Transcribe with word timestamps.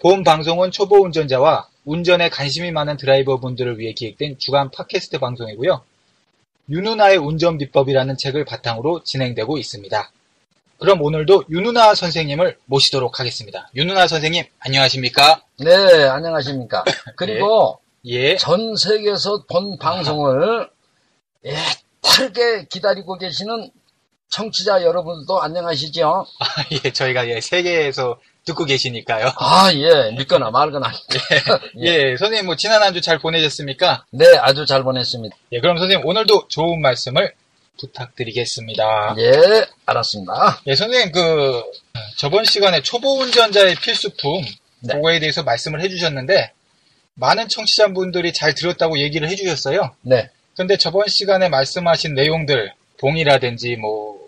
본 0.00 0.24
방송은 0.24 0.70
초보 0.70 0.96
운전자와 1.04 1.68
운전에 1.84 2.30
관심이 2.30 2.70
많은 2.72 2.96
드라이버 2.96 3.38
분들을 3.38 3.78
위해 3.78 3.92
기획된 3.92 4.38
주간 4.38 4.70
팟캐스트 4.70 5.18
방송이고요. 5.18 5.82
윤은아의 6.70 7.18
운전 7.18 7.58
비법이라는 7.58 8.16
책을 8.16 8.46
바탕으로 8.46 9.04
진행되고 9.04 9.58
있습니다. 9.58 10.10
그럼 10.78 11.02
오늘도 11.02 11.44
윤은아 11.50 11.94
선생님을 11.94 12.56
모시도록 12.64 13.20
하겠습니다. 13.20 13.68
윤은아 13.74 14.06
선생님, 14.06 14.44
안녕하십니까? 14.60 15.42
네, 15.58 15.70
안녕하십니까. 16.08 16.82
그리고 17.16 17.78
예. 18.06 18.36
전 18.36 18.74
세계에서 18.76 19.44
본 19.50 19.76
방송을 19.76 20.70
애타게 21.44 22.68
기다리고 22.70 23.18
계시는 23.18 23.70
청취자 24.30 24.82
여러분들도 24.82 25.42
안녕하시죠? 25.42 26.24
예, 26.84 26.90
저희가 26.90 27.28
예, 27.28 27.42
세계에서 27.42 28.18
듣고 28.44 28.64
계시니까요. 28.64 29.32
아, 29.36 29.70
예, 29.74 30.12
믿거나 30.16 30.50
말거나. 30.50 30.90
예, 31.78 32.16
선생님 32.16 32.46
뭐 32.46 32.56
지난 32.56 32.82
한 32.82 32.94
주 32.94 33.00
잘 33.00 33.18
보내셨습니까? 33.18 34.04
네, 34.12 34.24
아주 34.38 34.66
잘 34.66 34.82
보냈습니다. 34.82 35.36
예, 35.52 35.60
그럼 35.60 35.78
선생님 35.78 36.06
오늘도 36.06 36.48
좋은 36.48 36.80
말씀을 36.80 37.32
부탁드리겠습니다. 37.78 39.14
예, 39.18 39.22
예, 39.24 39.66
알았습니다. 39.86 40.60
선생님 40.66 41.12
그 41.12 41.62
저번 42.16 42.44
시간에 42.44 42.82
초보 42.82 43.18
운전자의 43.20 43.76
필수품 43.76 44.42
네. 44.80 44.94
그거에 44.94 45.18
대해서 45.20 45.42
말씀을 45.42 45.80
해주셨는데 45.82 46.52
많은 47.14 47.48
청취자분들이 47.48 48.32
잘 48.32 48.54
들었다고 48.54 48.98
얘기를 48.98 49.28
해주셨어요. 49.28 49.94
네, 50.02 50.28
근데 50.56 50.76
저번 50.76 51.06
시간에 51.08 51.48
말씀하신 51.48 52.14
내용들 52.14 52.72
봉이라든지 52.98 53.76
뭐 53.76 54.18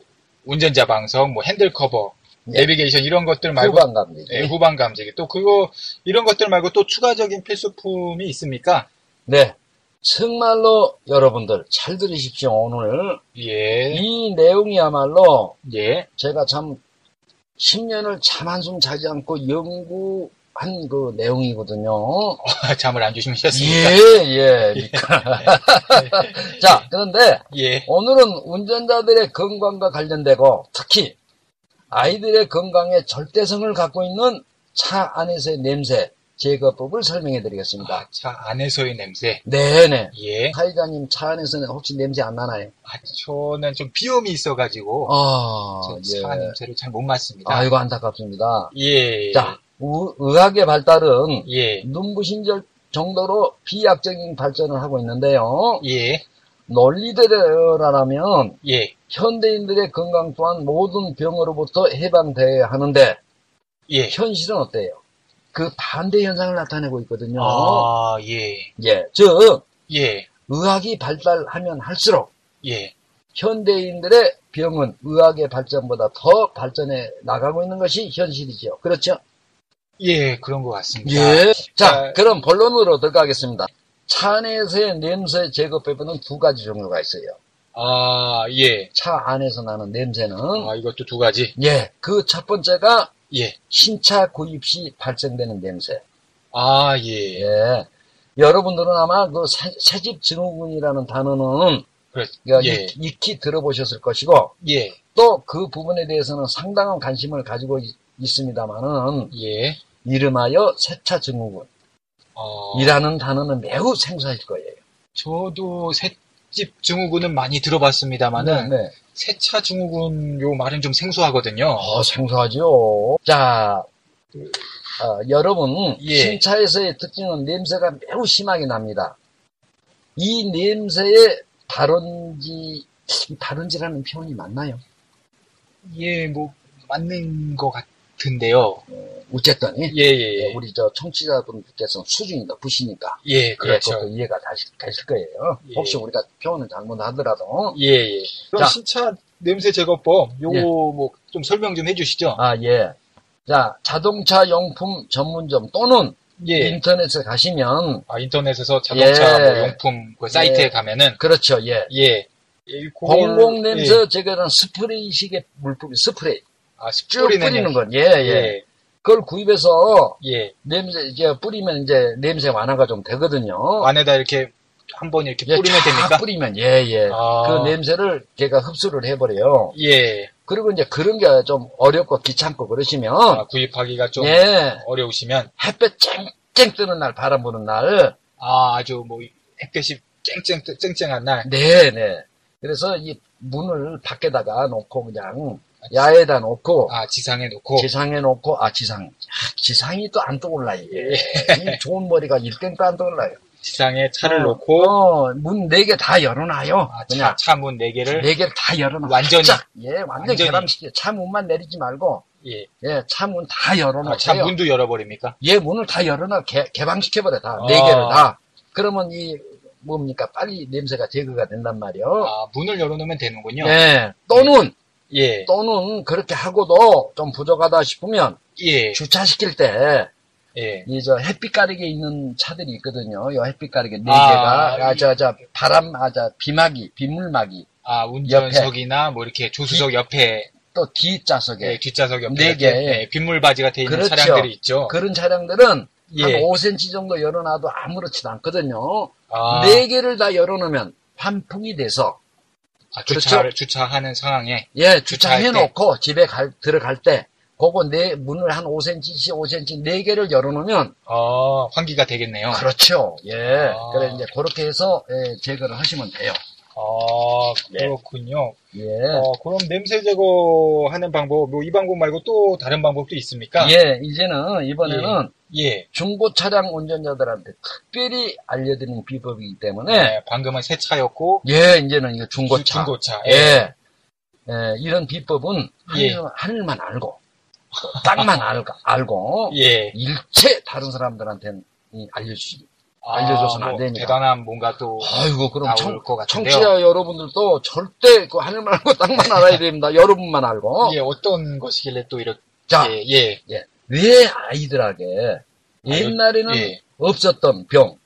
운전자 0.45 0.85
방석, 0.87 1.31
뭐 1.33 1.43
핸들 1.45 1.73
커버, 1.73 2.13
네. 2.15 2.22
내비게이션 2.45 3.03
이런 3.05 3.25
것들 3.25 3.53
말고 3.53 3.73
후반 3.77 3.95
감독. 3.95 4.25
예, 4.33 4.43
후방 4.43 4.77
감지기 4.77 5.15
또 5.17 5.29
그거 5.29 5.71
이런 6.05 6.25
것들 6.25 6.49
말고 6.49 6.71
또 6.71 6.87
추가적인 6.87 7.45
필수품이 7.45 8.27
있습니까? 8.31 8.89
네, 9.25 9.55
정말로 10.01 10.99
여러분들 11.09 11.65
잘 11.71 11.99
들으십시오. 11.99 12.53
오늘 12.53 13.19
예, 13.39 13.93
이 13.95 14.35
내용이야말로 14.35 15.57
예, 15.75 16.07
제가 16.17 16.45
참 16.47 16.77
10년을 17.59 18.19
잠 18.23 18.49
한숨 18.49 18.81
자지 18.81 19.07
않고 19.07 19.49
연구 19.49 20.31
한 20.55 20.89
그 20.89 21.15
내용이거든요. 21.17 22.37
잠을 22.79 23.03
안 23.03 23.15
주무셨습니까? 23.15 23.93
예, 23.93 24.75
예. 24.75 24.91
자, 26.61 26.87
그런데 26.91 27.41
예, 27.57 27.85
오늘은 27.87 28.29
운전자들의 28.45 29.33
건강과 29.33 29.91
관련되고 29.91 30.67
특히 30.73 31.17
아이들의 31.93 32.49
건강에 32.49 33.05
절대성을 33.07 33.73
갖고 33.75 34.03
있는 34.03 34.43
차 34.75 35.13
안에서의 35.15 35.59
냄새 35.59 36.11
제거법을 36.37 37.03
설명해 37.05 37.43
드리겠습니다. 37.43 37.95
아, 37.95 38.07
차 38.11 38.37
안에서의 38.47 38.97
냄새. 38.97 39.41
네네. 39.45 40.11
예. 40.23 40.51
사회자님 40.53 41.07
차 41.11 41.31
안에서는 41.31 41.69
혹시 41.69 41.97
냄새 41.97 42.23
안 42.23 42.35
나나요? 42.35 42.69
아, 42.83 42.89
저는 43.27 43.75
좀 43.75 43.91
비염이 43.93 44.31
있어가지고 44.31 45.09
아, 45.15 45.81
저차 46.03 46.35
냄새를 46.35 46.75
잘 46.75 46.91
못 46.91 47.03
맡습니다. 47.03 47.55
아이고, 47.55 47.77
안타깝습니다. 47.77 48.71
예. 48.77 49.31
자, 49.33 49.59
우- 49.79 50.15
의학의 50.19 50.67
발달은 50.67 51.45
예. 51.51 51.83
눈부신 51.85 52.45
절- 52.45 52.65
정도로 52.91 53.55
비약적인 53.65 54.35
발전을 54.37 54.81
하고 54.83 54.99
있는데요. 54.99 55.81
예. 55.87 56.23
논리대로라면 56.67 58.59
예. 58.69 58.95
현대인들의 59.09 59.91
건강 59.93 60.35
또한 60.35 60.65
모든 60.65 61.15
병으로부터 61.15 61.89
해방되어야 61.89 62.67
하는데 62.67 63.17
예. 63.91 64.09
현실은 64.09 64.57
어때요? 64.57 64.91
그 65.53 65.71
반대 65.77 66.25
현상을 66.25 66.55
나타내고 66.55 67.01
있거든요. 67.03 67.43
아, 67.43 68.17
예. 68.23 68.73
예, 68.85 69.05
즉 69.13 69.65
예. 69.95 70.27
의학이 70.49 70.99
발달하면 70.99 71.81
할수록 71.81 72.33
예. 72.67 72.95
현대인들의 73.35 74.37
병은 74.53 74.97
의학의 75.03 75.49
발전보다 75.49 76.11
더 76.15 76.53
발전해 76.53 77.11
나가고 77.23 77.63
있는 77.63 77.79
것이 77.79 78.11
현실이죠. 78.13 78.79
그렇죠? 78.79 79.17
예, 80.01 80.37
그런 80.37 80.63
것 80.63 80.71
같습니다. 80.71 81.13
예. 81.13 81.53
자, 81.75 81.93
자, 81.93 82.13
그럼 82.15 82.41
본론으로 82.41 83.01
들어가겠습니다. 83.01 83.67
차 84.13 84.35
안에서의 84.37 84.99
냄새 84.99 85.51
제거법에는 85.51 86.21
두 86.21 86.39
가지 86.39 86.65
종류가 86.65 87.01
있어요. 87.01 87.25
아, 87.75 88.45
예. 88.51 88.91
차 88.93 89.23
안에서 89.27 89.63
나는 89.63 89.93
냄새는 89.93 90.37
아, 90.37 90.75
이것도 90.75 91.05
두 91.07 91.19
가지. 91.19 91.55
예, 91.63 91.91
그 92.01 92.25
첫 92.27 92.47
번째가 92.47 93.11
예. 93.37 93.55
신차 93.71 94.31
구입 94.31 94.65
시 94.65 94.93
발생되는 94.99 95.61
냄새. 95.61 96.01
아, 96.53 96.97
예. 96.99 97.41
예. 97.41 97.85
여러분들은 98.39 98.91
아마 98.95 99.29
그 99.31 99.45
새- 99.47 99.75
새집 99.79 100.23
증후군이라는 100.23 101.07
단어는 101.07 101.85
그렇, 102.13 102.27
그러니까 102.45 102.71
예. 102.71 102.85
익- 102.85 102.97
익히 103.05 103.39
들어보셨을 103.39 104.01
것이고 104.01 104.51
예. 104.69 104.93
또 105.15 105.43
그 105.47 105.69
부분에 105.69 106.07
대해서는 106.07 106.47
상당한 106.47 106.99
관심을 106.99 107.43
가지고 107.45 107.79
있, 107.79 107.95
습니다마는 108.25 109.31
예. 109.43 109.77
이름하여 110.05 110.75
세차 110.79 111.19
증후군 111.21 111.67
이라는 112.81 113.15
어, 113.15 113.19
단어는 113.19 113.61
매우 113.61 113.95
생소하실 113.95 114.47
거예요. 114.47 114.73
저도 115.15 115.93
새집 115.93 116.83
증후군은 116.83 117.35
많이 117.35 117.61
들어봤습니다만은 117.61 118.71
네, 118.71 118.77
네. 118.77 118.91
세차 119.15 119.61
증후군 119.61 120.41
요 120.41 120.55
말은 120.55 120.81
좀 120.81 120.93
생소하거든요. 120.93 121.67
어, 121.67 122.03
생소하죠. 122.03 123.19
자, 123.25 123.83
어, 124.35 125.21
여러분, 125.29 125.97
예. 126.01 126.17
신차에서의 126.17 126.99
특징은 126.99 127.45
냄새가 127.45 127.97
매우 128.07 128.27
심하게 128.27 128.67
납니다. 128.67 129.17
이 130.17 130.51
냄새의 130.51 131.43
발원지, 131.69 132.51
이 133.29 133.37
발원지라는 133.39 134.05
표현이 134.05 134.35
맞나요? 134.35 134.79
예, 135.97 136.29
뭐 136.29 136.53
맞는 136.89 137.57
것 137.57 137.71
같 137.71 137.92
은데요. 138.27 138.83
어쨌든, 139.35 139.75
예. 139.79 139.91
예, 139.97 140.05
예, 140.05 140.35
예. 140.41 140.53
우리 140.55 140.71
저 140.75 140.91
청취자분들께서는 140.95 142.05
수준이 142.07 142.45
높으시니까 142.45 143.17
예, 143.29 143.35
예, 143.51 143.55
그렇죠. 143.57 143.93
그것도 143.93 144.09
이해가 144.11 144.37
되실, 144.51 144.71
되실 144.79 145.07
거예요. 145.07 145.59
예. 145.71 145.75
혹시 145.75 145.97
우리가 145.97 146.23
표현을 146.43 146.69
잘못하더라도. 146.69 147.75
예, 147.81 147.87
예. 147.87 148.23
그럼 148.51 148.63
자. 148.65 148.69
신차 148.69 149.13
냄새 149.39 149.73
제거법 149.73 150.33
요거 150.41 150.57
예. 150.57 150.61
뭐좀 150.63 151.43
설명 151.45 151.75
좀 151.75 151.89
해주시죠. 151.89 152.37
아, 152.39 152.55
예. 152.63 152.91
자, 153.49 153.75
자동차 153.83 154.49
용품 154.49 155.07
전문점 155.09 155.71
또는 155.73 156.15
예. 156.49 156.69
인터넷에 156.69 157.23
가시면, 157.23 158.05
아, 158.09 158.19
인터넷에서 158.19 158.83
자동차 158.83 159.47
예. 159.47 159.51
뭐 159.51 159.59
용품 159.69 160.15
그 160.21 160.29
사이트에 160.29 160.65
예. 160.65 160.69
가면은 160.69 161.17
그렇죠, 161.19 161.59
예. 161.67 161.87
예. 161.95 162.27
예, 162.69 162.89
그걸- 162.95 163.17
공공 163.17 163.63
냄새 163.63 164.03
예. 164.03 164.09
제거는 164.09 164.47
스프레이식의 164.51 165.45
물품, 165.55 165.91
스프레이. 165.95 166.41
아, 166.83 166.91
쭉 166.91 167.21
뿌리는. 167.23 167.73
건, 167.73 167.93
예, 167.95 167.99
예. 168.01 168.29
예. 168.29 168.63
그걸 169.03 169.23
구입해서 169.23 170.17
예. 170.27 170.53
냄새, 170.63 171.01
이제 171.07 171.35
뿌리면 171.41 171.83
이제 171.83 172.15
냄새 172.19 172.49
완화가 172.49 172.87
좀 172.87 173.03
되거든요. 173.03 173.85
안에다 173.85 174.15
이렇게 174.17 174.51
한 174.95 175.11
번 175.11 175.27
이렇게 175.27 175.47
예, 175.49 175.57
뿌리면 175.57 175.79
쫙 175.81 175.85
됩니까? 175.85 176.19
뿌리면, 176.19 176.57
예, 176.59 176.85
예. 176.87 177.09
아. 177.13 177.45
그 177.63 177.69
냄새를 177.69 178.25
걔가 178.37 178.59
흡수를 178.61 179.05
해 179.07 179.17
버려요. 179.17 179.73
예. 179.81 180.29
그리고 180.45 180.71
이제 180.71 180.85
그런 180.91 181.19
게 181.19 181.27
좀 181.45 181.69
어렵고 181.79 182.19
귀찮고 182.19 182.69
그러시면, 182.69 183.15
아, 183.17 183.45
구입하기가 183.47 184.11
좀 184.11 184.27
예. 184.27 184.77
어려우시면 184.87 185.51
햇볕 185.65 185.97
쨍쨍 185.99 186.75
뜨는 186.77 186.99
날, 186.99 187.15
바람 187.15 187.43
부는 187.43 187.65
날, 187.65 188.17
아, 188.39 188.77
아주 188.77 189.03
뭐 189.07 189.21
햇볕이 189.63 189.99
쨍쨍 190.25 190.63
뜨- 190.65 190.77
쨍쨍한 190.79 191.25
날. 191.25 191.45
네, 191.49 191.91
네. 191.91 192.19
그래서 192.61 192.97
이 192.97 193.19
문을 193.39 194.01
밖에다가 194.05 194.67
놓고 194.69 195.07
그냥 195.07 195.59
야에다 195.95 196.39
놓고 196.41 196.89
아, 196.93 197.07
지상에 197.09 197.49
놓고. 197.49 197.77
지상에 197.79 198.21
놓고 198.21 198.57
아 198.63 198.73
지상 198.73 199.05
아, 199.05 199.53
지상이 199.57 200.11
또 200.11 200.21
안 200.21 200.39
떠올라 200.39 200.75
이게 200.75 201.15
이 201.15 201.79
좋은 201.81 202.09
머리가 202.09 202.39
일등도 202.39 202.85
안 202.85 202.97
떠올라요. 202.97 203.33
지상에 203.61 204.11
차를 204.11 204.41
어, 204.41 204.43
놓고. 204.43 204.83
어, 204.91 205.35
문 205.35 205.69
네 205.69 205.85
개 205.85 205.97
다 205.97 206.23
열어놔요. 206.23 206.77
아, 206.79 207.05
그냥 207.09 207.35
차, 207.37 207.53
차문 207.55 207.79
네 207.79 207.93
개를. 207.93 208.21
네 208.23 208.35
개를 208.35 208.53
다 208.57 208.77
열어놔. 208.79 209.09
완전히. 209.11 209.45
쫙. 209.45 209.65
예, 209.81 209.99
완전. 210.07 210.35
개방시켜. 210.37 210.91
차 210.95 211.13
문만 211.13 211.47
내리지 211.47 211.79
말고 211.79 212.25
예. 212.47 212.67
예, 212.83 213.03
차 213.07 213.27
문 213.29 213.47
다 213.49 213.79
열어놓고요. 213.79 214.15
아, 214.15 214.17
차 214.17 214.35
문도 214.35 214.67
열어버립니까? 214.67 215.37
예, 215.43 215.59
문을 215.61 215.87
다 215.87 216.05
열어놔 216.05 216.43
개, 216.45 216.65
개방시켜버려 216.75 217.39
다. 217.41 217.59
아. 217.61 217.67
네 217.69 217.75
개를 217.81 218.09
다. 218.11 218.39
그러면 218.73 219.11
이 219.13 219.37
뭡니까 219.81 220.29
빨리 220.33 220.67
냄새가 220.71 221.09
제거가 221.09 221.47
된단 221.47 221.79
말이요. 221.79 222.05
아, 222.27 222.47
문을 222.55 222.81
열어놓으면 222.81 223.17
되는군요. 223.19 223.67
예. 223.69 224.13
또는 224.29 224.67
예. 224.67 224.71
또는 225.47 226.05
그렇게 226.05 226.35
하고도 226.35 227.13
좀 227.17 227.33
부족하다 227.33 227.83
싶으면 227.83 228.37
예. 228.63 228.93
주차시킬 228.93 229.57
때 229.57 230.09
예. 230.59 230.85
이저 230.87 231.17
햇빛 231.17 231.53
가리개 231.53 231.85
있는 231.87 232.35
차들이 232.37 232.71
있거든요. 232.77 233.31
이 233.31 233.37
햇빛 233.47 233.71
가리개 233.71 233.97
네 233.99 234.05
아, 234.11 234.29
개가 234.29 234.87
아 234.89 234.93
이- 234.93 234.97
저저 234.97 235.35
바람 235.53 235.95
아저 235.97 236.31
비막이 236.39 236.91
빗물막이 236.95 237.67
아, 237.85 238.05
운전석이나 238.07 239.11
뭐 239.11 239.25
이렇게 239.25 239.51
조수석 239.51 239.93
옆에, 239.95 240.51
또 240.75 240.87
뒷좌석에 240.95 241.73
예, 241.73 241.79
뒷좌석 241.79 242.23
옆에. 242.23 242.35
네 242.35 242.57
개. 242.57 242.67
예, 242.67 243.09
빗물 243.11 243.41
바지가 243.41 243.73
돼 243.73 243.83
있는 243.83 243.97
그렇죠. 243.99 244.15
차량들이 244.15 244.53
있죠. 244.55 244.87
그런 244.89 245.13
차량들은 245.15 245.87
예. 246.19 246.23
한 246.23 246.33
5cm 246.43 246.93
정도 246.93 247.21
열어놔도 247.21 247.69
아무렇지도 247.71 248.31
않거든요. 248.31 249.09
아, 249.31 249.63
네 249.65 249.89
개를 249.89 250.17
다 250.17 250.35
열어놓으면 250.35 250.95
환풍이 251.17 251.75
돼서 251.77 252.21
아, 252.95 253.03
그렇죠. 253.05 253.21
주차를, 253.21 253.53
주차하는 253.53 254.15
상황에. 254.15 254.69
예 254.77 255.01
주차해놓고 255.01 255.99
집에 256.01 256.27
갈, 256.27 256.53
들어갈 256.61 256.97
때 257.03 257.27
그거 257.59 257.89
네 257.89 258.15
문을 258.17 258.51
한 258.51 258.65
5cm씩 258.65 259.31
5cm 259.33 259.83
네 259.83 260.03
개를 260.03 260.31
열어놓으면 260.31 260.95
어, 261.07 261.67
환기가 261.69 262.07
되겠네요. 262.07 262.53
그렇죠. 262.53 263.17
예. 263.27 263.35
아. 263.75 263.91
그래 263.93 264.11
이제 264.15 264.25
그렇게 264.35 264.67
해서 264.67 265.03
예, 265.11 265.37
제거를 265.43 265.79
하시면 265.79 266.11
돼요. 266.11 266.33
아, 266.75 267.53
그렇군요. 267.71 268.55
예. 268.77 268.83
어, 269.21 269.33
그럼 269.43 269.59
냄새 269.69 270.03
제거하는 270.03 271.13
방법, 271.13 271.51
뭐 271.51 271.63
이 271.63 271.71
방법 271.71 271.97
말고 271.99 272.23
또 272.25 272.57
다른 272.59 272.81
방법도 272.83 273.15
있습니까? 273.17 273.71
예, 273.71 274.01
이제는 274.03 274.65
이번에는 274.67 275.29
예. 275.29 275.42
중고 275.93 276.33
차량 276.33 276.75
운전자들한테 276.75 277.53
특별히 277.63 278.37
알려드리는 278.47 279.05
비법이기 279.05 279.59
때문에 279.61 280.03
네, 280.03 280.25
방금은 280.27 280.63
새 280.63 280.77
차였고, 280.79 281.43
예, 281.49 281.79
이제는 281.85 282.15
이거 282.17 282.27
중고차. 282.29 282.65
주- 282.65 282.73
중고차. 282.73 283.21
예. 283.27 283.75
예, 284.49 284.55
이런 284.81 285.07
비법은 285.07 285.69
예. 285.99 286.11
하늘, 286.15 286.31
하늘만 286.35 286.79
알고, 286.81 287.19
또 287.83 287.89
땅만 288.05 288.41
알고, 288.41 288.73
알고, 288.83 289.53
예. 289.57 289.93
일체 289.95 290.63
다른 290.65 290.91
사람들한테는 290.91 291.63
이 291.93 292.09
알려주시. 292.13 292.67
아, 293.05 293.17
알려줘서는 293.17 293.67
안뭐 293.67 293.79
됩니다. 293.79 294.01
대단한 294.07 294.45
뭔가 294.45 294.77
또 294.79 294.99
아이고, 295.13 295.51
그럼 295.51 295.75
청. 295.77 296.01
청취자 296.29 296.81
여러분들도 296.81 297.61
절대 297.63 298.27
그 298.29 298.39
하늘만 298.39 298.75
알고 298.75 298.95
땅만 298.95 299.31
알아야 299.31 299.59
됩니다. 299.59 299.93
여러분만 299.95 300.45
알고. 300.45 300.91
예, 300.95 301.01
어떤 301.01 301.59
것이길래 301.59 302.07
또 302.09 302.21
이렇게, 302.21 302.41
자, 302.69 302.89
예, 302.91 303.41
예. 303.51 303.65
왜 303.93 304.27
아이들에게 304.27 305.41
옛날에는 305.85 306.55
예. 306.57 306.81
없었던 306.99 307.67
병, 307.67 307.99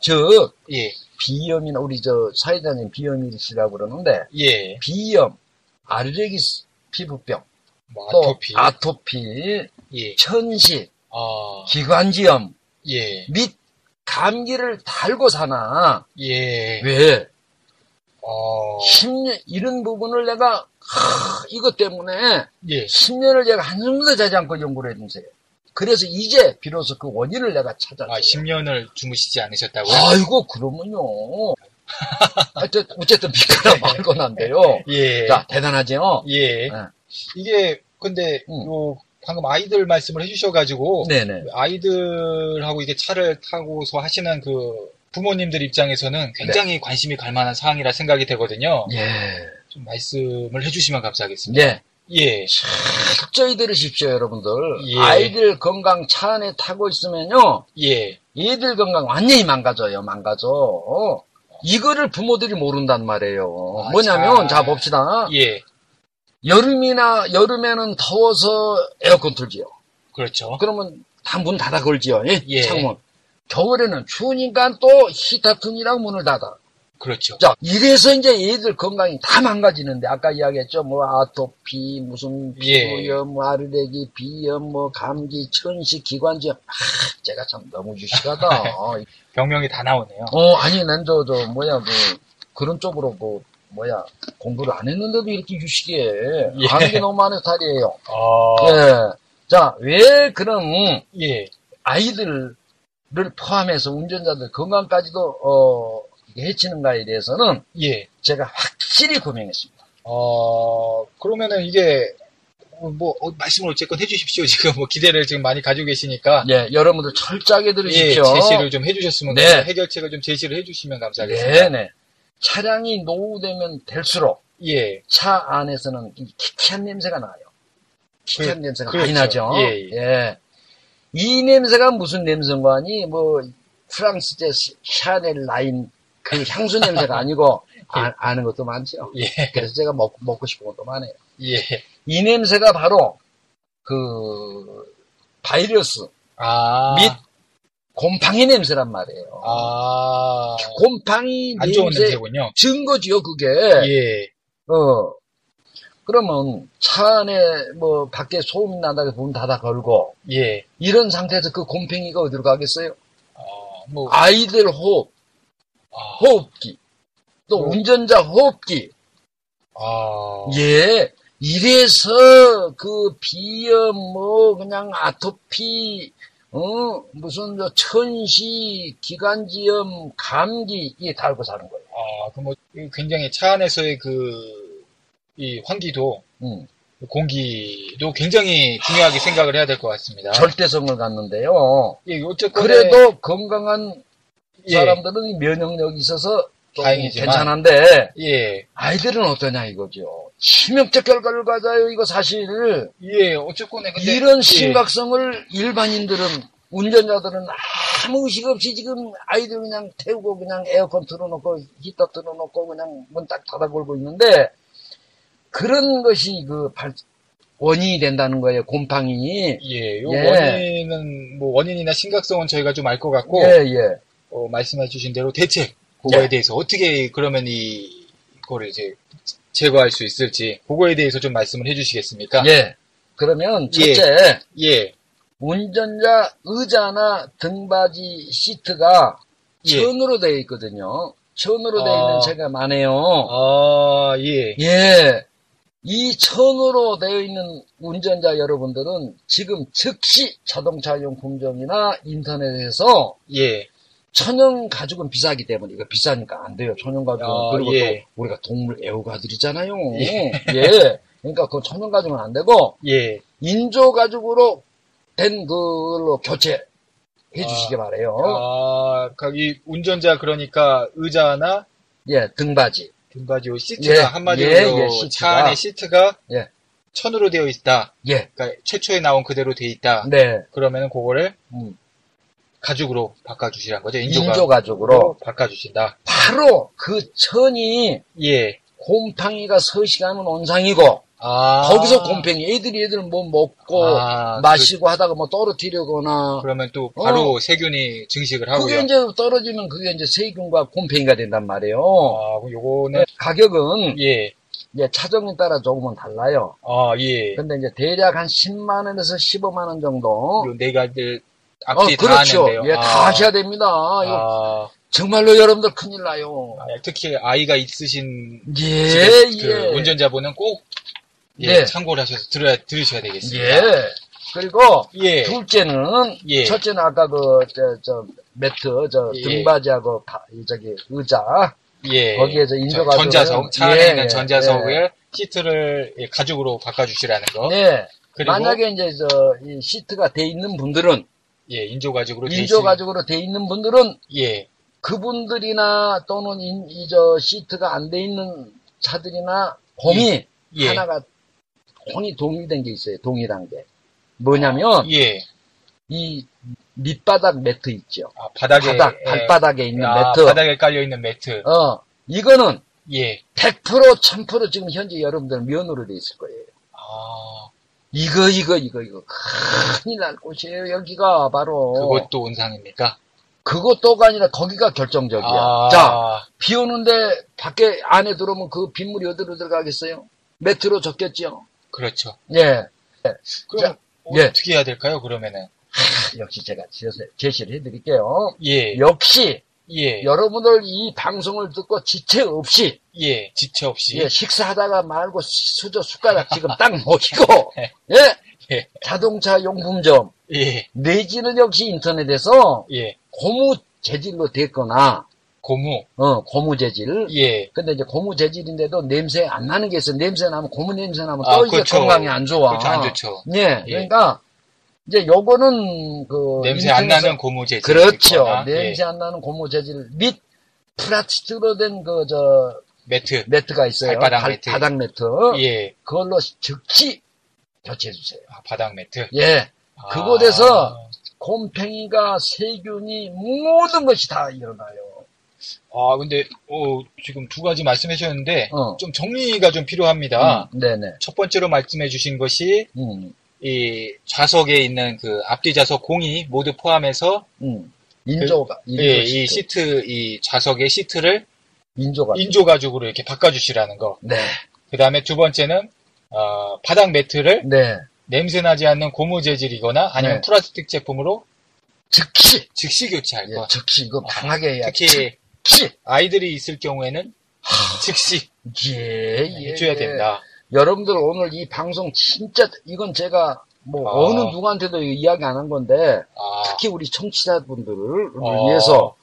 즉, 0.00 0.56
예, 0.72 0.92
비염이나 1.18 1.78
우리 1.78 2.00
저 2.00 2.10
사회자님 2.34 2.90
비염이시라고 2.90 3.76
그러는데, 3.76 4.24
예. 4.36 4.78
비염, 4.80 5.36
알레르기스 5.84 6.64
피부병, 6.90 7.44
뭐, 7.94 8.08
또 8.10 8.22
아토피. 8.22 8.54
아토피, 8.56 9.68
예. 9.94 10.16
천식, 10.16 10.90
아, 11.10 11.64
기관지염 11.68 12.54
예, 12.88 13.26
및 13.28 13.54
감기를 14.04 14.80
달고 14.84 15.28
사나 15.28 16.06
예. 16.18 16.80
왜 16.82 17.26
어, 18.22 18.78
10년 18.78 19.40
이런 19.46 19.82
부분을 19.82 20.26
내가 20.26 20.66
하, 20.90 21.44
이것 21.50 21.76
때문에 21.76 22.44
예. 22.68 22.86
10년을 22.86 23.46
제가 23.46 23.62
한숨도 23.62 24.16
자지 24.16 24.34
않고 24.36 24.60
연구를 24.60 24.92
해주세요. 24.92 25.24
그래서 25.72 26.04
이제 26.06 26.56
비로소 26.60 26.98
그 26.98 27.08
원인을 27.12 27.54
내가 27.54 27.74
찾았어요. 27.78 28.12
아, 28.12 28.18
10년을 28.20 28.88
주무시지 28.94 29.40
않으셨다고요? 29.40 29.94
아이고 29.94 30.46
그러면요. 30.48 31.54
하여튼 32.54 32.84
어쨌든 32.98 33.30
비가라 33.30 33.76
말고 33.80 34.14
난데요. 34.14 34.82
예. 34.88 35.26
자 35.28 35.46
대단하죠. 35.48 36.24
예. 36.28 36.68
네. 36.68 36.72
이게, 37.36 37.80
근데, 37.98 38.42
음. 38.48 38.66
요, 38.66 38.96
방금 39.24 39.44
아이들 39.46 39.84
말씀을 39.86 40.22
해주셔가지고, 40.22 41.06
네네. 41.08 41.44
아이들하고 41.52 42.82
이게 42.82 42.94
차를 42.94 43.40
타고서 43.50 43.98
하시는 43.98 44.40
그 44.40 44.90
부모님들 45.12 45.60
입장에서는 45.62 46.32
굉장히 46.36 46.80
관심이 46.80 47.16
갈 47.16 47.32
만한 47.32 47.54
사항이라 47.54 47.92
생각이 47.92 48.26
되거든요. 48.26 48.86
예. 48.92 49.59
좀 49.70 49.84
말씀을 49.84 50.64
해주시면 50.66 51.00
감사하겠습니다. 51.02 51.64
예. 51.64 51.82
예. 52.12 52.44
철저히 53.16 53.56
들으십시오, 53.56 54.10
여러분들. 54.10 54.50
예. 54.88 54.98
아이들 54.98 55.58
건강 55.60 56.06
차 56.08 56.32
안에 56.32 56.54
타고 56.58 56.88
있으면요, 56.88 57.64
예. 57.82 58.18
얘들 58.36 58.74
건강 58.76 59.06
완전히 59.06 59.44
망가져요, 59.44 60.02
망가져. 60.02 60.48
어. 60.48 61.22
이거를 61.62 62.10
부모들이 62.10 62.54
모른단 62.54 63.06
말이에요. 63.06 63.84
아, 63.86 63.90
뭐냐면, 63.92 64.48
자. 64.48 64.56
자, 64.56 64.64
봅시다. 64.64 65.28
예. 65.34 65.62
여름이나, 66.44 67.32
여름에는 67.32 67.94
더워서 67.96 68.76
에어컨 69.02 69.34
틀지요. 69.34 69.64
그렇죠. 70.14 70.56
그러면 70.58 71.04
다 71.22 71.38
문 71.38 71.56
닫아 71.56 71.82
걸지요, 71.82 72.24
예? 72.26 72.42
예. 72.48 72.62
창문. 72.62 72.96
겨울에는 73.48 74.04
추우니까 74.08 74.78
또 74.80 74.88
히타튼이랑 75.10 76.02
문을 76.02 76.24
닫아. 76.24 76.40
그렇죠. 77.00 77.38
자, 77.38 77.54
이래서 77.62 78.12
이제 78.12 78.46
얘들 78.46 78.76
건강이 78.76 79.18
다 79.22 79.40
망가지는데, 79.40 80.06
아까 80.06 80.30
이야기했죠. 80.30 80.82
뭐, 80.82 81.02
아토피, 81.02 82.02
무슨 82.02 82.54
예. 82.62 82.88
피부염, 82.90 83.28
뭐, 83.28 83.46
아르레기, 83.46 84.10
비염, 84.14 84.70
뭐, 84.70 84.92
감기, 84.92 85.48
천식, 85.50 86.04
기관지염. 86.04 86.54
아, 86.54 86.72
제가 87.22 87.46
참 87.46 87.62
너무 87.72 87.96
유식하다. 87.96 88.48
병명이 89.32 89.70
다 89.70 89.82
나오네요. 89.82 90.26
어, 90.30 90.54
아니, 90.56 90.84
난 90.84 91.02
저, 91.06 91.24
저, 91.24 91.46
뭐야, 91.46 91.78
뭐, 91.78 91.86
그런 92.52 92.78
쪽으로 92.78 93.16
뭐, 93.18 93.40
뭐야, 93.70 94.04
공부를 94.36 94.74
안 94.74 94.86
했는데도 94.86 95.26
이렇게 95.30 95.54
유식해. 95.54 96.04
예. 96.04 96.68
아는 96.68 96.90
게 96.90 97.00
너무 97.00 97.16
많은 97.16 97.38
스타일이에요. 97.38 97.94
어, 98.10 98.56
예. 98.68 99.16
자, 99.48 99.74
왜 99.78 100.32
그럼 100.32 100.70
예. 101.18 101.48
아이들을 101.82 102.54
포함해서 103.38 103.90
운전자들 103.90 104.52
건강까지도, 104.52 105.38
어, 105.42 106.09
해치는가에 106.38 107.04
대해서는 107.04 107.62
예. 107.82 108.06
제가 108.22 108.44
확실히 108.54 109.18
고민했습니다. 109.18 109.84
어, 110.04 111.04
그러면은 111.18 111.64
이게, 111.64 112.12
뭐, 112.80 113.14
어, 113.20 113.30
말씀을 113.32 113.70
어쨌건 113.70 114.00
해주십시오. 114.00 114.44
지금 114.46 114.72
뭐 114.76 114.86
기대를 114.86 115.26
지금 115.26 115.42
많이 115.42 115.60
가지고 115.62 115.86
계시니까. 115.86 116.44
예, 116.50 116.68
여러분들 116.72 117.12
철저하게 117.14 117.68
예, 117.68 117.74
들으십시오. 117.74 118.22
제시를 118.34 118.70
좀 118.70 118.84
해주셨으면, 118.86 119.34
네. 119.34 119.62
해결책을 119.64 120.10
좀 120.10 120.20
제시를 120.20 120.56
해주시면 120.58 120.98
감사하겠습니다. 121.00 121.68
네 121.68 121.68
네. 121.68 121.90
차량이 122.40 123.02
노후되면 123.02 123.80
될수록 123.86 124.42
예, 124.66 125.02
차 125.08 125.44
안에서는 125.48 126.12
이 126.16 126.32
키키한 126.38 126.84
냄새가 126.84 127.18
나요. 127.18 127.32
키키한 128.24 128.56
그- 128.60 128.66
냄새가 128.66 128.90
그렇죠. 128.90 129.04
많이 129.06 129.12
나죠. 129.18 129.50
예, 129.56 129.90
예. 129.96 130.38
이 131.12 131.42
냄새가 131.42 131.90
무슨 131.92 132.24
냄새인가 132.24 132.76
하니, 132.76 133.04
뭐, 133.06 133.42
프랑스제 133.88 134.50
샤넬 134.84 135.44
라인 135.46 135.90
그 136.22 136.44
향수 136.48 136.78
냄새가 136.78 137.18
아니고, 137.18 137.62
아, 137.88 138.12
아는 138.18 138.44
것도 138.44 138.64
많죠. 138.64 139.12
예, 139.16 139.50
그래서 139.52 139.74
제가 139.74 139.92
먹, 139.92 140.16
먹고 140.20 140.46
싶은 140.46 140.66
것도 140.66 140.84
많아요. 140.84 141.12
예. 141.42 141.56
이 142.06 142.22
냄새가 142.22 142.72
바로, 142.72 143.18
그, 143.82 144.84
바이러스 145.42 146.06
아, 146.36 146.94
및 146.96 147.10
곰팡이 147.94 148.46
냄새란 148.46 148.90
말이에요. 148.90 149.42
아, 149.44 150.56
곰팡이 150.76 151.56
안 151.58 151.72
좋은 151.72 151.86
냄새 151.86 152.00
냄새군요. 152.02 152.50
증거지요, 152.54 153.22
그게. 153.22 153.46
예, 153.46 154.28
어. 154.72 155.14
그러면 156.04 156.68
차 156.80 157.20
안에 157.20 157.38
뭐 157.76 158.08
밖에 158.08 158.40
소음이 158.40 158.78
난다고 158.78 159.12
문 159.12 159.32
닫아 159.32 159.60
걸고 159.60 160.16
예. 160.32 160.64
이런 160.80 161.08
상태에서 161.08 161.52
그 161.52 161.64
곰팡이가 161.64 162.20
어디로 162.20 162.42
가겠어요? 162.42 162.96
어, 163.34 163.84
뭐, 163.90 164.08
아이들 164.10 164.68
호흡, 164.72 165.08
아, 165.08 165.19
호흡기, 165.92 166.78
또 167.48 167.58
어. 167.58 167.68
운전자 167.68 168.20
호흡기. 168.20 168.90
아, 169.74 170.46
예. 170.58 171.12
이래서 171.42 172.70
그 172.76 173.14
비염 173.20 173.96
뭐 173.96 174.54
그냥 174.56 174.90
아토피 174.92 176.12
어 176.52 176.60
무슨 177.12 177.56
저 177.56 177.70
천시 177.74 178.94
기관지염 179.00 180.12
감기 180.16 180.94
이게 180.98 181.14
달고 181.14 181.42
사는 181.42 181.66
거예요. 181.66 181.84
아, 181.96 182.30
그 182.34 182.40
뭐, 182.40 182.54
굉장히 182.92 183.30
차 183.30 183.52
안에서의 183.52 183.98
그, 183.98 184.84
이 185.36 185.62
환기도 185.64 186.22
음. 186.42 186.66
공기도 187.08 188.12
굉장히 188.12 188.78
중요하게 188.86 189.18
생각을 189.20 189.56
해야 189.56 189.64
될 189.64 189.78
것 189.78 189.88
같습니다. 189.88 190.32
절대성을 190.32 190.94
갖는데요. 190.96 191.96
예, 192.08 192.20
어쨌건 192.22 192.62
그래도 192.64 193.16
건강한 193.20 194.02
예, 194.68 194.72
사람들은 194.74 195.38
면역력이 195.38 195.98
있어서 195.98 196.48
좀 196.72 196.84
다행이지만. 196.84 197.26
괜찮은데 197.26 198.12
예, 198.20 198.66
아이들은 198.74 199.24
어떠냐 199.26 199.66
이거죠. 199.66 200.30
치명적 200.38 201.04
결과를 201.04 201.44
가져요 201.44 201.90
이거 201.90 202.04
사실. 202.04 202.46
예, 203.02 203.34
어쨌건 203.34 203.82
근데 203.82 204.12
이런 204.16 204.38
예, 204.38 204.42
심각성을 204.42 205.46
일반인들은 205.52 206.18
운전자들은 206.70 207.46
아무 208.06 208.24
의식 208.26 208.46
없이 208.46 208.74
지금 208.74 208.94
아이들 209.26 209.60
그냥 209.60 209.90
태우고 209.98 210.38
그냥 210.38 210.62
에어컨 210.68 211.04
틀어놓고 211.06 211.58
히터 211.80 212.06
틀어놓고 212.14 212.66
그냥 212.68 213.04
문 213.10 213.26
딱 213.26 213.42
닫아 213.50 213.68
걸고 213.68 213.96
있는데 213.96 214.48
그런 215.50 216.02
것이 216.02 216.44
그 216.46 216.70
발- 216.72 216.92
원인이 217.58 217.98
된다는 217.98 218.40
거예요 218.40 218.64
곰팡이 218.64 219.58
예, 219.64 220.02
요 220.02 220.10
예. 220.14 220.30
원인은 220.30 221.38
뭐 221.38 221.52
원인이나 221.54 221.92
심각성은 221.92 222.46
저희가 222.46 222.72
좀 222.72 222.86
알 222.86 222.98
것 222.98 223.10
같고 223.10 223.42
예 223.42 223.64
예. 223.66 223.96
어, 224.30 224.48
말씀해주신 224.48 225.12
대로 225.12 225.32
대책 225.32 225.74
그거에 226.02 226.24
예. 226.24 226.28
대해서 226.28 226.54
어떻게 226.54 227.10
그러면 227.10 227.46
이 227.46 228.06
이거를 228.38 228.68
이제 228.68 228.94
제거할 229.52 229.90
수 229.90 230.04
있을지 230.04 230.60
그거에 230.66 230.94
대해서 230.94 231.20
좀 231.20 231.32
말씀을 231.32 231.66
해주시겠습니까? 231.68 232.44
예. 232.46 232.76
그러면 233.16 233.68
예. 233.78 233.94
첫째 233.94 234.40
예, 234.62 234.92
운전자 235.38 236.32
의자나 236.44 237.28
등받이 237.38 238.30
시트가 238.32 239.18
예. 239.66 239.70
천으로 239.70 240.18
되어 240.18 240.36
있거든요. 240.38 241.12
천으로 241.34 241.84
되어 241.84 241.92
아. 241.94 242.08
있는 242.08 242.20
차가 242.20 242.48
많아요. 242.48 242.92
아, 243.30 244.14
예, 244.18 244.56
예. 244.58 245.24
이 245.82 246.16
천으로 246.16 246.98
되어 246.98 247.20
있는 247.20 247.62
운전자 247.78 248.36
여러분들은 248.36 249.16
지금 249.26 249.64
즉시 249.72 250.36
자동차 250.44 251.00
용품점이나 251.00 251.98
인터넷에서 252.04 253.16
예, 253.34 253.66
천연 254.12 254.68
가죽은 254.68 255.08
비싸기 255.10 255.46
때문에 255.46 255.74
이거 255.74 255.84
비싸니까 255.88 256.44
안 256.44 256.56
돼요. 256.56 256.74
천연 256.82 257.04
가죽은 257.04 257.26
아, 257.30 257.50
그리고 257.52 257.74
예. 257.76 258.00
또 258.00 258.22
우리가 258.22 258.38
동물 258.42 258.76
애호가들이잖아요. 258.84 259.74
예. 260.00 260.32
예. 260.54 260.98
그러니까 261.22 261.46
그 261.48 261.60
천연 261.64 261.90
가죽은 261.90 262.18
안 262.18 262.32
되고 262.32 262.76
예. 262.88 263.20
인조 263.40 263.92
가죽으로 263.92 264.62
된 265.16 265.46
걸로 265.46 266.18
교체 266.24 266.64
해 267.36 267.46
주시기 267.46 267.76
바래요. 267.76 268.16
아, 268.24 269.10
거기 269.16 269.60
운전자 269.64 270.18
그러니까 270.18 270.88
의자나 270.96 271.66
예, 272.08 272.28
등받이. 272.36 272.90
등받이 273.12 273.48
요 273.48 273.58
시트가 273.58 273.94
예, 273.94 274.00
한마디로 274.00 274.50
예, 274.50 274.54
예, 274.56 274.88
차 274.88 275.08
시트가. 275.08 275.36
안에 275.36 275.54
시트가 275.54 276.16
예. 276.32 276.48
천으로 276.92 277.30
되어 277.30 277.46
있다. 277.46 277.94
예. 278.08 278.28
그러니까 278.34 278.60
최초에 278.64 279.00
나온 279.00 279.22
그대로 279.22 279.54
되어 279.54 279.68
있다. 279.68 280.06
네. 280.08 280.40
그러면은 280.50 280.88
그거를 280.88 281.34
음. 281.54 281.76
가죽으로 282.60 283.14
바꿔주시란 283.24 283.82
거죠. 283.82 283.98
인조, 283.98 284.22
인조 284.24 284.46
가죽으로 284.46 285.16
바꿔주신다. 285.22 285.98
바로 286.04 286.70
그 286.76 287.00
천이 287.14 288.00
예. 288.22 288.58
곰팡이가 288.78 289.58
서식하는 289.58 290.26
온상이고 290.26 291.02
아. 291.22 291.68
거기서 291.70 292.02
곰팡이 292.02 292.50
애들이 292.50 292.82
애들 292.84 293.02
뭐 293.02 293.28
먹고 293.28 293.84
아, 293.84 294.40
마시고 294.40 294.88
하다가 294.88 295.14
뭐 295.14 295.28
떨어뜨리거나 295.28 296.40
그, 296.40 296.46
러면 296.46 296.70
또 296.72 296.90
바로 296.96 297.38
세균이 297.38 298.08
증식을 298.08 298.48
하고요. 298.48 298.64
어. 298.64 298.66
그게 298.66 298.80
이제 298.82 298.94
떨어지면 299.16 299.68
그게 299.68 299.90
이제 299.90 300.04
세균과 300.06 300.68
곰팡이가 300.70 301.16
된단 301.16 301.46
말이에요. 301.46 301.76
아, 301.78 302.50
요거는 302.50 303.04
가격은 303.18 304.00
예. 304.00 304.32
이제 304.72 304.88
차종에 304.92 305.34
따라 305.36 305.60
조금은 305.60 305.94
달라요. 305.96 306.54
아, 306.62 306.94
예. 306.98 307.34
근데 307.34 307.56
이제 307.58 307.68
대략 307.76 308.16
한 308.16 308.26
10만 308.26 308.86
원에서 308.86 309.16
15만 309.16 309.66
원 309.66 309.80
정도. 309.80 310.44
요 310.46 310.54
네 310.56 310.72
가지 310.72 311.20
어, 311.22 311.29
앞뒤 311.66 311.96
다 311.96 312.06
그렇죠. 312.06 312.42
하는데요. 312.46 312.62
예, 312.70 312.72
아, 312.76 312.80
다 312.80 313.06
하셔야 313.06 313.30
됩니다. 313.30 313.66
아, 313.68 314.68
정말로 314.90 315.36
여러분들 315.36 315.74
큰일 315.74 316.02
나요. 316.02 316.56
아, 316.58 316.64
특히 316.82 317.14
아이가 317.22 317.56
있으신 317.56 318.40
예, 318.58 318.88
집에 318.88 319.46
그 319.46 319.50
예. 319.50 319.76
운전자분은 319.76 320.34
꼭 320.34 320.62
예, 321.42 321.48
예. 321.60 321.64
참고를 321.64 322.02
하셔서 322.02 322.24
들어야 322.30 322.56
들으셔야 322.66 323.00
되겠습니다. 323.02 323.44
예. 323.44 323.82
그리고 324.34 324.84
예. 324.96 325.22
둘째는 325.24 326.18
예. 326.28 326.44
첫째는 326.44 326.78
아까 326.78 327.06
그저 327.06 327.76
저 327.82 328.04
매트 328.34 328.88
저 328.92 329.10
예. 329.14 329.22
등받이하고 329.22 330.04
바- 330.04 330.22
이 330.32 330.44
저기 330.46 330.74
의자 330.88 331.22
예. 331.90 332.16
거기에 332.16 332.46
저 332.46 332.56
인조 332.56 332.76
저- 332.76 332.84
가죽을- 332.84 332.96
전자석 332.96 333.52
차 333.52 333.66
안에 333.66 333.80
예, 333.84 333.88
있는 333.90 334.04
예, 334.04 334.08
전자석을 334.08 334.90
시트를 335.12 335.94
예, 335.98 336.06
가죽으로 336.08 336.58
바꿔주시라는 336.58 337.26
거. 337.34 337.48
네. 337.48 337.86
그리고 338.12 338.32
만약에 338.32 338.68
이제 338.70 338.90
저이 338.92 339.60
시트가 339.62 340.08
돼 340.12 340.26
있는 340.26 340.56
분들은 340.56 341.06
예, 341.50 341.64
인조 341.66 341.92
가죽으로 341.92 342.28
돼 342.28 342.36
인조 342.36 342.62
가죽으로 342.62 343.04
돼 343.06 343.18
있는 343.18 343.48
분들은 343.48 343.98
예. 344.16 344.48
그분들이나 344.80 346.04
또는 346.06 346.40
이저 346.70 347.18
시트가 347.18 347.74
안 347.74 347.90
돼 347.90 348.02
있는 348.02 348.52
차들이나 348.80 349.56
공이 349.76 350.26
예. 350.56 350.68
하나가 350.68 351.02
공이 351.92 352.16
동일된 352.16 352.62
게 352.62 352.70
있어요. 352.72 352.96
동일한 352.98 353.48
게 353.48 353.64
뭐냐면 354.16 354.90
예. 354.92 355.20
이 355.88 356.24
밑바닥 356.74 357.40
매트 357.42 357.70
있죠. 357.70 358.10
아, 358.16 358.28
바닥에 358.34 358.76
바닥 358.76 358.96
예. 359.00 359.04
발바닥에 359.04 359.66
있는 359.66 359.84
아, 359.84 359.94
매트. 360.12 360.24
바닥에 360.24 360.56
깔려 360.56 360.82
있는 360.82 361.00
매트. 361.00 361.42
어 361.46 361.80
이거는 362.06 362.60
예. 362.92 363.20
100% 363.34 364.00
1000% 364.00 364.50
지금 364.52 364.70
현재 364.70 365.00
여러분들 365.00 365.42
면으로 365.42 365.86
돼 365.86 365.94
있을 365.94 366.16
거예요. 366.16 366.38
아, 366.72 367.49
이거 367.92 368.28
이거 368.28 368.56
이거 368.56 368.82
이거 368.82 369.02
큰일 369.82 369.98
날 369.98 370.16
곳이에요. 370.16 370.70
여기가 370.70 371.28
바로 371.30 371.72
그것도 371.72 372.22
온상입니까? 372.22 372.96
그것도가 373.42 374.06
아니라 374.08 374.28
거기가 374.28 374.72
결정적이야. 374.72 375.28
아, 375.28 375.68
자, 375.72 376.26
비 376.38 376.54
오는데 376.54 376.92
밖에 377.36 377.80
안에 377.84 378.16
들어오면 378.16 378.50
그 378.50 378.70
빗물이 378.70 379.06
어디로 379.06 379.36
들어가겠어요? 379.36 380.04
매트로 380.38 380.80
젖겠죠? 380.80 381.44
그렇죠. 381.70 382.16
예. 382.34 382.66
그럼 383.48 383.64
자, 383.64 383.76
예. 384.14 384.26
어떻게 384.26 384.52
해야 384.54 384.62
될까요? 384.62 385.00
그러면은 385.00 385.46
역시 386.18 386.44
제가 386.44 386.64
제시- 386.70 387.08
제시를 387.16 387.56
해드릴게요. 387.56 388.36
예. 388.44 388.78
역시 388.78 389.42
예. 389.72 390.02
여러분들 390.02 390.62
이 390.64 390.92
방송을 390.96 391.50
듣고 391.54 391.82
지체 391.84 392.22
없이 392.22 392.80
예. 393.00 393.30
지체 393.34 393.66
없이 393.66 393.98
예, 393.98 394.08
식사하다가 394.08 394.82
말고 394.82 395.20
수저 395.22 395.82
숟가락 395.82 396.30
지금 396.30 396.50
딱 396.58 396.72
먹이고 396.72 397.52
예? 397.58 398.52
예. 398.52 398.66
자동차 398.82 399.42
용품점 399.42 400.10
예. 400.34 400.66
내지는 400.72 401.38
역시 401.38 401.66
인터넷에서 401.66 402.66
예. 402.72 402.96
고무 403.10 403.54
재질로 403.80 404.30
됐거나 404.32 405.06
고무. 405.40 405.84
어 405.96 406.22
고무 406.24 406.56
재질 406.56 407.06
예. 407.14 407.48
근데 407.48 407.72
이제 407.72 407.84
고무 407.84 408.14
재질인데도 408.16 408.82
냄새 408.82 409.24
안 409.26 409.46
나는 409.46 409.68
게 409.68 409.78
있어. 409.78 409.92
냄새 409.92 410.28
나면 410.28 410.50
고무 410.50 410.74
냄새 410.74 411.04
나면 411.04 411.24
또 411.24 411.30
아, 411.30 411.38
이게 411.46 411.56
그렇죠. 411.56 411.78
건강에 411.78 412.08
안 412.08 412.26
좋아. 412.26 412.50
그렇죠. 412.50 412.68
안 412.68 412.82
좋죠. 412.82 413.22
예, 413.34 413.64
예. 413.66 413.72
그러니까 413.72 414.20
이제 414.90 415.06
요거는 415.06 416.08
그 416.08 416.40
냄새 416.42 416.68
안 416.70 416.88
나는 416.88 417.16
고무 417.16 417.46
재질. 417.46 417.62
그렇죠. 417.62 418.16
있거나, 418.16 418.44
냄새 418.44 418.82
예. 418.82 418.86
안 418.86 418.98
나는 418.98 419.20
고무 419.20 419.48
재질 419.48 419.88
및 419.92 420.20
플라스틱으로 420.76 421.56
된 421.56 421.84
그 421.84 422.04
저 422.08 422.60
매트. 422.86 423.24
매트가 423.28 423.66
있어요. 423.68 423.92
발바닥 423.92 424.20
발- 424.22 424.30
매트. 424.32 424.50
바닥 424.50 424.76
매트. 424.76 425.04
예. 425.38 425.74
그걸로 425.84 426.18
즉시 426.40 427.00
교체해 427.64 427.92
주세요. 427.92 428.20
아, 428.30 428.40
바닥 428.44 428.74
매트. 428.74 429.08
예. 429.14 429.48
아. 429.76 429.88
그곳에서 429.90 430.76
곰팡이가 431.18 432.16
세균이 432.18 433.10
모든 433.10 433.86
것이 433.86 434.08
다 434.08 434.28
일어나요. 434.30 434.74
아, 435.72 435.96
근데 435.98 436.24
어, 436.48 436.80
지금 437.04 437.28
두 437.28 437.42
가지 437.42 437.62
말씀해 437.62 437.94
주셨는데 437.96 438.48
어. 438.52 438.76
좀 438.78 438.90
정리가 438.92 439.52
좀 439.52 439.64
필요합니다. 439.66 440.48
음, 440.52 440.58
네네. 440.58 440.94
첫 441.00 441.14
번째로 441.14 441.48
말씀해 441.48 441.88
주신 441.88 442.18
것이 442.18 442.66
음, 442.76 443.14
이 443.42 443.94
좌석에 444.04 444.56
있는 444.56 444.96
그 444.98 445.20
앞뒤 445.26 445.54
좌석 445.54 445.82
공이 445.82 446.26
모두 446.28 446.52
포함해서 446.56 447.24
음. 447.42 447.72
인조가 448.04 448.60
인조 448.66 448.82
예, 448.82 449.04
시트. 449.04 449.16
이 449.16 449.26
시트 449.26 449.84
이 449.86 450.20
좌석의 450.22 450.68
시트를 450.68 451.26
인조가 451.76 452.14
인조 452.16 452.44
가죽으로 452.44 452.86
이렇게 452.86 453.04
바꿔 453.04 453.30
주시라는 453.30 453.78
거. 453.78 453.98
네. 454.02 454.16
그 454.70 454.76
다음에 454.76 455.02
두 455.02 455.16
번째는 455.16 455.70
어, 456.10 456.60
바닥 456.62 456.90
매트를 456.90 457.42
네. 457.46 457.76
냄새 458.06 458.42
나지 458.42 458.66
않는 458.66 458.90
고무 458.90 459.22
재질이거나 459.22 459.90
아니면 459.92 460.16
네. 460.16 460.20
플라스틱 460.26 460.68
제품으로 460.68 461.24
즉시 461.90 462.48
즉시 462.54 462.90
교체할 462.90 463.26
예, 463.30 463.34
것. 463.34 463.48
즉시 463.48 463.84
이거 463.84 464.02
강하게 464.02 464.54
해야 464.54 464.66
특히 464.66 464.86
즉시 465.42 465.70
아이들이 465.84 466.34
있을 466.34 466.58
경우에는 466.58 467.12
즉시 467.82 468.28
예, 468.68 469.26
예, 469.26 469.50
해줘야 469.50 469.70
예. 469.70 469.76
된다. 469.76 470.20
여러분들 470.52 470.96
오늘 470.96 471.30
이 471.32 471.48
방송 471.48 471.90
진짜 471.94 472.48
이건 472.64 472.92
제가 472.94 473.42
뭐 473.62 473.88
아. 473.88 473.92
어느 474.06 474.20
누구한테도 474.30 474.82
이야기 474.82 475.24
안 475.24 475.36
한 475.36 475.48
건데 475.48 476.02
아, 476.16 476.42
특히 476.46 476.68
우리 476.68 476.86
청취자분들을 476.86 478.10
어. 478.20 478.48
위해서 478.48 478.94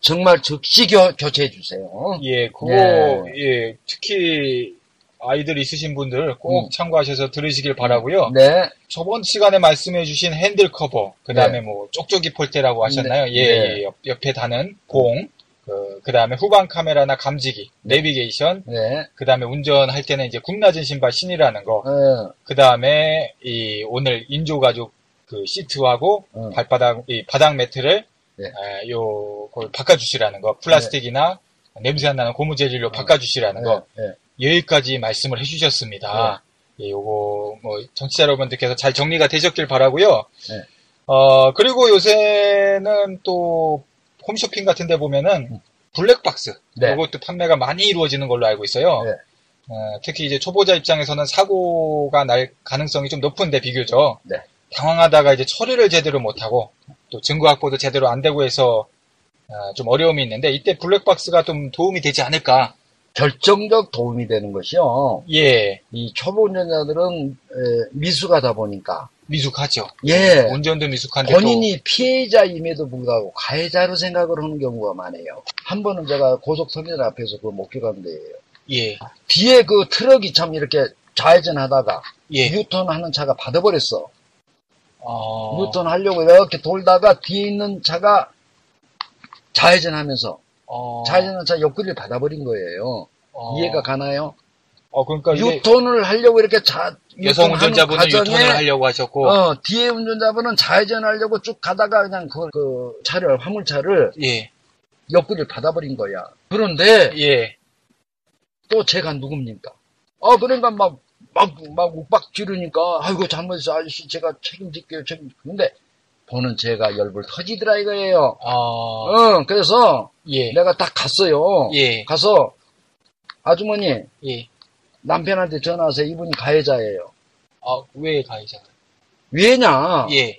정말 0.00 0.40
즉시 0.42 0.86
교, 0.86 1.10
교체해 1.16 1.50
주세요. 1.50 1.80
예, 2.22 2.48
그거, 2.48 2.70
예. 2.70 3.22
예, 3.36 3.76
특히, 3.86 4.74
아이들 5.18 5.58
있으신 5.58 5.94
분들 5.96 6.36
꼭 6.38 6.66
음. 6.66 6.70
참고하셔서 6.70 7.30
들으시길 7.30 7.74
바라고요. 7.74 8.30
네. 8.34 8.68
저번 8.88 9.22
시간에 9.24 9.58
말씀해주신 9.58 10.34
핸들 10.34 10.70
커버, 10.70 11.14
그 11.24 11.34
다음에 11.34 11.60
네. 11.60 11.60
뭐 11.62 11.88
쪽쪽이 11.90 12.34
폴대라고 12.34 12.84
하셨나요? 12.84 13.24
네. 13.24 13.32
예, 13.32 13.42
네. 13.42 13.78
예, 13.78 13.82
옆, 13.82 13.96
옆에 14.06 14.32
다는 14.32 14.76
봉, 14.86 15.28
그, 16.04 16.12
다음에 16.12 16.36
후방 16.38 16.68
카메라나 16.68 17.16
감지기, 17.16 17.70
내비게이션, 17.82 18.62
네. 18.66 19.06
그 19.14 19.24
다음에 19.24 19.46
운전할 19.46 20.02
때는 20.04 20.26
이제 20.26 20.38
굽 20.38 20.58
낮은 20.58 20.84
신발 20.84 21.10
신이라는 21.10 21.64
거, 21.64 21.78
어, 21.78 22.32
그 22.44 22.54
다음에 22.54 23.34
이 23.42 23.84
오늘 23.88 24.24
인조 24.28 24.60
가죽 24.60 24.92
그 25.26 25.42
시트하고 25.44 26.24
음. 26.36 26.50
발바닥 26.50 27.04
이 27.08 27.24
바닥 27.26 27.56
매트를 27.56 28.06
네. 28.36 28.46
에, 28.46 28.88
요 28.90 29.48
그걸 29.48 29.70
바꿔주시라는 29.72 30.40
거, 30.40 30.56
플라스틱이나 30.62 31.40
냄새 31.80 32.08
안 32.08 32.16
나는 32.16 32.32
고무 32.32 32.54
재질로 32.54 32.90
바꿔주시라는 32.92 33.62
거 33.64 33.84
네. 33.96 34.12
여기까지 34.40 34.98
말씀을 34.98 35.40
해주셨습니다. 35.40 36.42
예, 36.80 36.90
요거 36.90 37.58
뭐 37.62 37.78
정치자 37.94 38.24
여러분들께서 38.24 38.76
잘 38.76 38.92
정리가 38.92 39.28
되셨길 39.28 39.66
바라고요. 39.66 40.24
네. 40.48 40.62
어 41.06 41.52
그리고 41.52 41.88
요새는 41.88 43.20
또 43.22 43.84
홈쇼핑 44.28 44.64
같은 44.64 44.86
데 44.86 44.96
보면은 44.96 45.48
음. 45.50 45.60
블랙박스 45.94 46.58
네. 46.76 46.92
이것도 46.92 47.20
판매가 47.20 47.56
많이 47.56 47.84
이루어지는 47.84 48.28
걸로 48.28 48.46
알고 48.46 48.64
있어요. 48.64 49.02
네. 49.04 49.10
어, 49.68 49.98
특히 50.04 50.26
이제 50.26 50.38
초보자 50.38 50.74
입장에서는 50.74 51.24
사고가 51.26 52.24
날 52.24 52.52
가능성이 52.64 53.08
좀 53.08 53.20
높은데 53.20 53.60
비교적 53.60 54.20
네. 54.22 54.36
당황하다가 54.74 55.34
이제 55.34 55.44
처리를 55.46 55.88
제대로 55.88 56.20
못하고 56.20 56.70
또 57.10 57.20
증거 57.20 57.48
확보도 57.48 57.78
제대로 57.78 58.08
안 58.08 58.20
되고 58.20 58.44
해서 58.44 58.86
어, 59.48 59.72
좀 59.74 59.88
어려움이 59.88 60.22
있는데 60.24 60.50
이때 60.50 60.76
블랙박스가 60.76 61.44
좀 61.44 61.70
도움이 61.70 62.00
되지 62.00 62.22
않을까. 62.22 62.74
결정적 63.14 63.92
도움이 63.92 64.28
되는 64.28 64.52
것이요. 64.52 65.24
예, 65.32 65.80
이 65.90 66.12
초보 66.12 66.44
운전자들은 66.44 67.30
에, 67.30 67.88
미숙하다 67.92 68.52
보니까 68.52 69.08
미숙하죠. 69.26 69.88
예 70.04 70.40
운전도 70.52 70.88
미숙한데 70.88 71.32
본인이 71.32 71.80
피해자임에도 71.82 72.88
불구하고 72.88 73.32
가해자로 73.32 73.96
생각을 73.96 74.42
하는 74.42 74.58
경우가 74.58 74.94
많아요. 74.94 75.42
한 75.64 75.82
번은 75.82 76.06
제가 76.06 76.36
고속터미널 76.36 77.02
앞에서 77.02 77.38
그 77.40 77.48
목격한데요. 77.48 78.18
또, 78.68 78.74
예, 78.74 78.98
뒤에 79.28 79.62
그 79.62 79.86
트럭이 79.90 80.32
참 80.32 80.54
이렇게 80.54 80.86
좌회전하다가 81.14 82.02
예, 82.34 82.50
유턴하는 82.50 83.12
차가 83.12 83.34
받아버렸어. 83.34 84.08
어, 85.00 85.62
유턴하려고 85.62 86.22
이렇게 86.22 86.60
돌다가 86.60 87.20
뒤에 87.20 87.48
있는 87.48 87.82
차가 87.82 88.30
좌회전하면서 89.52 90.38
어, 90.66 91.04
좌회전하는 91.06 91.44
차 91.44 91.60
옆구리를 91.60 91.94
받아버린 91.94 92.44
거예요. 92.44 93.06
어, 93.32 93.58
이해가 93.58 93.82
가나요? 93.82 94.34
어, 94.96 95.04
그러니까 95.04 95.36
유턴을 95.36 96.02
하려고 96.04 96.40
이렇게 96.40 96.62
자 96.62 96.96
여성 97.22 97.52
운전자분은 97.52 98.06
유턴을 98.06 98.56
하려고 98.56 98.86
하셨고, 98.86 99.28
어, 99.28 99.60
뒤에 99.62 99.88
운전자분은 99.88 100.56
좌회전하려고 100.56 101.40
쭉 101.42 101.60
가다가 101.60 102.02
그냥 102.04 102.28
그, 102.28 102.48
그 102.52 102.92
차를 103.04 103.38
화물차를 103.38 104.12
예, 104.22 104.50
옆구리를 105.12 105.48
받아버린 105.48 105.96
거야. 105.96 106.24
그런데 106.48 107.12
예, 107.18 107.56
또 108.68 108.84
제가 108.84 109.12
누굽니까? 109.14 109.70
어 110.18 110.36
그러니까 110.38 110.70
막 110.70 110.98
막 111.34 111.50
막 111.74 111.96
욱박 111.96 112.32
지르니까 112.32 113.00
아이고 113.02 113.26
잘못했어 113.28 113.74
아저씨 113.74 114.08
제가 114.08 114.34
책임질게요 114.40 115.04
책임. 115.04 115.28
근데 115.42 115.70
보는 116.26 116.56
제가 116.56 116.96
열불 116.96 117.24
터지더라 117.28 117.76
이거예요. 117.78 118.38
어, 118.40 118.50
어 118.50 119.46
그래서 119.46 120.10
예, 120.28 120.52
내가 120.52 120.76
딱 120.76 120.92
갔어요. 120.94 121.70
예, 121.74 122.04
가서 122.04 122.54
아주머니 123.42 124.02
예, 124.24 124.48
남편한테 125.02 125.60
전화하세요. 125.60 126.06
이분이 126.06 126.32
가해자예요. 126.32 127.10
아, 127.62 127.82
왜 127.94 128.22
가해자? 128.22 128.58
왜냐? 129.30 130.06
예, 130.10 130.38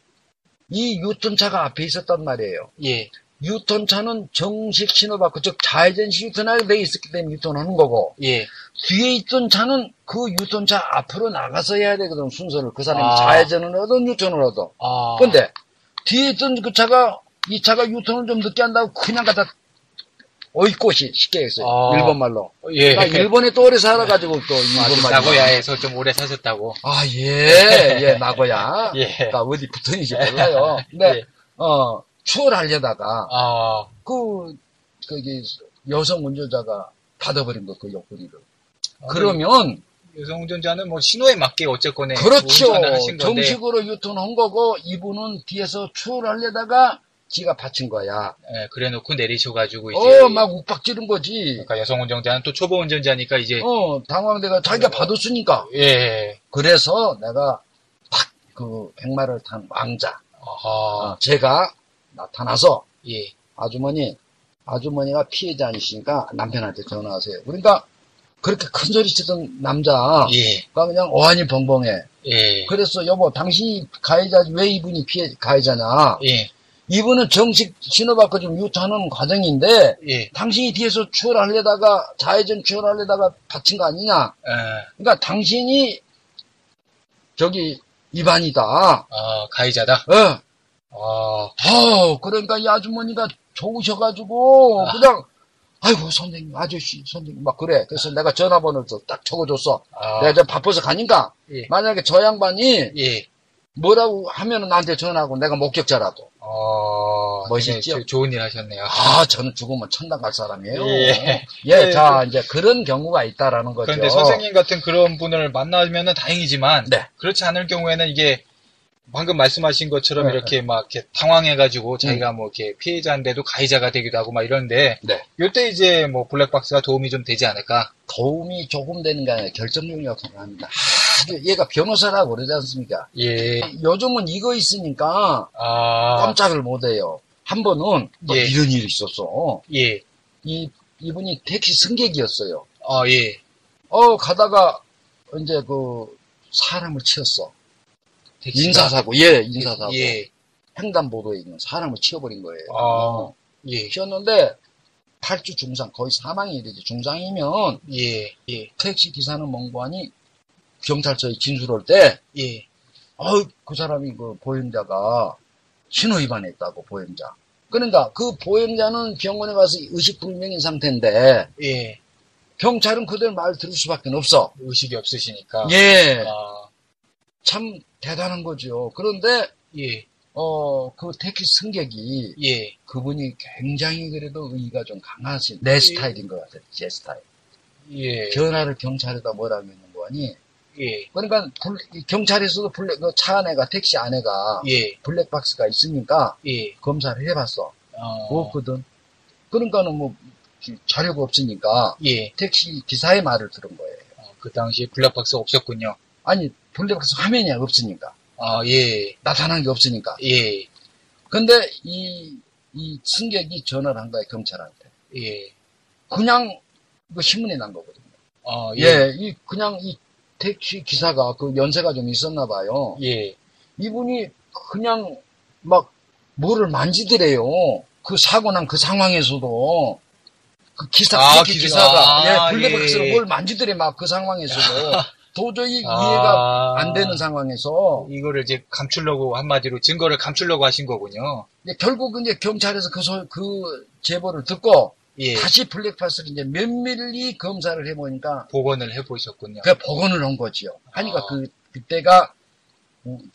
이 0.69 0.99
유턴차가 0.99 1.65
앞에 1.65 1.83
있었단 1.83 2.23
말이에요. 2.23 2.69
예, 2.85 3.09
유턴차는 3.43 4.29
정식 4.31 4.89
신호받고 4.89 5.41
즉 5.41 5.57
좌회전식 5.61 6.29
유턴하게 6.29 6.67
돼 6.67 6.79
있었기 6.79 7.11
때문에 7.11 7.35
유턴하는 7.35 7.75
거고 7.75 8.15
예, 8.23 8.47
뒤에 8.87 9.13
있던 9.15 9.49
차는 9.49 9.91
그 10.05 10.29
유턴차 10.41 10.81
앞으로 10.91 11.29
나가서 11.29 11.75
해야 11.75 11.97
되거든 11.97 12.29
순서를 12.29 12.71
그 12.73 12.83
사람이 12.83 13.05
아. 13.05 13.15
좌회전을 13.15 13.79
하든 13.81 14.07
유턴을 14.07 14.43
하든 14.43 14.63
아, 14.79 15.17
근데 15.19 15.51
뒤에 16.05 16.31
있던 16.31 16.61
그 16.61 16.73
차가 16.73 17.19
이 17.49 17.61
차가 17.61 17.87
유턴을 17.87 18.27
좀 18.27 18.39
늦게 18.39 18.61
한다고 18.61 18.91
그냥 18.93 19.23
갖다 19.23 19.45
어이꽃이 20.59 21.11
쉽게 21.13 21.43
했어요 21.45 21.67
아. 21.67 21.97
일본 21.97 22.17
말로 22.17 22.51
예, 22.71 22.95
나 22.95 23.03
일본에 23.05 23.51
또 23.51 23.63
오래 23.63 23.77
살아가지고 23.77 24.33
또 24.47 24.55
아, 24.55 24.87
일본 24.87 24.95
좀 24.95 25.03
말로 25.03 25.15
나고야에서 25.21 25.75
좀 25.77 25.95
오래 25.95 26.11
사셨다고. 26.13 26.73
아 26.83 27.05
예 27.05 28.01
예 28.01 28.13
나고야 28.19 28.93
예. 28.95 29.07
그러니까 29.17 29.41
어디 29.43 29.67
붙었는지 29.67 30.15
몰라요 30.15 30.77
근데 30.89 31.17
예. 31.17 31.25
어 31.57 32.01
추월하려다가 32.23 33.27
아, 33.31 33.85
그 34.03 34.55
거기 35.07 35.43
여성 35.89 36.25
운전자가 36.25 36.89
닫아버린 37.19 37.65
거 37.65 37.75
그 37.79 37.91
옆구리를 37.93 38.31
아, 39.03 39.07
그러면 39.09 39.81
여성 40.19 40.41
운전자는 40.41 40.89
뭐 40.89 40.99
신호에 40.99 41.35
맞게 41.35 41.67
어쨌거나 41.67 42.15
그렇죠. 42.15 42.73
정식으로 43.19 43.85
유턴한 43.85 44.33
거고 44.35 44.75
이분은 44.83 45.43
뒤에서 45.45 45.89
추월하려다가 45.93 46.99
지가 47.27 47.55
받친 47.55 47.89
거야. 47.89 48.35
예, 48.53 48.67
그래놓고 48.71 49.13
내리셔가지고 49.15 49.91
이제. 49.91 50.21
어, 50.21 50.29
막 50.29 50.51
욱박 50.53 50.83
지른 50.83 51.07
거지. 51.07 51.31
그러니까 51.31 51.79
여성 51.79 52.01
운전자는 52.01 52.41
또 52.43 52.53
초보 52.53 52.79
운전자니까 52.79 53.37
이제. 53.37 53.59
어, 53.61 54.01
당황돼가 54.07 54.61
자기가 54.61 54.89
받았으니까. 54.89 55.67
예. 55.73 56.39
그래서 56.49 57.17
내가 57.19 57.61
탁그 58.09 58.93
백마를 58.95 59.39
탄 59.45 59.67
왕자. 59.69 60.19
어, 60.39 61.17
제가 61.19 61.73
나타나서 62.11 62.85
예. 63.09 63.31
아주머니 63.55 64.15
아주머니가 64.65 65.27
피해자 65.29 65.67
아니시니까 65.67 66.29
남편한테 66.33 66.83
전화하세요. 66.89 67.43
그러니까 67.45 67.85
그렇게 68.41 68.67
큰 68.71 68.93
소리 68.93 69.07
치던 69.09 69.61
남자가 69.61 70.27
예. 70.33 70.61
그냥 70.73 71.09
어안이 71.11 71.47
벙벙해. 71.47 71.89
예. 72.27 72.65
그래서 72.65 73.05
여보 73.05 73.31
당신이 73.31 73.87
가해자지 74.01 74.51
왜 74.53 74.67
이분이 74.67 75.05
피해 75.05 75.33
가해자냐? 75.39 76.19
예. 76.25 76.49
이분은 76.89 77.29
정식 77.29 77.75
신호받고 77.81 78.39
좀 78.39 78.57
유턴하는 78.57 79.09
과정인데 79.09 79.97
예. 80.07 80.29
당신이 80.29 80.71
뒤에서 80.73 81.05
추월하려다가 81.11 82.13
좌회전 82.17 82.63
추월하려다가 82.63 83.31
다친 83.47 83.77
거 83.77 83.85
아니냐? 83.85 84.15
아, 84.15 84.33
그러니까 84.95 85.19
당신이 85.19 85.99
저기 87.35 87.79
위반이다. 88.13 88.61
아, 88.61 89.47
가해자다. 89.51 90.05
어, 90.07 90.39
아, 90.91 91.49
어, 91.49 92.19
그러니까 92.21 92.57
이 92.57 92.67
아주머니가 92.67 93.27
좋으셔가지고 93.53 94.87
아. 94.87 94.93
그냥 94.93 95.23
아이고 95.79 96.09
선생님 96.09 96.55
아저씨 96.55 97.03
선생님 97.05 97.43
막 97.43 97.57
그래. 97.57 97.85
그래서 97.87 98.09
내가 98.11 98.31
전화번호를 98.31 98.87
또딱 98.87 99.23
적어줬어. 99.25 99.83
아. 99.91 100.21
내가 100.21 100.33
저 100.33 100.43
바빠서 100.43 100.81
가니까 100.81 101.33
예. 101.51 101.67
만약에 101.69 102.03
저 102.03 102.23
양반이 102.23 102.91
예. 102.97 103.27
뭐라고 103.79 104.29
하면은 104.29 104.69
나한테 104.69 104.95
전화하고 104.95 105.37
내가 105.37 105.55
목격자라도. 105.55 106.29
어, 106.39 107.47
멋있죠? 107.49 107.97
네, 107.97 108.05
좋은 108.05 108.31
일 108.31 108.41
하셨네요. 108.41 108.83
아, 108.83 109.25
저는 109.25 109.53
죽으면 109.55 109.89
천당 109.89 110.21
갈 110.21 110.31
사람이에요. 110.31 110.87
예. 110.87 111.43
예, 111.65 111.87
예, 111.87 111.91
자, 111.91 112.23
이제 112.25 112.41
그런 112.49 112.83
경우가 112.83 113.23
있다라는 113.25 113.73
거죠. 113.73 113.87
그런데 113.87 114.09
선생님 114.09 114.53
같은 114.53 114.79
그런 114.81 115.17
분을 115.17 115.51
만나면 115.51 116.13
다행이지만 116.13 116.85
네. 116.89 117.05
그렇지 117.17 117.43
않을 117.43 117.67
경우에는 117.67 118.07
이게 118.09 118.43
방금 119.13 119.37
말씀하신 119.37 119.89
것처럼 119.89 120.25
네. 120.25 120.31
음. 120.31 120.35
이렇게 120.35 120.61
막 120.61 120.87
이렇게 120.91 121.07
당황해가지고 121.17 121.97
자기가 121.97 122.33
뭐 122.33 122.47
이렇게 122.47 122.77
피해자인데도 122.77 123.43
가해자가 123.43 123.91
되기도 123.91 124.17
하고 124.17 124.31
막 124.31 124.43
이런데 124.43 124.99
네. 125.01 125.21
이때 125.39 125.69
이제 125.69 126.07
뭐 126.07 126.27
블랙박스가 126.27 126.81
도움이 126.81 127.09
좀 127.09 127.23
되지 127.23 127.45
않을까? 127.45 127.91
도움이 128.13 128.67
조금 128.67 129.03
되는 129.03 129.23
게 129.25 129.31
아니라 129.31 129.49
결정적 129.53 130.03
역할을 130.03 130.39
합니다. 130.39 130.67
아주 131.21 131.39
얘가 131.45 131.67
변호사라고 131.67 132.35
그러지 132.35 132.51
않습니까? 132.53 133.07
예. 133.17 133.59
요즘은 133.83 134.27
이거 134.27 134.53
있으니까 134.53 135.49
아, 135.53 136.17
깜짝을 136.25 136.61
못 136.61 136.83
해요. 136.85 137.19
한 137.43 137.63
번은 137.63 138.09
또 138.27 138.37
예. 138.37 138.41
이런 138.45 138.69
일이 138.71 138.85
있었어. 138.85 139.61
예. 139.73 140.01
이, 140.43 140.69
이분이 140.99 141.41
택시 141.45 141.73
승객이었어요. 141.87 142.65
아, 142.89 143.07
예. 143.09 143.39
어, 143.89 144.17
가다가 144.17 144.79
이제 145.39 145.61
그 145.67 146.17
사람을 146.51 147.01
치었어. 147.03 147.51
택시가- 148.43 148.65
인사사고, 148.65 149.15
예, 149.17 149.41
인사사고. 149.45 149.93
예. 149.95 150.27
횡단보도에 150.79 151.39
있는 151.39 151.57
사람을 151.59 151.95
치워버린 152.01 152.43
거예요. 152.43 152.61
아, 152.77 153.31
예. 153.69 153.89
치웠는데 153.89 154.51
8주 155.21 155.57
중상, 155.57 155.91
거의 155.91 156.11
사망이 156.11 156.55
이르지. 156.57 156.81
중상이면 156.83 157.79
예. 157.93 158.33
예. 158.49 158.69
택시 158.77 159.11
기사는 159.11 159.49
멍구하니 159.49 160.11
경찰서에 160.87 161.33
진술할 161.39 161.81
때, 161.85 162.19
예. 162.37 162.65
어, 163.17 163.43
그 163.65 163.75
사람이 163.75 164.13
그 164.15 164.37
보행자가 164.39 165.35
신호 165.89 166.15
위반했다고 166.17 166.83
보행자. 166.83 167.35
그러니까 167.69 168.11
그 168.13 168.35
보행자는 168.37 169.17
병원에 169.17 169.53
가서 169.53 169.77
의식불명인 169.91 170.59
상태인데 170.59 171.49
예. 171.63 171.99
경찰은 172.57 173.05
그들 173.05 173.33
말 173.33 173.55
들을 173.57 173.73
수밖에 173.73 174.09
없어. 174.13 174.53
의식이 174.59 174.95
없으시니까. 174.95 175.67
예. 175.71 176.23
아, 176.25 176.69
참 177.43 177.79
대단한 177.99 178.43
거죠. 178.43 178.91
그런데 178.95 179.49
예, 179.77 180.05
어, 180.33 180.93
그 180.95 181.11
택시 181.19 181.43
승객이 181.59 182.35
예. 182.43 182.75
그분이 182.85 183.35
굉장히 183.37 184.09
그래도 184.09 184.49
의의가 184.53 184.83
좀 184.85 184.99
강하신 185.01 185.59
내 185.61 185.79
스타일인 185.79 186.27
것 186.27 186.39
같아요. 186.41 186.61
제 186.71 186.87
스타일. 186.89 187.21
예. 187.91 188.29
전화를 188.29 188.75
경찰에다 188.75 189.33
뭐라고 189.33 189.63
했는 189.67 189.93
거니? 189.93 190.35
예. 190.79 191.07
그러니까 191.13 191.49
경찰에서도 192.07 192.69
블랙 192.69 192.99
그차 192.99 193.39
안에가 193.39 193.69
택시 193.69 193.97
안에가 193.97 194.61
예. 194.67 194.95
블랙박스가 194.97 195.67
있으니까 195.67 196.37
예. 196.45 196.73
검사를 196.75 197.21
해봤어. 197.29 197.73
어, 197.93 198.27
없거든. 198.29 198.83
그러니까는 199.49 199.95
뭐 199.95 200.15
자료가 200.85 201.21
없으니까 201.21 201.95
예. 202.05 202.31
택시 202.33 202.81
기사의 202.85 203.23
말을 203.23 203.49
들은 203.49 203.75
거예요. 203.75 203.95
어, 204.17 204.33
그 204.39 204.51
당시에 204.51 204.87
블랙박스 204.87 205.35
없었군요. 205.35 205.95
아니 206.23 206.51
블랙박스 206.73 207.15
화면이 207.21 207.51
없으니까 207.51 208.13
아, 208.37 208.61
예. 208.65 209.15
나타난 209.23 209.63
게 209.63 209.69
없으니까. 209.69 210.15
예. 210.23 210.65
근데 211.29 211.53
이, 211.83 212.37
이 212.73 212.99
승객이 213.03 213.63
전화를 213.63 213.99
한 213.99 214.11
거야 214.11 214.23
경찰한테. 214.29 214.89
예. 215.17 215.51
그냥 216.09 216.59
그 217.13 217.21
신문에 217.21 217.57
난 217.57 217.73
거거든요. 217.73 218.05
아, 218.45 218.71
예, 218.77 219.13
이 219.17 219.33
그냥 219.45 219.77
이 219.81 219.97
택시 220.39 220.83
기사가 220.83 221.33
그 221.33 221.53
연세가 221.55 221.93
좀 221.93 222.09
있었나 222.09 222.45
봐요. 222.47 222.97
예. 223.01 223.35
이분이 223.79 224.27
그냥 224.71 225.17
막 225.61 225.91
뭐를 226.35 226.67
만지더래요. 226.67 227.43
그 228.03 228.15
사고 228.17 228.51
난 228.51 228.67
그 228.67 228.77
상황에서도 228.77 229.99
그 230.75 230.89
기사 230.89 231.19
아, 231.19 231.37
택시 231.43 231.53
기사. 231.59 231.65
기사가 231.79 232.21
아, 232.23 232.51
예, 232.51 232.53
블랙박스로 232.55 233.07
예. 233.07 233.11
뭘 233.11 233.25
만지더래 233.25 233.73
막 233.73 233.95
그 233.97 234.05
상황에서도 234.07 234.91
도저히 235.35 235.83
아. 235.85 236.01
이해가 236.01 236.75
안 236.79 236.93
되는 236.93 237.15
상황에서 237.17 238.07
이거를 238.09 238.41
이제 238.43 238.63
감추려고 238.69 239.35
한마디로 239.37 239.79
증거를 239.81 240.17
감추려고 240.17 240.65
하신 240.65 240.85
거군요. 240.85 241.45
이제 241.63 241.75
결국 241.79 242.19
이제 242.21 242.35
경찰에서 242.39 242.89
그, 242.91 243.01
소- 243.01 243.27
그 243.29 243.87
제보를 244.01 244.43
듣고 244.45 244.95
예. 245.19 245.35
다시 245.35 245.67
블랙박스를 245.67 246.29
이제 246.29 246.43
면밀히 246.43 247.37
검사를 247.37 247.85
해보니까 247.87 248.47
복원을 248.51 248.93
해보셨군요. 248.93 249.61
그 249.63 249.73
복원을 249.77 250.23
한 250.23 250.37
거지요. 250.37 250.71
하니까 250.91 251.19
아. 251.19 251.25
그 251.27 251.47
그때가 251.71 252.33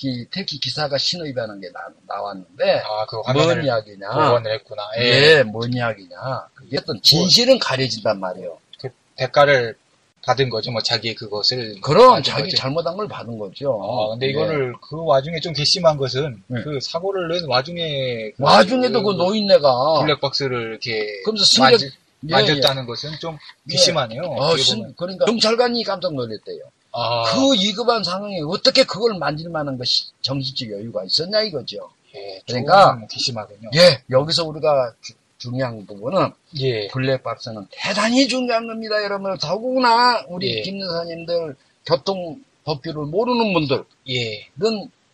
이 0.03 0.27
택시 0.31 0.61
기사가 0.61 0.99
신호 0.99 1.25
위반한 1.25 1.59
게 1.61 1.71
나, 2.07 2.21
왔는데 2.21 2.83
아, 2.85 3.07
그뭔 3.07 3.25
화면을 3.25 3.65
이야기냐? 3.65 4.09
복원을 4.09 4.53
했구나. 4.55 4.83
예. 4.99 5.39
예, 5.39 5.43
뭔 5.43 5.73
이야기냐? 5.73 6.49
그게 6.55 6.79
어떤 6.79 7.01
진실은 7.03 7.59
가려진단 7.59 8.21
말이에요. 8.21 8.59
그 8.81 8.91
대가를 9.17 9.77
받은 10.25 10.51
거죠. 10.51 10.71
뭐 10.71 10.81
자기 10.83 11.15
그것을. 11.15 11.81
그럼 11.81 12.23
자기 12.23 12.45
거죠. 12.45 12.57
잘못한 12.57 12.97
걸 12.97 13.09
받은 13.09 13.39
거죠. 13.39 13.81
아, 13.83 14.11
근데 14.11 14.27
예. 14.27 14.31
이거를 14.31 14.73
그 14.81 15.05
와중에 15.05 15.41
좀 15.41 15.53
괘씸한 15.53 15.97
것은 15.97 16.43
네. 16.47 16.63
그 16.63 16.79
사고를 16.81 17.29
낸 17.29 17.45
와중에 17.49 18.31
그 18.37 18.43
와중에도 18.43 19.03
그 19.03 19.13
노인네가 19.13 20.01
블랙박스를 20.01 20.71
이렇게 20.71 21.05
그러면서 21.25 21.45
승객 21.45 21.71
만지, 21.73 21.91
예, 22.29 22.33
만졌다는 22.33 22.87
것은 22.87 23.11
좀 23.21 23.37
예. 23.69 23.73
괘씸하네요. 23.75 24.23
어, 24.23 24.47
어떻게 24.47 24.63
승- 24.63 24.79
보면. 24.79 24.95
그러니까 24.97 25.25
경찰관이 25.27 25.83
깜짝 25.85 26.15
놀랐대요. 26.15 26.61
아, 26.93 27.25
그 27.35 27.55
위급한 27.55 28.05
상황에 28.05 28.39
어떻게 28.47 28.85
그걸 28.85 29.19
만질 29.19 29.49
만한 29.49 29.77
것이 29.79 30.05
정신적 30.21 30.71
여유가 30.71 31.03
있었냐 31.05 31.41
이거죠. 31.43 31.89
예, 32.15 32.41
그러니까 32.47 32.93
좀 32.99 33.07
괘씸하군요. 33.11 33.71
예, 33.75 34.03
여기서 34.11 34.45
우리가 34.45 34.93
주- 35.03 35.15
중요한 35.43 35.85
부분은 35.87 36.31
예, 36.61 36.87
블랙박스는 36.89 37.67
대단히 37.73 38.29
중요한 38.29 38.67
겁니다, 38.69 39.03
여러분. 39.03 39.37
더구나 39.39 40.25
우리 40.29 40.59
예. 40.59 40.63
김 40.63 40.81
여사님들 40.81 41.57
교통 41.85 42.41
법규를 42.65 43.07
모르는 43.07 43.53
분들은 43.53 43.85
예, 44.11 44.47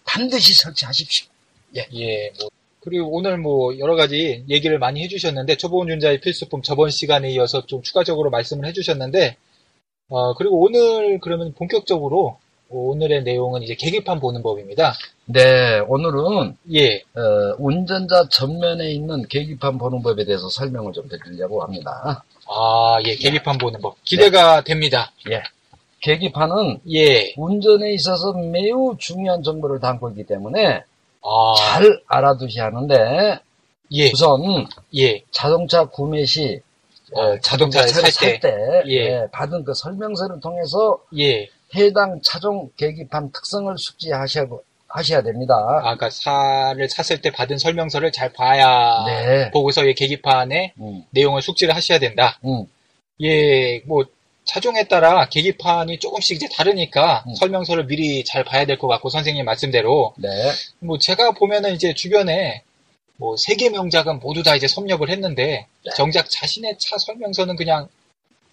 반드시 0.05 0.53
설치하십시오. 0.55 1.29
예, 1.77 2.31
뭐. 2.39 2.51
그리고 2.81 3.11
오늘 3.11 3.39
뭐 3.39 3.79
여러 3.79 3.97
가지 3.97 4.45
얘기를 4.49 4.79
많이 4.79 5.03
해주셨는데 5.03 5.57
초보 5.57 5.81
운전자의 5.81 6.21
필수품 6.21 6.63
저번 6.63 6.91
시간에 6.91 7.31
이어서 7.33 7.65
좀 7.67 7.83
추가적으로 7.83 8.31
말씀을 8.31 8.67
해주셨는데 8.69 9.37
어 10.11 10.35
그리고 10.35 10.61
오늘 10.61 11.19
그러면 11.21 11.55
본격적으로 11.55 12.39
오늘의 12.71 13.23
내용은 13.23 13.63
이제 13.63 13.75
계기판 13.75 14.21
보는 14.21 14.43
법입니다. 14.43 14.95
네, 15.27 15.79
오늘은 15.81 16.57
예, 16.73 16.97
어, 17.15 17.55
운전자 17.59 18.29
전면에 18.29 18.91
있는 18.91 19.27
계기판 19.29 19.79
보는 19.79 20.03
법에 20.03 20.25
대해서 20.25 20.49
설명을 20.51 20.93
좀 20.93 21.09
드리려고 21.09 21.63
합니다. 21.63 22.25
아, 22.47 22.99
예, 23.05 23.15
계기판 23.15 23.59
보는 23.59 23.81
법 23.81 23.97
기대가 24.05 24.63
됩니다. 24.63 25.11
예. 25.31 25.43
계기판은 26.01 26.81
예, 26.93 27.33
운전에 27.37 27.93
있어서 27.95 28.33
매우 28.33 28.97
중요한 28.99 29.43
정보를 29.43 29.81
담고 29.81 30.11
있기 30.11 30.25
때문에 30.25 30.85
아, 31.23 31.55
잘 31.57 32.01
알아두셔야 32.07 32.67
하는데 32.67 33.41
예, 33.93 34.11
우선 34.13 34.67
예, 34.95 35.23
자동차 35.31 35.87
구매 35.87 36.25
시 36.25 36.61
어, 37.15 37.21
어, 37.21 37.39
자동차 37.41 37.87
자동차를 37.87 37.89
차를 37.89 38.11
살살때 38.13 38.83
예. 38.87 38.93
예, 38.93 39.27
받은 39.33 39.65
그 39.65 39.73
설명서를 39.75 40.41
통해서 40.41 40.99
예. 41.19 41.49
해당 41.75 42.21
차종 42.25 42.71
계기판 42.77 43.33
특성을 43.33 43.73
숙지하셔야 43.77 44.47
하셔야 44.89 45.23
됩니다. 45.23 45.55
아까 45.85 46.09
차를 46.09 46.89
샀을 46.89 47.21
때 47.21 47.31
받은 47.31 47.59
설명서를 47.59 48.11
잘 48.11 48.33
봐야 48.33 49.05
네. 49.07 49.51
보고서의 49.51 49.95
계기판에 49.95 50.73
음, 50.81 51.05
내용을 51.11 51.43
숙지를 51.43 51.77
하셔야 51.77 51.99
된다. 51.99 52.39
음, 52.47 52.65
예, 53.21 53.81
뭐 53.81 54.05
차종에 54.45 54.85
따라 54.85 55.29
계기판이 55.29 55.99
조금씩 55.99 56.37
이제 56.37 56.49
다르니까 56.51 57.25
음. 57.27 57.35
설명서를 57.35 57.87
미리 57.87 58.25
잘 58.25 58.45
봐야 58.45 58.65
될 58.65 58.79
것 58.79 58.89
같고 58.89 59.11
선생님 59.11 59.45
말씀대로 59.45 60.15
네. 60.17 60.29
뭐 60.79 60.99
제가 60.99 61.33
보면은 61.33 61.75
이제 61.75 61.93
주변에 61.93 62.63
뭐 63.19 63.37
세계 63.37 63.69
명작은 63.69 64.21
모두 64.21 64.43
다 64.43 64.57
이제 64.57 64.67
섭렵을 64.67 65.11
했는데 65.11 65.67
네. 65.85 65.91
정작 65.97 66.31
자신의 66.31 66.77
차 66.79 66.97
설명서는 66.97 67.57
그냥 67.57 67.89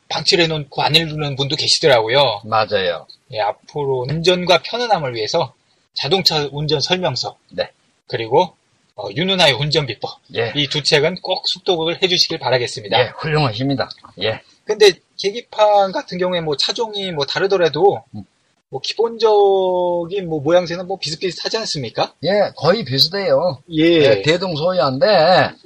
방치를 0.09 0.45
해놓고 0.45 0.81
안 0.81 0.95
읽는 0.95 1.35
분도 1.35 1.55
계시더라고요. 1.55 2.41
맞아요. 2.45 3.07
예, 3.31 3.39
앞으로 3.39 4.05
운전과 4.09 4.61
편안함을 4.63 5.15
위해서 5.15 5.53
자동차 5.93 6.47
운전 6.51 6.79
설명서 6.79 7.37
네. 7.51 7.69
그리고 8.07 8.55
어, 8.95 9.09
윤은아의 9.13 9.53
운전 9.53 9.85
비법 9.87 10.19
예. 10.35 10.53
이 10.55 10.67
두 10.67 10.81
책은 10.83 11.15
꼭 11.21 11.47
숙독을 11.47 12.01
해주시길 12.01 12.39
바라겠습니다. 12.39 12.99
예, 13.01 13.11
훌륭하십니다. 13.17 13.89
예. 14.21 14.41
근데 14.63 14.91
계기판 15.17 15.91
같은 15.91 16.17
경우에 16.17 16.41
뭐 16.41 16.55
차종이 16.57 17.11
뭐 17.11 17.25
다르더라도 17.25 18.03
음. 18.15 18.23
뭐 18.69 18.81
기본적인 18.81 20.27
뭐 20.27 20.41
모양새는 20.41 20.87
뭐 20.87 20.97
비슷비슷하지 20.97 21.57
않습니까? 21.57 22.13
예, 22.23 22.51
거의 22.57 22.83
비슷해요. 22.83 23.59
예, 23.71 23.83
예, 23.83 24.21
대동소이한데 24.21 25.07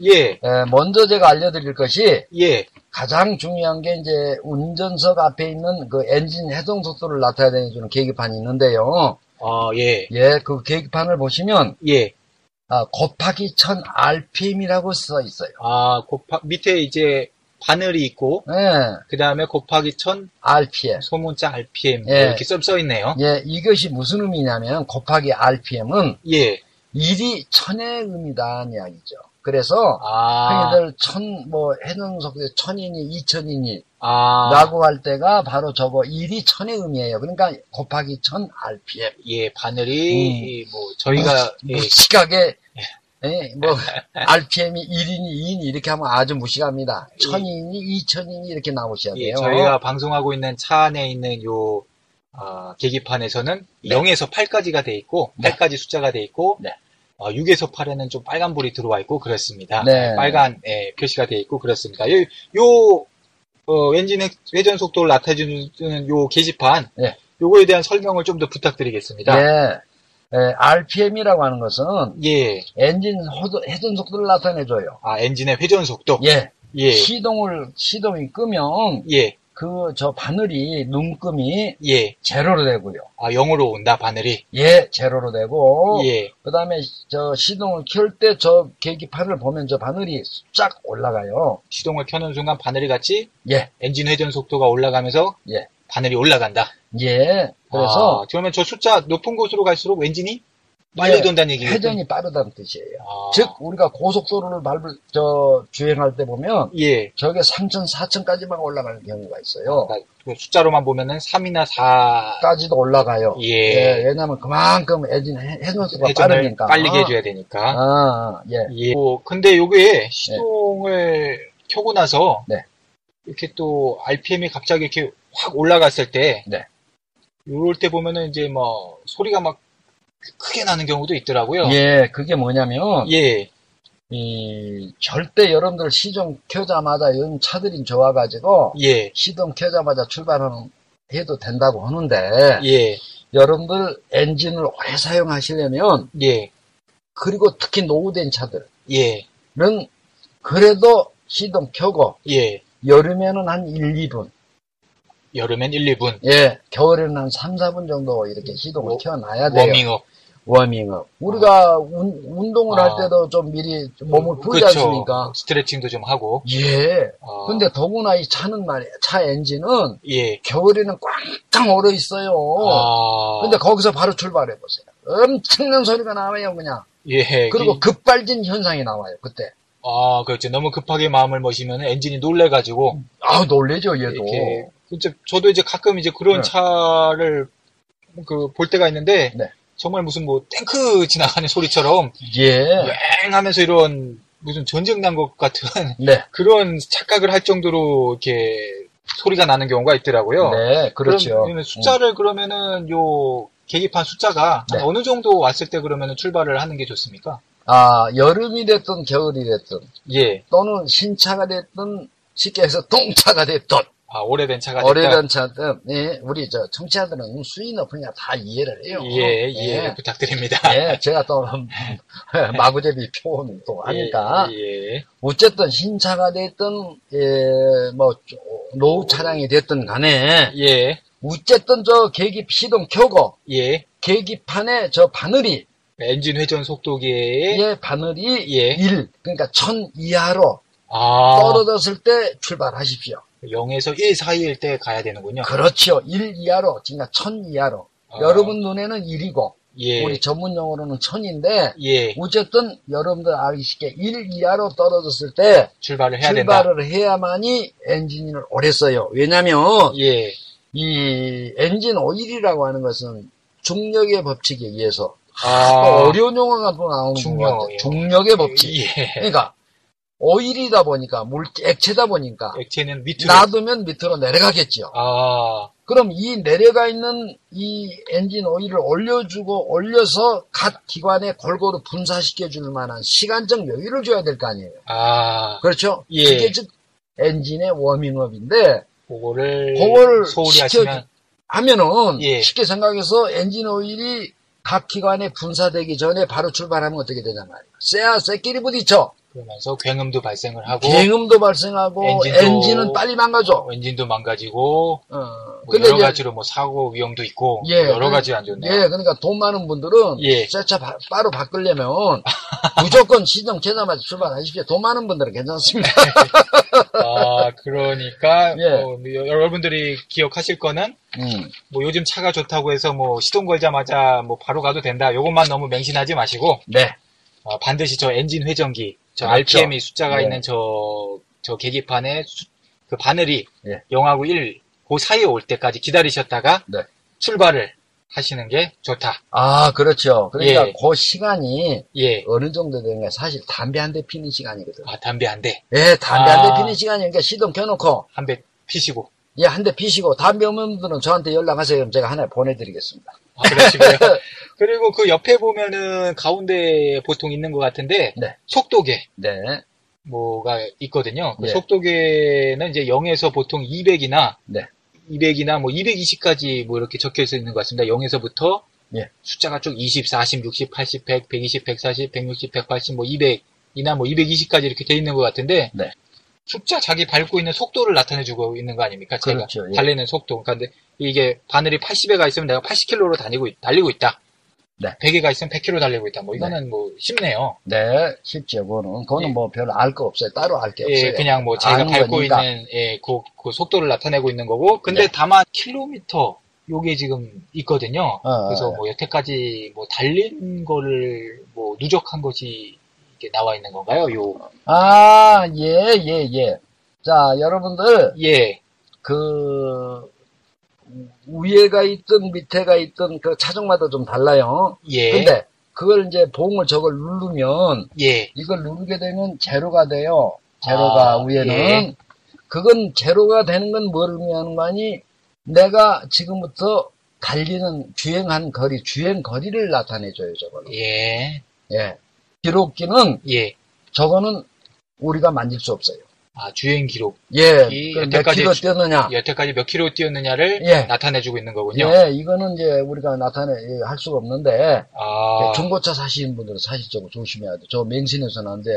예, 0.04 0.14
예, 0.14 0.40
먼저 0.70 1.08
제가 1.08 1.30
알려드릴 1.30 1.74
것이 1.76 2.26
예, 2.40 2.66
가장 2.92 3.38
중요한 3.38 3.82
게 3.82 3.96
이제 3.96 4.38
운전석 4.44 5.18
앞에 5.18 5.50
있는 5.50 5.90
그 5.90 6.04
엔진 6.08 6.52
해동 6.52 6.84
속도를 6.84 7.20
나타내 7.20 7.70
주는 7.72 7.88
계기판이 7.90 8.38
있는데요. 8.38 9.18
아, 9.42 9.70
예, 9.76 10.08
예, 10.12 10.40
그 10.44 10.64
계기판을 10.64 11.18
보시면 11.18 11.76
예. 11.88 12.14
아, 12.68 12.86
곱하기 12.92 13.56
1000 13.56 13.82
RPM이라고 13.96 14.94
써 14.94 15.22
있어요. 15.22 15.50
아, 15.60 16.02
곱하, 16.08 16.40
밑에 16.44 16.80
이제 16.80 17.32
바늘이 17.62 18.06
있고, 18.06 18.44
예, 18.50 18.96
그 19.08 19.18
다음에 19.18 19.46
곱하기 19.46 19.98
1000 19.98 20.30
RPM. 20.40 21.02
소문자 21.02 21.50
RPM 21.50 22.08
예. 22.08 22.22
이렇게 22.28 22.44
써, 22.44 22.62
써 22.62 22.78
있네요. 22.80 23.16
예, 23.20 23.42
이것이 23.44 23.90
무슨 23.90 24.22
의미냐면 24.22 24.86
곱하기 24.86 25.34
RPM은 25.34 26.18
예. 26.32 26.62
1이 26.96 27.48
1000의 27.50 28.12
의미다는 28.12 28.74
이야기죠. 28.74 29.16
그래서 29.42 30.00
아, 30.04 30.70
흔히들 30.70 30.94
천, 31.00 31.50
뭐, 31.50 31.74
속도 32.22 32.40
1000이니 32.58 33.10
2000이니 33.24 33.84
아, 34.00 34.50
라고 34.52 34.84
할 34.84 35.02
때가 35.02 35.44
바로 35.44 35.74
저거 35.74 36.02
1이 36.02 36.46
1000의 36.46 36.82
의미예요. 36.82 37.20
그러니까 37.20 37.52
곱하기 37.72 38.20
1000 38.22 38.50
RPM. 38.66 39.12
예, 39.28 39.52
바늘이, 39.54 40.68
뭐, 40.72 40.82
저희가, 40.98 41.56
예, 41.70 41.76
무식하게, 41.76 42.58
예, 43.26 43.54
뭐, 43.56 43.72
RPM이 44.14 44.88
1이니 44.88 45.60
2이니 45.60 45.64
이렇게 45.64 45.90
하면 45.90 46.08
아주 46.08 46.36
무식합니다. 46.36 47.10
1000이니 47.22 48.06
2000이니 48.06 48.48
이렇게 48.48 48.72
나오셔야 48.72 49.14
예, 49.18 49.26
돼요. 49.28 49.36
저희가 49.38 49.80
방송하고 49.80 50.34
있는 50.34 50.56
차 50.58 50.84
안에 50.84 51.10
있는 51.12 51.44
요, 51.44 51.84
아, 52.32 52.76
계기판에서는 52.78 53.66
0에서 53.86 54.30
8까지가 54.30 54.86
돼 54.86 54.96
있고, 54.96 55.34
네. 55.36 55.52
8까지 55.52 55.78
숫자가 55.78 56.12
돼 56.12 56.22
있고, 56.24 56.58
네. 56.62 56.74
어, 57.20 57.30
6에서 57.32 57.72
8에는 57.72 58.10
좀 58.10 58.24
빨간불이 58.24 58.74
들어와 58.74 59.00
있고, 59.02 59.20
그렇습니다. 59.20 59.84
네. 59.86 60.16
빨간, 60.16 60.60
예, 60.66 60.94
표시가 61.00 61.28
돼 61.28 61.38
있고, 61.42 61.60
그렇습니다. 61.60 62.10
요, 62.10 62.16
요, 62.58 63.06
어, 63.68 63.94
엔진 63.96 64.22
회- 64.22 64.30
회전 64.56 64.78
속도를 64.78 65.10
나타내주는 65.10 66.08
요 66.08 66.28
게시판, 66.30 66.90
네. 66.96 67.16
요거에 67.42 67.66
대한 67.66 67.84
설명을 67.84 68.24
좀 68.24 68.40
더 68.40 68.48
부탁드리겠습니다. 68.50 69.38
예, 69.40 69.80
예, 70.34 70.54
RPM이라고 70.58 71.44
하는 71.44 71.60
것은 71.60 71.84
예. 72.24 72.62
엔진 72.78 73.16
회전 73.68 73.96
속도를 73.96 74.26
나타내줘요. 74.28 75.00
아, 75.04 75.20
엔진의 75.20 75.58
회전 75.62 75.86
속도. 75.86 76.20
예, 76.26 76.52
예. 76.76 76.92
시동을, 76.92 77.68
시동이 77.76 78.28
끄면 78.32 79.04
예. 79.12 79.36
그 79.60 79.94
저 79.94 80.14
바늘이 80.14 80.86
눈금이 80.86 81.76
예. 81.86 82.16
제로로 82.22 82.64
되고요. 82.64 83.02
아, 83.18 83.30
0으로 83.32 83.70
온다, 83.74 83.98
바늘이. 83.98 84.46
예, 84.54 84.88
제로로 84.90 85.34
되고 85.34 86.00
예. 86.06 86.32
그다음에 86.44 86.80
저 87.10 87.36
시동을 87.36 87.84
켤 87.92 88.18
때 88.20 88.38
저 88.38 88.70
계기판을 88.80 89.38
보면 89.40 89.68
저 89.68 89.78
바늘이 89.78 90.24
쫙 90.54 90.80
올라가요. 90.84 91.62
시동을 91.70 92.06
켜는 92.06 92.34
순간 92.34 92.58
바늘이 92.58 92.88
같이 92.88 93.30
예, 93.52 93.70
엔진 93.82 94.08
회전 94.08 94.32
속도가 94.32 94.68
올라가면서 94.70 95.36
예. 95.50 95.68
바늘이 95.90 96.16
올라간다. 96.16 96.68
예. 97.02 97.52
그래서 97.70 98.22
아, 98.22 98.26
그러면 98.30 98.54
저 98.54 98.64
숫자 98.64 99.02
높은 99.08 99.36
곳으로 99.36 99.66
갈수록 99.66 100.06
엔진이 100.06 100.42
빨리 100.98 101.18
예, 101.18 101.22
돈다는 101.22 101.52
얘기겠죠? 101.54 101.76
회전이 101.76 102.08
빠르다는 102.08 102.52
뜻이에요. 102.56 102.98
아, 103.02 103.32
즉 103.34 103.48
우리가 103.60 103.92
고속도로를 103.92 104.64
밟을 104.64 104.98
저 105.14 105.64
주행할 105.72 106.16
때 106.16 106.26
보면 106.26 106.72
예. 106.80 107.12
저게 107.16 107.42
3천, 107.42 107.86
4천까지만 107.94 108.60
올라가는 108.60 109.00
경우가 109.04 109.38
있어요. 109.40 109.86
그러니까 109.86 110.10
그 110.26 110.34
숫자로만 110.36 110.84
보면은 110.84 111.20
3이나 111.20 111.66
4 111.68 112.40
까지도 112.42 112.76
올라가요. 112.76 113.36
예. 113.42 114.04
왜냐하면 114.04 114.40
그만큼 114.40 115.04
엔진 115.12 115.40
회- 115.40 115.60
회전수가 115.64 116.08
빠르니까. 116.18 116.66
빨리 116.66 116.90
해줘야 116.90 117.22
되니까. 117.22 117.60
아, 117.78 118.42
예. 118.52 118.56
예. 118.76 118.94
뭐, 118.94 119.22
근데 119.24 119.58
요게 119.58 120.10
시동을 120.12 121.50
켜고 121.70 121.94
나서 121.94 122.44
네. 122.48 122.64
이렇게 123.26 123.52
또 123.56 124.00
RPM이 124.06 124.50
갑자기 124.50 124.86
이렇게 124.86 125.12
확 125.36 125.56
올라갔을 125.56 126.10
때 126.10 126.44
네. 126.48 126.66
요럴 127.48 127.76
때 127.76 127.90
보면은 127.90 128.28
이제 128.30 128.48
뭐 128.48 128.98
소리가 129.06 129.40
막 129.40 129.60
크게 130.38 130.64
나는 130.64 130.86
경우도 130.86 131.16
있더라고요. 131.16 131.70
예, 131.72 132.10
그게 132.14 132.36
뭐냐면, 132.36 133.12
예. 133.12 133.50
이, 134.12 134.94
절대 135.00 135.52
여러분들 135.52 135.92
시동 135.92 136.40
켜자마자 136.48 137.12
이런 137.12 137.40
차들이 137.40 137.84
좋아가지고, 137.84 138.74
예. 138.82 139.12
시동 139.14 139.54
켜자마자 139.54 140.06
출발하는, 140.10 140.72
해도 141.14 141.38
된다고 141.38 141.86
하는데, 141.88 142.60
예. 142.66 142.98
여러분들 143.34 144.02
엔진을 144.12 144.66
오래 144.66 144.98
사용하시려면, 144.98 146.10
예. 146.22 146.52
그리고 147.14 147.58
특히 147.58 147.84
노후된 147.84 148.32
차들은, 148.32 148.66
예. 148.92 149.26
그래도 150.42 151.12
시동 151.28 151.70
켜고, 151.72 152.18
예. 152.30 152.62
여름에는 152.86 153.48
한 153.48 153.68
1, 153.68 153.94
2분, 154.10 154.32
여름엔 155.36 155.74
1, 155.74 155.96
2분 155.98 156.20
예, 156.26 156.58
겨울에는 156.72 157.16
한 157.18 157.30
3, 157.30 157.56
4분 157.56 157.88
정도 157.88 158.26
이렇게 158.28 158.56
시동을 158.56 158.92
워- 158.92 158.98
켜놔야 158.98 159.50
돼요. 159.52 159.66
워밍업. 159.68 160.04
워밍업. 160.46 161.08
우리가 161.20 161.78
운, 161.78 162.24
운동을 162.26 162.80
아. 162.80 162.84
할 162.86 163.04
때도 163.04 163.30
좀 163.30 163.52
미리 163.52 163.88
몸을 164.02 164.38
풀지 164.42 164.66
그쵸. 164.66 164.80
않습니까? 164.80 165.32
스트레칭도 165.36 165.90
좀 165.90 166.04
하고. 166.04 166.42
예. 166.52 167.12
아, 167.22 167.46
근데 167.48 167.72
더구나 167.72 168.16
이 168.16 168.24
차는 168.28 168.66
말이에요. 168.66 168.92
차 169.04 169.22
엔진은 169.22 170.00
예. 170.10 170.38
겨울에는 170.38 170.98
꽝꽝 171.52 171.76
얼어 171.76 171.92
있어요. 171.92 172.32
아. 172.68 173.42
근데 173.42 173.58
거기서 173.58 173.92
바로 173.92 174.16
출발해 174.16 174.56
보세요. 174.60 174.86
엄청난 175.06 175.84
소리가 175.84 176.14
나와요, 176.16 176.56
그냥. 176.56 176.82
예. 177.10 177.50
그리고 177.50 177.80
그- 177.80 177.92
급발진 177.94 178.44
현상이 178.44 178.84
나와요, 178.84 179.16
그때. 179.22 179.52
아, 179.84 180.24
그렇죠. 180.26 180.50
너무 180.50 180.72
급하게 180.72 181.10
마음을 181.10 181.40
먹이면 181.42 181.82
엔진이 181.84 182.18
놀래가지고 182.20 183.02
아, 183.22 183.46
놀래죠, 183.48 183.98
얘도. 184.00 184.10
이렇게 184.14 184.68
진짜 184.90 185.12
저도 185.28 185.50
이제 185.50 185.62
가끔 185.62 186.00
이제 186.00 186.12
그런 186.18 186.42
네. 186.42 186.50
차를 186.50 187.48
그 188.26 188.48
볼 188.56 188.70
때가 188.70 188.88
있는데 188.88 189.32
네. 189.36 189.52
정말 189.76 190.04
무슨 190.04 190.26
뭐 190.26 190.46
탱크 190.50 191.08
지나가는 191.08 191.48
소리처럼 191.48 192.12
예. 192.38 192.66
왱하면서 193.24 193.62
이런 193.62 194.20
무슨 194.40 194.66
전쟁 194.66 195.02
난 195.02 195.16
것 195.16 195.38
같은 195.38 195.70
네. 196.00 196.24
그런 196.32 196.80
착각을 196.80 197.32
할 197.32 197.42
정도로 197.42 198.14
이렇게 198.14 198.58
소리가 199.18 199.46
나는 199.46 199.68
경우가 199.68 199.96
있더라고요. 199.96 200.50
네, 200.52 200.92
그렇죠. 200.94 201.46
숫자를 201.64 202.14
그러면은 202.16 202.90
요 202.90 203.48
계기판 203.68 204.04
숫자가 204.04 204.66
네. 204.72 204.80
한 204.80 204.88
어느 204.88 205.04
정도 205.04 205.38
왔을 205.38 205.68
때 205.68 205.80
그러면은 205.82 206.16
출발을 206.16 206.60
하는 206.62 206.78
게 206.78 206.86
좋습니까? 206.86 207.40
아, 207.66 208.08
여름이 208.16 208.66
됐든 208.66 209.06
겨울이 209.06 209.44
됐든 209.44 209.80
예. 210.14 210.44
또는 210.50 210.88
신차가 210.88 211.48
됐든 211.48 212.10
쉽게 212.34 212.64
해서 212.64 212.82
동차가 212.88 213.46
됐든 213.46 213.78
아, 214.12 214.22
오래된 214.22 214.60
차가. 214.60 214.84
오래된 214.84 215.28
차든 215.28 215.82
예, 215.90 216.20
우리 216.24 216.50
저 216.50 216.66
청취자들은 216.72 217.20
수위 217.44 217.74
높으냐 217.74 218.10
다 218.18 218.34
이해를 218.36 218.84
해요. 218.86 219.02
예, 219.04 219.52
예, 219.52 219.86
예. 219.86 219.94
부탁드립니다. 219.94 220.58
예, 220.76 221.00
제가 221.00 221.24
또 221.28 221.46
마구제비 222.58 223.12
표현 223.22 223.62
또 223.68 223.82
하니까 223.84 224.48
예, 224.52 224.96
예. 224.96 225.06
어쨌든 225.22 225.70
신차가 225.70 226.32
됐든 226.32 226.66
예, 227.14 227.92
뭐 227.96 228.16
노후 228.76 229.06
차량이 229.06 229.48
됐든 229.48 229.86
간에 229.86 230.54
예, 230.58 231.00
어쨌든 231.24 231.84
저 231.84 232.10
계기 232.10 232.46
시동 232.50 232.88
켜고 232.90 233.38
예. 233.52 233.86
계기판에 234.02 234.90
저 234.90 235.08
바늘이 235.08 235.68
엔진 236.02 236.38
회전 236.38 236.64
속도계에 236.64 237.60
예 237.60 237.78
바늘이 237.80 238.58
예. 238.58 238.70
1 238.74 239.10
그러니까 239.22 239.52
1000 239.52 239.92
이하로 239.96 240.62
아, 240.88 241.40
떨어졌을 241.40 242.00
때 242.00 242.34
출발하십시오. 242.40 243.22
0에서 243.44 243.98
1 243.98 244.16
사이일 244.16 244.60
때 244.60 244.78
가야 244.78 245.02
되는군요. 245.02 245.44
그렇죠. 245.44 246.02
1 246.06 246.34
이하로 246.36 246.82
그러니까 246.86 247.10
1000 247.12 247.46
이하로 247.46 247.88
아, 248.10 248.20
여러분 248.22 248.60
눈에는 248.62 249.04
1이고 249.04 249.54
예, 249.78 250.04
우리 250.04 250.20
전문 250.20 250.56
용어로는 250.56 250.98
1000인데 250.98 251.74
예, 251.84 252.14
어쨌든 252.18 252.78
여러분들 252.90 253.34
알기 253.34 253.64
쉽게 253.64 253.96
1 253.98 254.28
이하로 254.34 254.70
떨어졌을 254.76 255.32
때 255.34 255.70
출발을 255.80 256.22
해야 256.22 256.34
된다. 256.34 256.62
출발을 256.62 256.86
해야만이 256.86 257.74
엔진을 257.88 258.44
오래 258.50 258.72
써요. 258.72 259.10
왜냐면 259.14 259.58
예, 259.98 260.32
이 260.74 261.54
엔진 261.58 261.98
오일이라고 261.98 262.66
하는 262.66 262.82
것은 262.82 263.30
중력의 263.62 264.24
법칙에 264.24 264.66
의해서 264.66 265.16
아, 265.44 265.72
또 265.72 266.10
어려운 266.10 266.36
용어가 266.36 266.76
또 266.76 266.90
나오는 266.90 267.16
중력, 267.16 267.52
것 267.52 267.60
같아요. 267.60 267.74
예. 267.74 267.78
중력의 267.78 268.36
법칙. 268.36 268.76
예. 268.76 269.12
그러니까 269.14 269.54
오일이다 270.20 270.84
보니까 270.84 271.24
물 271.24 271.46
액체다 271.64 272.06
보니까 272.08 272.54
액체는 272.60 273.04
밑으로. 273.06 273.34
놔두면 273.34 273.86
밑으로 273.86 274.18
내려가겠죠. 274.18 274.92
아, 274.94 275.70
그럼 275.86 276.10
이 276.12 276.44
내려가 276.44 276.88
있는 276.88 277.36
이 277.52 277.90
엔진 278.12 278.46
오일을 278.46 278.78
올려주고 278.80 279.72
올려서 279.72 280.46
각 280.52 280.86
기관에 280.88 281.34
골고루 281.38 281.82
분사시켜 281.90 282.50
줄 282.50 282.70
만한 282.72 283.02
시간적 283.02 283.68
여유를 283.68 284.04
줘야 284.04 284.22
될 284.24 284.38
거 284.38 284.48
아니에요. 284.48 284.72
아, 284.88 285.60
그렇죠? 285.62 286.04
예. 286.12 286.24
그게 286.26 286.52
즉 286.52 286.68
엔진의 287.18 287.72
워밍업인데 287.72 288.84
그거를 289.08 289.74
그거를 289.76 290.26
소홀히 290.26 290.52
시켜- 290.52 290.66
하시면 290.66 291.06
하면은 291.48 292.22
예. 292.22 292.42
쉽게 292.42 292.66
생각해서 292.66 293.32
엔진 293.32 293.66
오일이 293.68 294.34
각 294.64 294.88
기관에 294.88 295.32
분사되기 295.34 295.98
전에 295.98 296.26
바로 296.28 296.52
출발하면 296.52 297.00
어떻게 297.00 297.24
되냐 297.24 297.40
말이에요. 297.40 297.72
쇠야 297.80 298.20
쇠끼리 298.20 298.60
부딪혀. 298.62 299.12
그러면서 299.32 299.76
굉음도 299.76 300.22
발생을 300.22 300.68
하고 300.68 300.88
굉음도 300.88 301.40
발생하고 301.40 302.04
엔진도- 302.04 302.44
엔진은 302.44 302.94
빨리 302.94 303.16
망가져. 303.16 303.68
엔진도 303.72 304.08
망가지고 304.08 305.02
어. 305.08 305.18
뭐 305.66 305.76
여러 305.76 305.96
이제 305.96 305.98
가지로 306.04 306.32
뭐 306.32 306.44
사고 306.44 306.90
위험도 306.92 307.24
있고 307.26 307.62
예, 307.70 307.76
여러 307.90 308.08
그- 308.08 308.12
가지 308.14 308.34
안 308.34 308.44
좋네요. 308.44 308.72
예, 308.74 308.88
그러니까 308.88 309.14
돈 309.22 309.38
많은 309.38 309.68
분들은 309.68 310.22
예. 310.24 310.46
새차 310.48 310.80
바, 310.80 310.98
바로 311.12 311.30
바꾸려면 311.30 312.24
무조건 312.82 313.24
시동 313.26 313.60
켜자마자 313.60 314.02
출발하십시오. 314.04 314.64
돈 314.64 314.82
많은 314.82 315.08
분들은 315.08 315.32
괜찮습니다. 315.32 315.90
아, 316.94 317.52
그러니까 317.64 318.56
예. 318.58 318.82
뭐 318.82 318.98
여- 319.14 319.28
여러분들이 319.28 319.96
기억하실 320.10 320.58
거는 320.60 320.96
음, 321.20 321.50
뭐 321.70 321.84
요즘 321.84 322.04
차가 322.06 322.32
좋다고 322.32 322.72
해서 322.72 322.94
뭐 322.94 323.20
시동 323.22 323.46
걸자마자 323.46 324.22
뭐 324.26 324.38
바로 324.42 324.62
가도 324.62 324.82
된다. 324.82 325.14
요것만 325.14 325.48
너무 325.50 325.68
맹신하지 325.68 326.16
마시고 326.16 326.62
네, 326.68 326.96
어, 327.44 327.58
반드시 327.60 327.98
저 327.98 328.12
엔진 328.12 328.48
회전기, 328.48 328.98
저 329.16 329.28
그렇죠. 329.28 329.58
RPM이 329.60 329.80
숫자가 329.80 330.18
네. 330.18 330.24
있는 330.24 330.42
저, 330.42 331.20
저 331.42 331.58
계기판에 331.58 332.24
수- 332.28 332.46
그 332.90 332.96
바늘이 332.98 333.46
예. 333.68 333.82
0하고 333.92 334.28
1, 334.28 334.60
그 334.88 334.98
사이에 334.98 335.24
올 335.26 335.42
때까지 335.42 335.80
기다리셨다가 335.80 336.64
네. 336.68 336.80
출발을 337.20 337.72
하시는 338.12 338.48
게 338.48 338.72
좋다. 338.82 339.22
아 339.30 339.72
그렇죠. 339.74 340.30
그러니까 340.32 340.68
예. 340.68 340.74
그 340.74 340.96
시간이 340.96 341.84
예. 341.98 342.24
어느 342.28 342.52
정도 342.52 342.82
되는 342.82 343.02
게 343.02 343.10
사실 343.12 343.42
담배 343.48 343.80
한 343.80 343.94
대 343.94 344.02
피는 344.02 344.32
시간이거든. 344.32 344.84
아, 344.88 345.00
담배 345.00 345.28
한 345.28 345.42
대, 345.44 345.62
예, 345.76 345.96
담배 345.98 346.32
한 346.32 346.40
아. 346.40 346.54
대 346.56 346.62
피는 346.62 346.74
시간이니까 346.74 347.22
시동 347.22 347.54
켜놓고 347.54 348.08
한 348.14 348.26
대 348.26 348.42
피시고. 348.66 349.12
예, 349.38 349.46
한 349.46 349.64
대 349.64 349.74
피시고 349.76 350.16
담배 350.16 350.46
없는 350.48 350.80
분들은 350.80 351.02
저한테 351.02 351.34
연락하세요. 351.36 351.78
그럼 351.78 351.92
제가 351.92 352.10
하나 352.10 352.26
보내드리겠습니다. 352.28 353.12
아, 353.40 353.50
그러시고요. 353.50 353.90
그리고 354.58 354.92
그 354.92 355.08
옆에 355.08 355.38
보면은 355.38 356.16
가운데 356.16 357.00
보통 357.06 357.32
있는 357.32 357.52
것 357.52 357.60
같은데 357.60 358.14
네. 358.18 358.36
속도계 358.46 359.06
네, 359.16 359.62
뭐가 360.04 360.60
있거든요. 360.80 361.36
그 361.38 361.48
예. 361.48 361.52
속도계는 361.52 362.70
이제 362.70 362.86
0에서 362.86 363.34
보통 363.34 363.64
200이나 363.64 364.36
네. 364.46 364.66
200이나 365.10 365.62
뭐 365.62 365.72
220까지 365.72 366.66
뭐 366.66 366.78
이렇게 366.78 366.98
적혀 366.98 367.24
있는 367.24 367.54
것 367.54 367.62
같습니다. 367.62 367.86
0에서부터 367.86 368.64
예. 368.96 369.10
숫자가 369.22 369.60
쭉 369.62 369.80
20, 369.80 370.08
40, 370.08 370.44
60, 370.44 370.72
80, 370.72 371.06
100, 371.06 371.30
120, 371.30 371.64
140, 371.64 372.12
160, 372.12 372.52
180, 372.52 372.96
뭐 372.96 373.06
200이나 373.06 373.96
뭐 373.96 374.06
220까지 374.08 374.64
이렇게 374.66 374.84
돼 374.84 374.96
있는 374.96 375.14
것 375.14 375.22
같은데 375.22 375.72
네. 375.74 375.92
숫자 376.50 376.80
자기 376.80 377.06
밟고 377.06 377.38
있는 377.40 377.54
속도를 377.54 377.94
나타내주고 377.94 378.58
있는 378.58 378.76
거 378.76 378.82
아닙니까? 378.84 379.20
제가 379.20 379.38
그렇죠, 379.38 379.68
예. 379.70 379.76
달리는 379.76 380.04
속도. 380.08 380.42
그러니까 380.42 380.72
이게 380.98 381.40
바늘이 381.48 381.78
80에 381.78 382.18
가 382.18 382.28
있으면 382.28 382.48
내가 382.48 382.60
80km로 382.62 383.18
다니고 383.20 383.46
있- 383.48 383.62
달리고 383.62 383.92
있다. 383.92 384.20
네. 384.82 384.90
100에 385.00 385.22
가 385.22 385.30
있으면 385.30 385.52
100km 385.52 385.80
달리고 385.80 386.08
있다. 386.08 386.24
뭐 386.24 386.36
이거는 386.36 386.70
뭐 386.72 386.90
쉽네요. 386.98 387.58
네, 387.66 388.16
쉽죠. 388.24 388.66
그거는 388.66 389.06
그거는 389.06 389.30
예. 389.30 389.32
뭐 389.34 389.50
별로 389.52 389.74
알거 389.76 390.06
없어요. 390.06 390.32
따로 390.34 390.60
알 390.60 390.72
게 390.74 390.86
없어요. 390.86 391.08
예, 391.10 391.12
그냥 391.12 391.44
뭐 391.44 391.56
자기가 391.58 391.88
밟고 391.88 392.16
거니까. 392.16 392.44
있는 392.44 392.66
예, 392.74 392.98
그, 393.06 393.20
그 393.44 393.52
속도를 393.52 393.88
나타내고 393.88 394.32
있는 394.32 394.48
거고. 394.48 394.82
근데 394.82 395.02
네. 395.04 395.08
다만 395.14 395.44
킬로미터 395.52 396.40
요게 396.68 396.96
지금 396.96 397.30
있거든요. 397.54 398.20
어, 398.24 398.48
그래서 398.48 398.70
어. 398.70 398.76
뭐 398.76 398.88
여태까지 398.90 399.74
뭐 399.76 399.86
달린 399.92 400.66
거를 400.66 401.44
뭐 401.54 401.76
누적한 401.80 402.22
것이 402.24 402.79
이게 403.20 403.30
나와 403.32 403.56
있는 403.56 403.72
건가요? 403.74 404.08
요 404.14 404.36
아, 404.66 405.46
예, 405.56 405.94
예, 406.06 406.30
예. 406.34 406.58
자, 407.04 407.36
여러분들 407.40 408.14
예. 408.22 408.62
그 409.02 410.10
위에가 411.28 411.84
있든 411.84 412.32
밑에가 412.32 412.76
있든 412.78 413.20
그 413.20 413.36
차종마다 413.38 413.90
좀 413.90 414.06
달라요. 414.06 414.78
예. 414.90 415.12
근데 415.12 415.46
그걸 415.74 416.08
이제 416.08 416.30
봉을 416.32 416.66
저걸 416.66 416.94
누르면 416.94 417.90
예. 418.02 418.32
이걸 418.36 418.64
누르게 418.64 418.98
되면 418.98 419.38
제로가 419.40 419.88
돼요. 419.88 420.38
제로가 420.62 421.12
아, 421.14 421.24
위에는 421.26 421.54
예. 421.54 421.96
그건 422.48 422.94
제로가 422.96 423.46
되는 423.46 423.72
건 423.72 423.84
뭘 423.92 424.12
의미하는 424.12 424.56
거니? 424.56 425.02
내가 425.44 426.04
지금부터 426.10 426.90
달리는 427.22 427.94
주행한 427.96 428.52
거리, 428.52 428.82
주행 428.84 429.22
거리를 429.24 429.70
나타내줘요, 429.70 430.34
저거는. 430.36 430.74
예. 430.74 431.44
예. 431.72 431.98
기록기는 432.44 433.20
예. 433.30 433.54
저거는 433.92 434.44
우리가 435.00 435.32
만질 435.32 435.60
수 435.60 435.72
없어요. 435.74 435.98
아, 436.36 436.52
주행 436.54 436.88
기록. 436.88 437.18
예. 437.36 437.68
여태까지 437.96 438.42
킬로 438.42 438.54
주- 438.54 438.62
뛰었느냐? 438.62 439.10
여태까지 439.12 439.54
몇 439.54 439.66
킬로 439.66 439.94
뛰었느냐를 439.94 440.62
예. 440.66 440.84
나타내주고 440.84 441.38
있는 441.38 441.54
거군요. 441.54 441.86
예, 441.94 442.12
이거는 442.12 442.54
이제 442.54 442.80
우리가 442.80 443.18
나타내 443.18 443.52
예, 443.54 443.82
할 443.86 443.98
수가 443.98 444.18
없는데 444.18 444.86
아, 444.94 445.52
중고차 445.54 445.94
사시는 445.94 446.38
분들은 446.38 446.60
사실적으로 446.60 447.10
조심해야 447.10 447.58
돼. 447.58 447.64
저 447.70 447.84
맹신해서는 447.84 448.50
안 448.52 448.64
돼. 448.64 448.72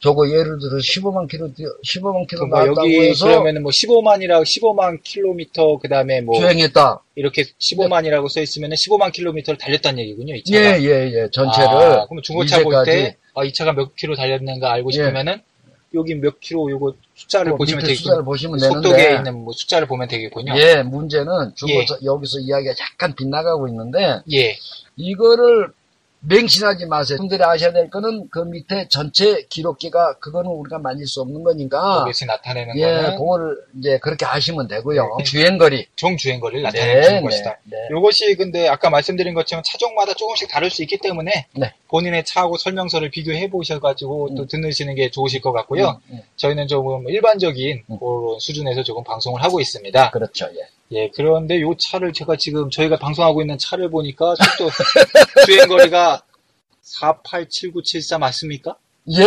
저거 0.00 0.28
예를 0.28 0.58
들어 0.58 0.78
15만 0.78 1.28
킬로 1.28 1.52
뛰어 1.54 1.68
15만 1.86 2.26
킬로 2.28 2.46
뭐 2.46 2.58
나왔다고 2.58 2.86
여기 2.86 3.08
해서 3.08 3.26
그러면은 3.26 3.62
뭐 3.62 3.70
15만이라고 3.70 4.42
15만 4.42 5.02
킬로미터 5.02 5.78
그다음에 5.78 6.20
뭐 6.20 6.38
주행했다. 6.38 7.00
이렇게 7.14 7.44
15만이라고 7.58 8.28
써 8.28 8.40
있으면은 8.42 8.76
15만 8.76 9.12
킬로미터를 9.12 9.56
달렸다는 9.58 10.00
얘기군요. 10.00 10.34
이 10.34 10.44
차가. 10.44 10.60
예, 10.60 10.82
예, 10.84 11.12
예. 11.14 11.28
전체를 11.30 11.68
아, 11.68 12.06
그럼 12.06 12.22
중고차 12.22 12.62
볼 12.62 12.84
때 12.84 13.16
아, 13.34 13.44
이 13.44 13.52
차가 13.52 13.72
몇 13.72 13.96
킬로 13.96 14.14
달렸는가 14.14 14.72
알고 14.72 14.90
예. 14.90 14.96
싶으면은 14.96 15.40
여기 15.94 16.14
몇 16.16 16.38
킬로 16.40 16.68
요거 16.70 16.94
숫자를 17.14 17.52
그 17.52 17.58
보시면 17.58 17.80
되겠군요. 17.82 17.96
숫자를 17.96 18.24
보시면 18.24 18.58
속도계에 18.58 18.96
되는데 18.96 19.16
있는 19.30 19.44
뭐 19.44 19.52
숫자를 19.56 19.86
보면 19.86 20.08
되겠군요. 20.08 20.52
예, 20.58 20.82
문제는 20.82 21.52
중고차 21.54 21.98
여기서 22.04 22.40
이야기가 22.40 22.74
약간 22.92 23.14
빗나가고 23.14 23.68
있는데 23.68 24.20
예. 24.32 24.56
이거를 24.96 25.68
맹신하지 26.26 26.86
마세요. 26.86 27.18
분들이 27.18 27.42
아셔야 27.42 27.72
될 27.72 27.90
거는 27.90 28.28
그 28.30 28.40
밑에 28.40 28.86
전체 28.88 29.44
기록기가 29.48 30.18
그거는 30.18 30.50
우리가 30.50 30.78
만질 30.78 31.06
수 31.06 31.20
없는 31.20 31.42
거니까 31.42 32.00
여기서 32.00 32.26
나타내는 32.26 32.78
예, 32.78 32.86
거는 32.86 33.16
그거를 33.16 33.56
이제 33.78 33.98
그렇게 33.98 34.24
하시면 34.24 34.68
되고요. 34.68 35.16
네. 35.18 35.24
주행거리. 35.24 35.86
정주행거리를 35.96 36.62
네, 36.62 36.68
나타내는 36.68 37.16
네, 37.16 37.20
것이다. 37.20 37.58
네. 37.64 37.76
이것이 37.90 38.34
근데 38.36 38.68
아까 38.68 38.90
말씀드린 38.90 39.34
것처럼 39.34 39.62
차종마다 39.64 40.14
조금씩 40.14 40.48
다를 40.48 40.70
수 40.70 40.82
있기 40.82 40.98
때문에 40.98 41.46
네. 41.52 41.72
본인의 41.88 42.24
차하고 42.24 42.56
설명서를 42.56 43.10
비교해 43.10 43.50
보셔가지고 43.50 44.34
또 44.36 44.42
음. 44.42 44.48
듣으시는 44.48 44.94
게 44.94 45.10
좋으실 45.10 45.40
것 45.40 45.52
같고요. 45.52 46.00
음, 46.10 46.14
음. 46.14 46.20
저희는 46.36 46.68
조금 46.68 47.08
일반적인 47.08 47.84
음. 47.90 47.98
그런 47.98 48.38
수준에서 48.40 48.82
조금 48.82 49.04
방송을 49.04 49.42
하고 49.42 49.60
있습니다. 49.60 50.10
그렇죠. 50.10 50.48
예. 50.54 50.68
예, 50.94 51.10
그런데 51.14 51.60
요 51.60 51.74
차를 51.76 52.12
제가 52.12 52.36
지금 52.36 52.70
저희가 52.70 52.96
방송하고 52.98 53.42
있는 53.42 53.58
차를 53.58 53.90
보니까 53.90 54.34
속도 54.36 54.70
주행거리가 55.46 56.22
487974 56.82 58.18
맞습니까? 58.18 58.76
예, 59.10 59.22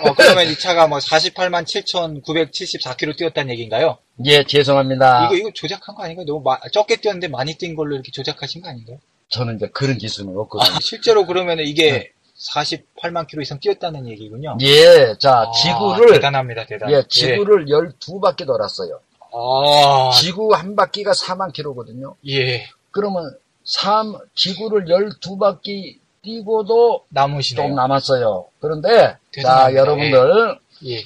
어, 0.00 0.12
그러면 0.16 0.48
이 0.50 0.58
차가 0.58 0.88
뭐 0.88 0.98
48만 0.98 1.64
7,974km 1.64 3.16
뛰었다는 3.16 3.50
얘기인가요? 3.52 3.98
예, 4.24 4.42
죄송합니다. 4.44 5.26
이거 5.26 5.36
이거 5.36 5.50
조작한 5.54 5.94
거 5.94 6.02
아닌가요? 6.02 6.26
너무 6.26 6.42
마- 6.42 6.58
적게 6.72 6.96
뛰었는데 6.96 7.28
많이 7.28 7.54
뛴 7.54 7.76
걸로 7.76 7.94
이렇게 7.94 8.10
조작하신 8.10 8.62
거 8.62 8.68
아닌가요? 8.68 8.98
저는 9.28 9.56
이제 9.56 9.68
그런 9.72 9.98
기술은 9.98 10.30
아, 10.36 10.40
없거든요. 10.40 10.78
실제로 10.80 11.26
그러면 11.26 11.58
이게 11.60 11.92
네. 11.92 12.10
48만 12.52 13.26
킬로 13.28 13.42
이상 13.42 13.60
뛰었다는 13.60 14.08
얘기군요. 14.08 14.56
예, 14.62 15.14
자, 15.20 15.42
아, 15.46 15.52
지구를, 15.52 16.14
대단합니다, 16.14 16.66
대단. 16.66 16.90
예, 16.90 17.02
지구를 17.08 17.66
12바퀴 17.66 18.44
돌았어요. 18.46 18.98
아, 19.34 20.10
지구 20.12 20.54
한 20.54 20.76
바퀴가 20.76 21.12
4만 21.12 21.52
킬로거든요. 21.52 22.14
예, 22.28 22.66
그러면 22.90 23.36
3, 23.64 24.14
지구를 24.34 24.86
12바퀴 24.86 25.98
뛰고도 26.22 27.04
남으시네요. 27.08 27.66
좀 27.68 27.74
남았어요. 27.76 28.46
그런데, 28.60 28.88
자, 28.88 29.18
대단합니다. 29.32 29.80
여러분들, 29.80 30.58
예, 30.86 31.02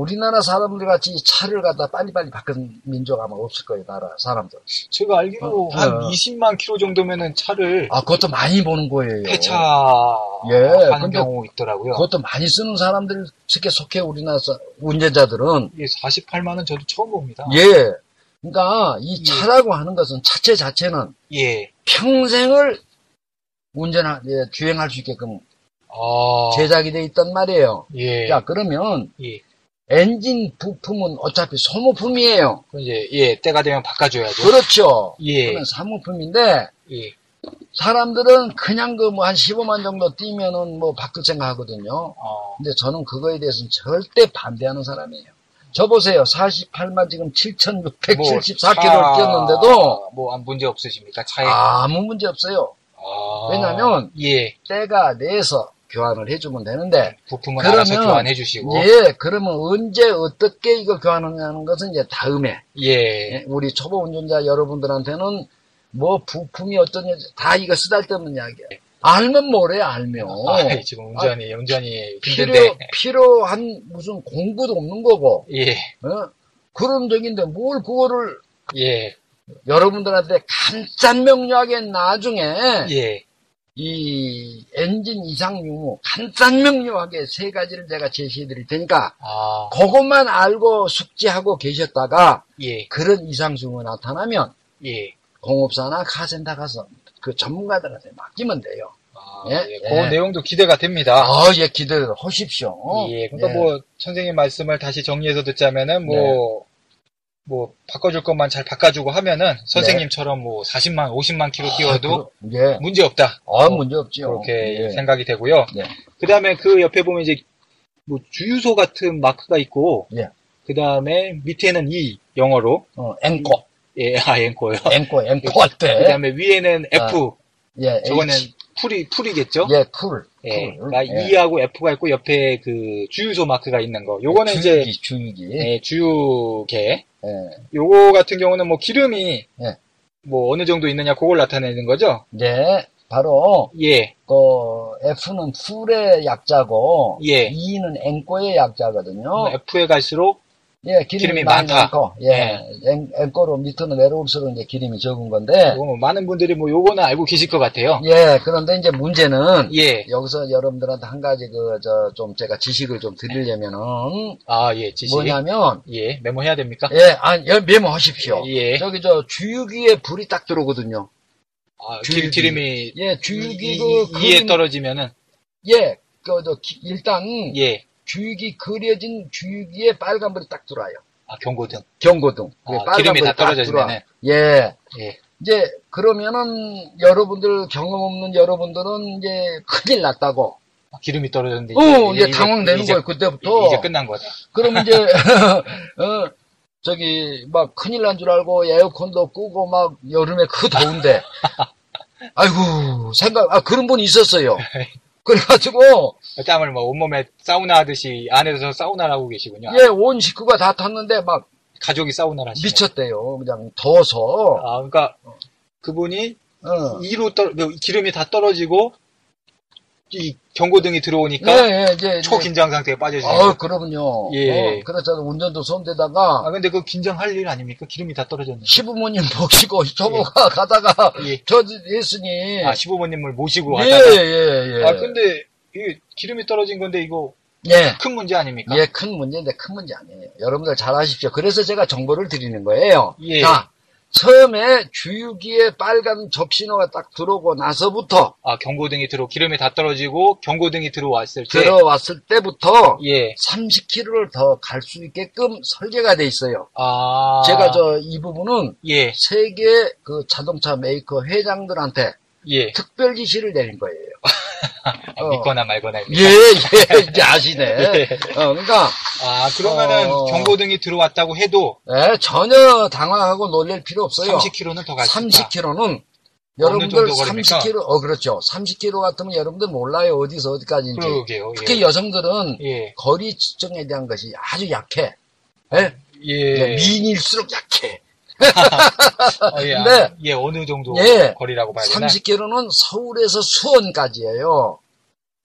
우리나라 0.00 0.42
사람들 0.42 0.86
같이 0.86 1.10
이 1.10 1.16
차를 1.24 1.62
갖다 1.62 1.86
빨리빨리 1.90 2.28
바꾼 2.30 2.82
민족 2.84 3.18
아마 3.18 3.34
없을 3.34 3.64
거예요, 3.64 3.82
나라 3.86 4.10
사람들. 4.18 4.58
제가 4.90 5.20
알기로 5.20 5.68
어, 5.68 5.68
한 5.74 5.96
어. 5.96 6.10
20만 6.10 6.58
킬로 6.58 6.76
정도면은 6.76 7.34
차를 7.34 7.88
아, 7.90 8.00
그것도 8.02 8.28
많이 8.28 8.62
보는 8.62 8.90
거예요. 8.90 9.22
폐차 9.22 9.54
예, 10.50 10.90
하는 10.90 11.10
경우 11.10 11.46
있더라고요. 11.46 11.94
그것도 11.94 12.18
많이 12.18 12.46
쓰는 12.46 12.76
사람들 12.76 13.24
특히 13.48 13.70
속해 13.70 14.00
우리나라 14.00 14.38
사- 14.38 14.58
운전자들은 14.82 15.70
예, 15.78 15.84
48만은 15.86 16.66
저도 16.66 16.82
처음 16.86 17.10
봅니다. 17.10 17.46
예. 17.54 17.62
그러니까 18.42 18.98
이 19.00 19.18
예. 19.18 19.24
차라고 19.24 19.72
하는 19.72 19.94
것은 19.94 20.20
차체 20.22 20.56
자체는 20.56 21.14
예, 21.32 21.70
평생을 21.86 22.82
운전할 23.72 24.20
예, 24.26 24.50
주행할 24.52 24.90
수 24.90 24.98
있게끔 25.00 25.38
아, 25.88 26.50
제작이 26.54 26.92
돼 26.92 27.02
있단 27.04 27.32
말이에요. 27.32 27.86
예, 27.94 28.28
자 28.28 28.44
그러면 28.44 29.10
예. 29.22 29.40
엔진 29.88 30.52
부품은 30.58 31.16
어차피 31.20 31.56
소모품이에요. 31.58 32.64
이제 32.78 33.08
예, 33.12 33.40
때가 33.40 33.62
되면 33.62 33.82
바꿔줘야죠. 33.82 34.42
그렇죠. 34.42 35.16
예, 35.22 35.48
그건 35.48 35.64
사모품인데 35.64 36.66
예, 36.92 37.12
사람들은 37.74 38.56
그냥 38.56 38.96
그 38.96 39.10
뭐 39.10 39.24
한 39.24 39.34
15만 39.34 39.82
정도 39.84 40.14
뛰면은 40.16 40.78
뭐 40.80 40.92
바꿀 40.94 41.24
생각하거든요. 41.24 42.14
어, 42.16 42.56
근데 42.56 42.70
저는 42.76 43.04
그거에 43.04 43.38
대해서는 43.38 43.70
절대 43.70 44.26
반대하는 44.32 44.82
사람이에요. 44.82 45.26
저 45.72 45.86
보세요. 45.86 46.22
48만 46.24 47.08
지금 47.10 47.30
7,674km를 47.32 49.16
뛰었는데도 49.16 50.10
뭐 50.14 50.34
아무 50.34 50.44
문제 50.44 50.66
없으십니까? 50.66 51.22
차에 51.24 51.46
아무 51.46 52.00
문제 52.02 52.26
없어요. 52.26 52.74
아, 52.96 53.48
왜냐면 53.50 54.10
예, 54.20 54.54
때가 54.68 55.14
내서 55.18 55.70
교환을 55.90 56.30
해주면 56.30 56.64
되는데, 56.64 57.16
부품은 57.28 57.58
그러면- 57.62 57.80
알아서 57.80 58.02
교환해 58.02 58.34
주시고. 58.34 58.76
예, 58.78 59.14
그러면 59.18 59.54
언제 59.54 60.08
어떻게 60.10 60.80
이거 60.80 60.98
교환하냐는 60.98 61.64
것은 61.64 61.90
이제 61.90 62.04
다음에, 62.10 62.60
예, 62.82 62.90
예, 62.92 63.44
우리 63.46 63.72
초보 63.72 64.02
운전자 64.02 64.44
여러분들한테는 64.44 65.46
뭐 65.92 66.20
부품이 66.26 66.76
어떠냐, 66.78 67.14
다 67.36 67.56
이거 67.56 67.74
쓰잘데없는 67.74 68.34
이야기야. 68.34 68.66
알면 69.00 69.50
뭐래, 69.50 69.80
알면. 69.80 70.26
아, 70.48 70.80
지금 70.80 71.10
운전이 71.10 71.52
운전이 71.54 72.18
필요, 72.20 72.52
필요한 72.92 73.80
무슨 73.90 74.20
공부도 74.22 74.72
없는 74.72 75.02
거고, 75.04 75.46
예, 75.52 75.72
어? 75.72 76.28
그런 76.72 77.08
적인데 77.08 77.44
뭘 77.44 77.82
그거를 77.82 78.36
예, 78.76 79.14
여러분들한테 79.68 80.40
간단 80.48 81.22
명료하게 81.24 81.82
나중에 81.82 82.40
예, 82.90 83.22
이 83.78 84.64
엔진 84.74 85.22
이상 85.26 85.58
유무 85.58 85.98
간단 86.02 86.62
명료하게 86.62 87.26
세 87.26 87.50
가지를 87.50 87.86
제가 87.86 88.10
제시해 88.10 88.46
드릴 88.46 88.66
테니까 88.66 89.14
아, 89.18 89.68
그것만 89.70 90.28
알고 90.28 90.88
숙지하고 90.88 91.58
계셨다가 91.58 92.44
예, 92.62 92.86
그런 92.86 93.28
이상 93.28 93.54
징후 93.54 93.82
나타나면 93.82 94.54
예. 94.86 95.14
공업사나 95.40 96.04
카센터 96.04 96.56
가서 96.56 96.86
그 97.20 97.36
전문가들한테 97.36 98.10
맡기면 98.16 98.62
돼요. 98.62 98.90
아, 99.14 99.44
예, 99.50 99.54
예, 99.56 99.74
예. 99.74 99.88
그 99.88 99.94
내용도 100.08 100.40
기대가 100.40 100.76
됩니다. 100.76 101.24
아, 101.24 101.52
예, 101.58 101.68
기대를 101.68 102.08
하십시오. 102.16 102.74
예, 103.10 103.28
그러니까 103.28 103.50
예. 103.50 103.54
뭐 103.54 103.78
선생님 103.98 104.34
말씀을 104.36 104.78
다시 104.78 105.02
정리해서 105.02 105.44
듣자면은 105.44 106.06
뭐, 106.06 106.64
뭐 107.48 107.72
바꿔줄 107.88 108.22
것만 108.22 108.50
잘 108.50 108.64
바꿔주고 108.64 109.10
하면은 109.12 109.54
선생님처럼 109.66 110.40
뭐 110.40 110.62
40만, 110.62 111.12
50만 111.12 111.52
킬로 111.52 111.68
뛰어도 111.76 112.30
네. 112.40 112.58
아, 112.58 112.62
그, 112.62 112.72
예. 112.74 112.78
문제 112.80 113.04
없다. 113.04 113.40
아, 113.46 113.68
문제 113.70 113.94
없죠. 113.94 114.40
그렇게 114.40 114.84
예. 114.84 114.90
생각이 114.90 115.24
되고요. 115.24 115.66
네. 115.74 115.84
그 116.20 116.26
다음에 116.26 116.56
그 116.56 116.80
옆에 116.80 117.02
보면 117.02 117.22
이제 117.22 117.36
뭐 118.04 118.18
주유소 118.30 118.74
같은 118.74 119.20
마크가 119.20 119.58
있고, 119.58 120.08
예. 120.16 120.28
그 120.66 120.74
다음에 120.74 121.40
밑에는 121.44 121.88
이 121.90 122.18
영어로 122.36 122.86
어, 122.96 123.14
앵꼬. 123.22 123.64
예, 123.98 124.18
아. 124.18 124.38
앵꼬, 124.38 124.72
앵꼬 124.92 125.62
할그 125.62 125.78
때. 125.78 126.04
다음에 126.04 126.30
위에는 126.34 126.86
F, 126.90 127.32
예, 127.80 128.02
저거는 128.02 128.34
H. 128.34 128.54
full이 128.80 129.08
full이겠죠. 129.08 129.66
예, 129.70 129.84
full. 129.92 130.24
예, 130.44 130.76
full. 130.76 130.90
그러니까 130.90 131.06
예. 131.06 131.28
E하고 131.28 131.60
F가 131.60 131.92
있고 131.92 132.10
옆에 132.10 132.60
그 132.60 133.06
주유소 133.10 133.46
마크가 133.46 133.80
있는 133.80 134.04
거. 134.04 134.18
요거는 134.22 134.54
주유기, 134.60 134.90
이제 134.90 135.00
주유기. 135.02 135.50
예, 135.52 135.80
주유계. 135.80 137.04
예. 137.24 137.30
요거 137.74 138.12
같은 138.12 138.38
경우는 138.38 138.68
뭐 138.68 138.78
기름이 138.78 139.44
예. 139.62 139.76
뭐 140.22 140.52
어느 140.52 140.64
정도 140.64 140.88
있느냐 140.88 141.14
그걸 141.14 141.38
나타내는 141.38 141.86
거죠. 141.86 142.24
네, 142.30 142.86
바로 143.08 143.70
예, 143.80 144.14
그 144.26 144.34
F는 145.10 145.52
풀의 145.52 146.24
약자고 146.24 147.20
예. 147.24 147.48
E는 147.52 147.96
앵꼬의 148.02 148.56
약자거든요. 148.56 149.48
F에 149.68 149.86
갈수록 149.86 150.40
예, 150.88 151.04
기름이, 151.04 151.18
기름이 151.20 151.44
많다. 151.44 151.74
많고, 151.74 152.12
예, 152.22 152.60
앵, 152.86 153.10
앵꼬로 153.18 153.56
밑으로 153.56 153.94
내려올수록 153.96 154.52
이제 154.52 154.64
기름이 154.64 154.98
적은 155.00 155.28
건데, 155.30 155.72
요거 155.74 155.84
뭐 155.84 155.96
많은 155.96 156.26
분들이 156.26 156.54
뭐 156.54 156.70
요거는 156.70 157.02
알고 157.02 157.24
계실 157.24 157.48
것 157.48 157.58
같아요. 157.58 158.00
예, 158.04 158.38
그런데 158.44 158.76
이제 158.78 158.90
문제는 158.92 159.74
예. 159.74 160.04
여기서 160.08 160.50
여러분들한테 160.50 161.06
한 161.06 161.20
가지 161.20 161.48
그 161.48 161.78
저 161.80 162.12
좀 162.14 162.34
제가 162.36 162.58
지식을 162.58 163.00
좀 163.00 163.14
드리려면은 163.16 163.78
아, 164.46 164.74
예, 164.76 164.94
지식. 164.94 165.14
뭐냐면 165.14 165.82
예, 165.92 166.18
메모해야 166.22 166.54
됩니까? 166.56 166.88
예, 166.92 167.16
아, 167.20 167.36
예, 167.36 167.60
메모하십시오. 167.60 168.44
예. 168.46 168.78
저기 168.78 169.00
저 169.00 169.24
주유기에 169.26 169.96
불이 169.96 170.28
딱 170.28 170.46
들어오거든요. 170.46 171.08
아, 171.78 172.00
주유기. 172.02 172.30
기, 172.30 172.40
름이 172.42 172.92
예, 172.96 173.18
주유기 173.20 173.74
이, 173.74 173.78
그 173.78 173.84
이, 174.20 174.26
에 174.32 174.34
그림- 174.36 174.46
떨어지면은 174.46 175.08
예, 175.68 175.98
그저 176.22 176.56
일단 176.84 177.22
예. 177.56 177.84
주유기 178.06 178.56
그려진 178.56 179.28
주유기에 179.30 179.98
빨간불이 179.98 180.46
딱 180.48 180.64
들어와요. 180.66 180.94
아, 181.28 181.36
경고등. 181.42 181.80
경고등. 181.98 182.50
아, 182.64 182.72
예, 182.72 182.78
기름이 182.78 182.84
다 182.84 182.92
빨간불이 182.92 183.20
딱 183.24 183.36
떨어져지면은. 183.36 183.88
들어와. 183.88 184.02
예. 184.24 184.76
예. 185.00 185.18
이제 185.42 185.70
그러면은 185.90 186.90
여러분들 187.00 187.68
경험 187.68 188.00
없는 188.02 188.34
여러분들은 188.34 189.18
이제 189.18 189.60
큰일 189.66 190.00
났다고. 190.02 190.56
아, 190.92 190.98
기름이 191.02 191.30
떨어졌는데 191.30 191.74
어, 191.76 192.14
이제 192.14 192.30
당황되는 192.30 192.82
이제- 192.84 192.92
거예요, 192.94 193.04
그때부터. 193.04 193.66
이제 193.66 193.80
끝난 193.80 194.06
거다. 194.06 194.22
그러면 194.52 194.86
이제, 194.86 194.96
어, 195.98 196.30
저기, 196.82 197.44
막 197.50 197.74
큰일 197.74 198.02
난 198.02 198.16
줄 198.16 198.30
알고 198.30 198.64
에어컨도 198.66 199.26
끄고 199.32 199.66
막 199.66 199.96
여름에 200.08 200.44
그 200.48 200.68
더운데. 200.70 201.20
아이고, 202.34 203.12
생각, 203.14 203.52
아, 203.52 203.60
그런 203.60 203.86
분이 203.86 204.02
있었어요. 204.04 204.56
그래가지고, 205.26 206.16
땀을 206.46 206.72
뭐 206.72 206.84
온몸에 206.84 207.28
사우나 207.38 207.78
하듯이 207.78 208.28
안에서 208.30 208.72
사우나를 208.72 209.12
하고 209.12 209.28
계시군요. 209.28 209.70
예, 209.78 209.86
온 209.86 210.20
식구가 210.20 210.56
다 210.56 210.72
탔는데 210.72 211.22
막 211.22 211.48
가족이 211.80 212.12
사우나를 212.12 212.50
하시고. 212.50 212.66
미쳤대요. 212.66 213.38
그냥 213.38 213.70
더워서. 213.76 214.60
아, 214.62 214.76
그러니까 214.76 215.16
그분이 215.80 216.36
어. 216.64 216.98
이로 217.02 217.34
떨 217.34 217.54
기름이 217.80 218.12
다 218.12 218.24
떨어지고 218.30 218.92
이 220.10 220.36
경고등이 220.54 221.00
들어오니까 221.00 221.50
예, 221.50 221.86
예, 221.88 221.92
이제. 221.94 222.20
초긴장 222.20 222.70
상태에 222.70 222.94
어, 222.94 222.98
거예요. 222.98 223.54
그럼요. 223.58 224.30
예. 224.34 224.78
어, 224.78 224.80
그래서 224.84 225.14
운전도 225.20 225.62
손대다가 225.64 226.44
아, 226.46 226.50
근데 226.52 226.70
그 226.70 226.84
긴장할 226.84 227.36
일 227.36 227.48
아닙니까? 227.48 227.86
기름이 227.88 228.14
다 228.14 228.26
떨어졌는데. 228.28 228.64
시부모님 228.66 229.22
모시고 229.40 229.84
저보가 229.84 230.48
가다가 230.50 231.12
예. 231.26 231.42
저 231.44 231.62
했으니. 231.92 232.64
아, 232.64 232.74
시부모님을 232.74 233.32
모시고 233.32 233.80
예, 233.84 233.90
하다가. 233.90 234.14
예, 234.14 234.78
예. 234.80 234.84
아, 234.84 234.94
근데 234.96 235.42
이게 235.74 235.98
기름이 236.14 236.46
떨어진 236.46 236.78
건데 236.78 237.02
이거 237.02 237.32
예. 237.68 237.96
큰 238.00 238.14
문제 238.14 238.36
아닙니까? 238.36 238.78
예, 238.78 238.86
큰 238.86 239.12
문제인데 239.12 239.52
큰 239.56 239.74
문제 239.74 239.92
아니에요. 239.94 240.30
여러분들 240.38 240.76
잘 240.76 240.94
아십시오. 240.94 241.30
그래서 241.32 241.64
제가 241.64 241.86
정보를 241.86 242.28
드리는 242.28 242.62
거예요. 242.62 243.16
예. 243.22 243.40
자, 243.40 243.68
처음에 244.16 244.88
주유기에 244.92 245.76
빨간 245.76 246.28
접신호가 246.32 246.90
딱 246.90 247.10
들어오고 247.14 247.54
나서부터 247.56 248.34
아, 248.42 248.56
경고등이 248.58 249.08
들어 249.08 249.26
기름이 249.26 249.58
다 249.58 249.72
떨어지고 249.74 250.40
경고등이 250.40 250.90
들어왔을 250.90 251.44
때 251.44 251.60
들어왔을 251.60 252.20
때부터 252.28 252.98
예. 253.04 253.34
30km를 253.34 254.32
더 254.32 254.58
갈 254.60 254.80
수 254.82 255.04
있게끔 255.04 255.58
설계가 255.62 256.14
돼 256.16 256.24
있어요. 256.26 256.68
아. 256.74 257.42
제가 257.46 257.70
저 257.70 257.98
이 258.02 258.20
부분은 258.20 258.76
예. 258.86 259.12
세계 259.14 259.64
그 260.02 260.24
자동차 260.28 260.76
메이커 260.76 261.24
회장들한테 261.24 262.12
예. 262.48 262.72
특별 262.72 263.14
지시를 263.14 263.52
내린 263.52 263.78
거예요. 263.78 263.96
어. 265.16 265.28
믿거나 265.30 265.64
말거나. 265.64 266.00
예, 266.00 266.04
예, 266.24 266.98
이제 267.00 267.22
아시네. 267.22 267.64
예. 267.64 268.08
어, 268.36 268.48
그러니까 268.50 268.88
아, 269.22 269.48
그러면은 269.56 270.10
어. 270.10 270.24
경고등이 270.26 270.78
들어왔다고 270.78 271.36
해도 271.36 271.78
예, 271.94 272.16
전혀 272.20 272.88
당황하고 272.88 273.48
놀랄 273.48 273.82
필요 273.82 274.04
없어요. 274.04 274.38
30km는 274.38 274.86
더 274.86 274.94
갈 274.94 275.06
수 275.06 275.18
있다. 275.18 275.28
30km는 275.48 276.02
여러분들 276.58 276.88
정도 277.06 277.14
거리입니까? 277.14 277.58
30km, 277.58 277.82
어, 277.84 278.00
그렇죠. 278.00 278.40
30km 278.50 279.00
같으면 279.02 279.34
여러분들 279.34 279.68
몰라요. 279.68 280.16
어디서 280.18 280.52
어디까지인지. 280.52 281.00
그러게요. 281.00 281.52
특히 281.56 281.76
예. 281.76 281.80
여성들은 281.82 282.58
예. 282.62 282.94
거리 282.96 283.36
측정에 283.36 283.86
대한 283.86 284.06
것이 284.06 284.32
아주 284.40 284.70
약해. 284.70 285.14
예? 285.74 285.94
예. 286.24 286.76
미인일수록 286.76 287.48
약해. 287.52 288.00
어, 289.56 289.62
예. 289.62 289.74
근데 289.74 289.90
아, 289.90 290.10
예, 290.24 290.32
어느 290.32 290.66
정도 290.66 290.94
예. 290.98 291.34
거리라고 291.38 291.72
봐야 291.72 291.84
되나? 291.86 292.06
30km는 292.06 292.68
서울에서 292.90 293.40
수원까지예요. 293.42 294.78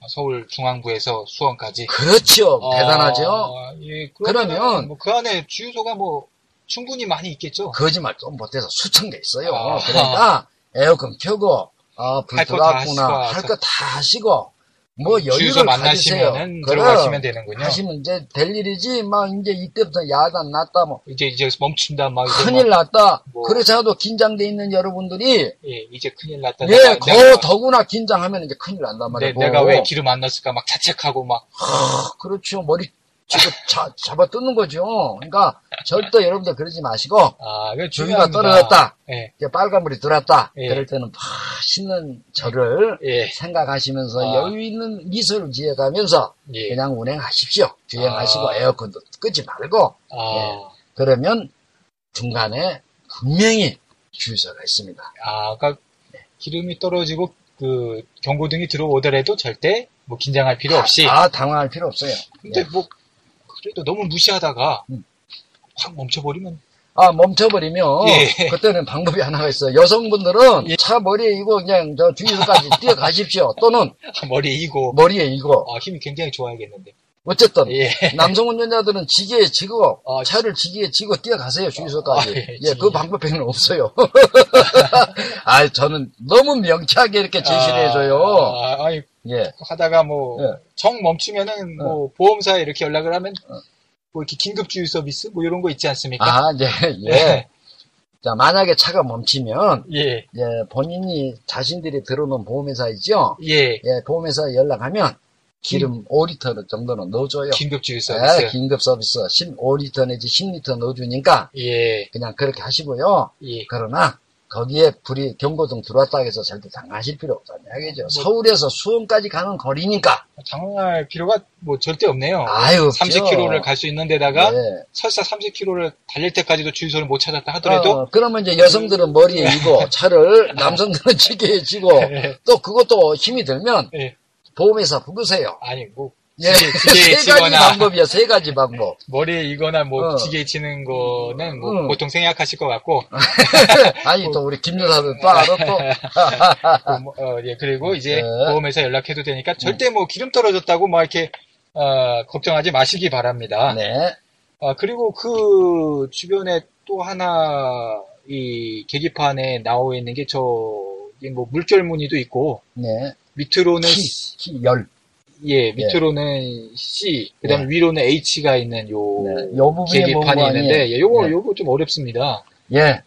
서울 0.09 0.47
중앙부에서 0.49 1.25
수원까지. 1.27 1.85
그렇죠. 1.85 2.59
아, 2.63 2.75
대단하죠. 2.77 3.53
예. 3.83 4.11
그러면 4.23 4.87
뭐 4.87 4.97
그 4.99 5.11
안에 5.11 5.45
주유소가 5.47 5.95
뭐 5.95 6.25
충분히 6.65 7.05
많이 7.05 7.29
있겠죠. 7.31 7.71
거짓말 7.71 8.17
좀 8.17 8.35
못해서 8.35 8.67
수천 8.71 9.09
개 9.09 9.19
있어요. 9.23 9.53
아. 9.53 9.77
그러니까 9.79 10.47
에어컨 10.75 11.15
켜고 11.19 11.69
아, 11.97 12.21
불 12.27 12.43
들어왔구나. 12.45 13.07
할 13.31 13.43
거 13.43 13.55
다 13.55 13.85
하시고 13.97 14.51
뭐 15.04 15.20
주유소 15.20 15.60
여유를 15.60 15.66
가지세요. 15.66 16.32
만나시면은 16.32 16.62
그럼 16.62 16.86
들어가시면 16.86 17.22
되는군요. 17.22 17.64
하시면 17.64 17.95
이제 17.95 18.26
될 18.34 18.56
일이지 18.56 19.04
막 19.04 19.30
이제 19.30 19.52
이때부터 19.52 20.02
야단 20.10 20.52
났다 20.52 20.86
뭐 20.86 21.02
이제 21.08 21.28
이제 21.28 21.49
멈춘다 21.60 22.10
막 22.10 22.26
큰일 22.43 22.68
막, 22.68 22.91
났다. 22.91 23.24
뭐. 23.34 23.43
그래서도 23.43 23.95
긴장돼 23.95 24.45
있는 24.45 24.72
여러분들이 24.72 25.41
예, 25.43 25.88
이제 25.91 26.10
큰일 26.18 26.41
났다. 26.41 26.66
예, 26.68 26.72
내가, 26.72 26.99
거 26.99 27.06
내가, 27.12 27.39
더구나 27.39 27.84
긴장하면 27.84 28.43
이제 28.43 28.56
큰일 28.60 28.82
난단 28.82 29.10
내, 29.10 29.14
말이에요. 29.14 29.34
내가 29.38 29.62
왜 29.64 29.82
기름 29.84 30.08
안 30.08 30.20
넣었을까 30.20 30.54
막 30.54 30.66
자책하고 30.68 31.24
막 31.26 31.47
하, 31.54 32.12
그렇죠. 32.20 32.62
머리 32.62 32.89
지금 33.32 33.49
자, 33.65 33.93
잡아 33.95 34.25
뜯는 34.25 34.55
거죠. 34.55 34.84
그러니까 35.19 35.61
절대 35.86 36.25
여러분들 36.25 36.53
그러지 36.53 36.82
마시고 36.82 37.17
아, 37.17 37.73
그 37.77 37.89
주위가. 37.89 38.29
떨어졌다. 38.29 38.97
예, 39.09 39.32
빨간불이 39.51 40.01
들어왔다. 40.01 40.51
예. 40.57 40.67
그럴 40.67 40.86
때는 40.86 41.13
맛있는 41.13 42.21
저를 42.34 42.99
예, 43.03 43.27
생각하시면서 43.27 44.19
아. 44.19 44.36
여유 44.36 44.59
있는 44.59 45.09
미소를 45.09 45.49
지어가면서 45.51 46.34
예. 46.53 46.69
그냥 46.69 46.99
운행하십시오. 46.99 47.69
주행하시고 47.88 48.49
아. 48.49 48.55
에어컨도 48.57 48.99
끄지 49.21 49.45
말고 49.45 49.95
아, 50.11 50.69
그러면 50.95 51.49
중간에 52.11 52.82
분명히 53.19 53.77
주유소가 54.11 54.59
있습니다. 54.61 55.01
아, 55.23 55.55
그러니까 55.55 55.82
기름이 56.39 56.79
떨어지고 56.79 57.34
그 57.57 58.01
경고등이 58.23 58.67
들어오더라도 58.67 59.38
절대 59.38 59.88
뭐 60.03 60.17
긴장할 60.17 60.57
필요 60.57 60.75
없이. 60.75 61.07
아, 61.07 61.29
당황할 61.29 61.69
필요 61.69 61.88
없어요. 61.88 62.13
근데 62.41 62.65
뭐 62.73 62.86
그래도 63.62 63.84
너무 63.84 64.05
무시하다가 64.05 64.84
음. 64.89 65.03
확 65.76 65.95
멈춰버리면 65.95 66.59
아, 66.93 67.12
멈춰버리면 67.14 68.07
예. 68.09 68.49
그때는 68.49 68.86
방법이 68.86 69.22
하나가 69.22 69.47
있어요. 69.47 69.74
여성분들은 69.80 70.70
예. 70.70 70.76
차 70.76 70.99
머리에 70.99 71.32
이고 71.39 71.57
그냥 71.57 71.95
저 71.97 72.14
주유소까지 72.14 72.70
뛰어가십시오. 72.82 73.53
또는 73.62 73.91
머리에 74.28 74.53
이고 74.55 74.91
머리에 74.93 75.26
이고 75.26 75.66
아, 75.74 75.80
힘이 75.80 75.99
굉장히 75.99 76.32
좋아야겠는데. 76.32 76.91
어쨌든 77.24 77.72
예. 77.72 77.91
남성 78.15 78.49
운전자들은 78.49 79.05
지게에 79.07 79.45
지고 79.45 80.01
아, 80.07 80.24
차를 80.24 80.55
지게에 80.55 80.89
지고 80.89 81.15
뛰어가세요 81.15 81.69
주유소까지. 81.69 82.30
아, 82.30 82.34
예, 82.34 82.57
예. 82.63 82.74
그 82.74 82.89
방법에는 82.89 83.41
없어요. 83.43 83.93
아, 85.45 85.67
저는 85.67 86.11
너무 86.28 86.55
명쾌하게 86.55 87.19
이렇게 87.19 87.43
제시를 87.43 87.89
해줘요. 87.89 88.17
아, 88.17 88.86
아니 88.86 89.01
예, 89.30 89.51
하다가 89.69 90.03
뭐 90.03 90.41
예. 90.41 90.47
정 90.76 90.99
멈추면은 91.03 91.78
뭐 91.78 92.11
보험사에 92.17 92.61
이렇게 92.61 92.86
연락을 92.86 93.13
하면 93.13 93.34
뭐 94.13 94.24
이렇게 94.24 94.36
긴급 94.39 94.67
주유 94.67 94.88
서비스 94.88 95.28
뭐 95.28 95.43
이런 95.43 95.61
거 95.61 95.69
있지 95.69 95.88
않습니까? 95.88 96.26
아, 96.26 96.53
네, 96.53 96.65
예. 97.11 97.47
자, 98.24 98.36
만약에 98.36 98.76
차가 98.76 99.03
멈추면 99.03 99.86
예. 99.93 100.26
예, 100.36 100.63
본인이 100.72 101.36
자신들이 101.45 102.03
들어놓은 102.03 102.45
보험회사 102.45 102.89
있죠. 102.89 103.38
예. 103.47 103.74
예, 103.74 104.03
보험회사에 104.07 104.55
연락하면 104.55 105.15
기름 105.62 106.03
5리터 106.05 106.68
정도는 106.68 107.09
넣어줘요. 107.12 107.51
긴급 107.51 107.84
주유 107.84 107.99
서비스. 108.01 108.41
예, 108.41 108.47
긴급 108.47 108.82
서비스 108.82 109.20
15리터 109.20 110.07
내지 110.07 110.28
10리터 110.28 110.78
넣어주니까 110.78 111.51
예. 111.57 112.05
그냥 112.07 112.34
그렇게 112.36 112.62
하시고요. 112.62 113.30
예. 113.43 113.66
그러나 113.70 114.18
거기에 114.49 114.91
불이 115.05 115.36
경고등 115.38 115.82
들어왔다 115.82 116.18
해서 116.20 116.41
절대 116.43 116.68
당하실 116.74 117.18
필요 117.18 117.36
없다는 117.36 117.62
이야기죠. 117.68 118.09
서울에서 118.09 118.68
수원까지 118.70 119.30
가는 119.30 119.55
거리니까. 119.57 120.26
당황할 120.49 121.07
필요가 121.07 121.38
뭐 121.59 121.80
절대 121.80 122.05
없네요. 122.07 122.43
아유, 122.49 122.88
없죠. 122.88 123.05
30km를 123.05 123.62
갈 123.62 123.78
수 123.78 123.88
있는 123.88 124.09
데다가 124.09 124.51
네. 124.51 124.57
설사 124.91 125.22
30km를 125.22 125.93
달릴 126.14 126.34
때까지도 126.34 126.72
주유소를 126.72 127.07
못 127.07 127.20
찾았다 127.20 127.49
하더라도 127.53 127.91
어, 127.91 128.07
그러면 128.12 128.41
이제 128.41 128.57
여성들은 128.57 129.14
머리에 129.14 129.45
이고 129.55 129.88
차를 129.89 130.53
남성들은 130.55 131.18
지게에 131.18 131.62
지고 131.64 131.89
예. 132.01 132.38
또 132.45 132.57
그것도 132.57 133.16
힘이 133.16 133.45
들면 133.45 133.91
예. 133.93 134.16
보험회사 134.56 135.04
부르세요. 135.04 135.58
아니 135.62 135.86
뭐 135.95 136.12
예, 136.43 136.54
지게에 136.54 137.04
세 137.04 137.12
가지 137.14 137.26
치거나 137.26 137.60
방법이야, 137.70 138.06
세 138.06 138.26
가지 138.26 138.54
방법. 138.54 138.97
머리에 139.08 139.43
이거나 139.43 139.84
뭐 139.84 140.14
어. 140.14 140.16
지게 140.16 140.43
치는 140.43 140.86
거는 140.86 141.60
뭐 141.60 141.72
응. 141.74 141.88
보통 141.88 142.10
생략하실 142.10 142.58
것 142.58 142.68
같고 142.68 143.04
아니, 144.06 144.32
또 144.32 144.41
우리 144.45 144.60
김 144.60 144.80
여사도 144.80 145.14
또 145.22 145.30
알아, 145.30 145.45
또. 145.45 145.56
그 145.56 146.91
뭐, 147.04 147.14
어, 147.18 147.38
예, 147.45 147.56
그리고 147.60 147.93
이제 147.93 148.16
네. 148.16 148.22
보험회사 148.22 148.82
연락해도 148.82 149.24
되니까 149.24 149.54
절대 149.56 149.89
뭐 149.89 150.08
기름 150.08 150.32
떨어졌다고 150.32 150.88
막 150.88 151.02
이렇게 151.02 151.32
어, 151.74 152.24
걱정하지 152.28 152.72
마시기 152.72 153.10
바랍니다. 153.10 153.74
네. 153.76 154.16
아, 154.62 154.76
그리고 154.78 155.12
그 155.12 156.08
주변에 156.12 156.62
또 156.86 157.02
하나 157.02 158.02
이 158.28 158.86
계기판에 158.88 159.64
나와 159.64 159.95
있는 159.95 160.14
게 160.14 160.26
저, 160.26 160.39
뭐 160.39 161.47
물결 161.52 161.84
무늬도 161.84 162.18
있고 162.18 162.62
네. 162.74 163.14
밑으로는 163.41 163.89
키, 163.89 164.01
키, 164.37 164.63
열. 164.63 164.85
예, 165.45 165.71
밑으로는 165.71 166.75
C, 166.75 167.31
그 167.41 167.47
다음에 167.47 167.65
위로는 167.67 168.03
H가 168.03 168.57
있는 168.57 168.87
요 168.91 169.23
네, 169.25 169.57
요 169.57 169.73
부분이 169.73 169.99
계기판이 169.99 170.45
있는데 170.47 170.89
예, 170.91 170.99
요거 170.99 171.25
네. 171.25 171.31
요거 171.31 171.55
좀 171.55 171.67
어렵습니다. 171.67 172.43
예. 172.73 173.01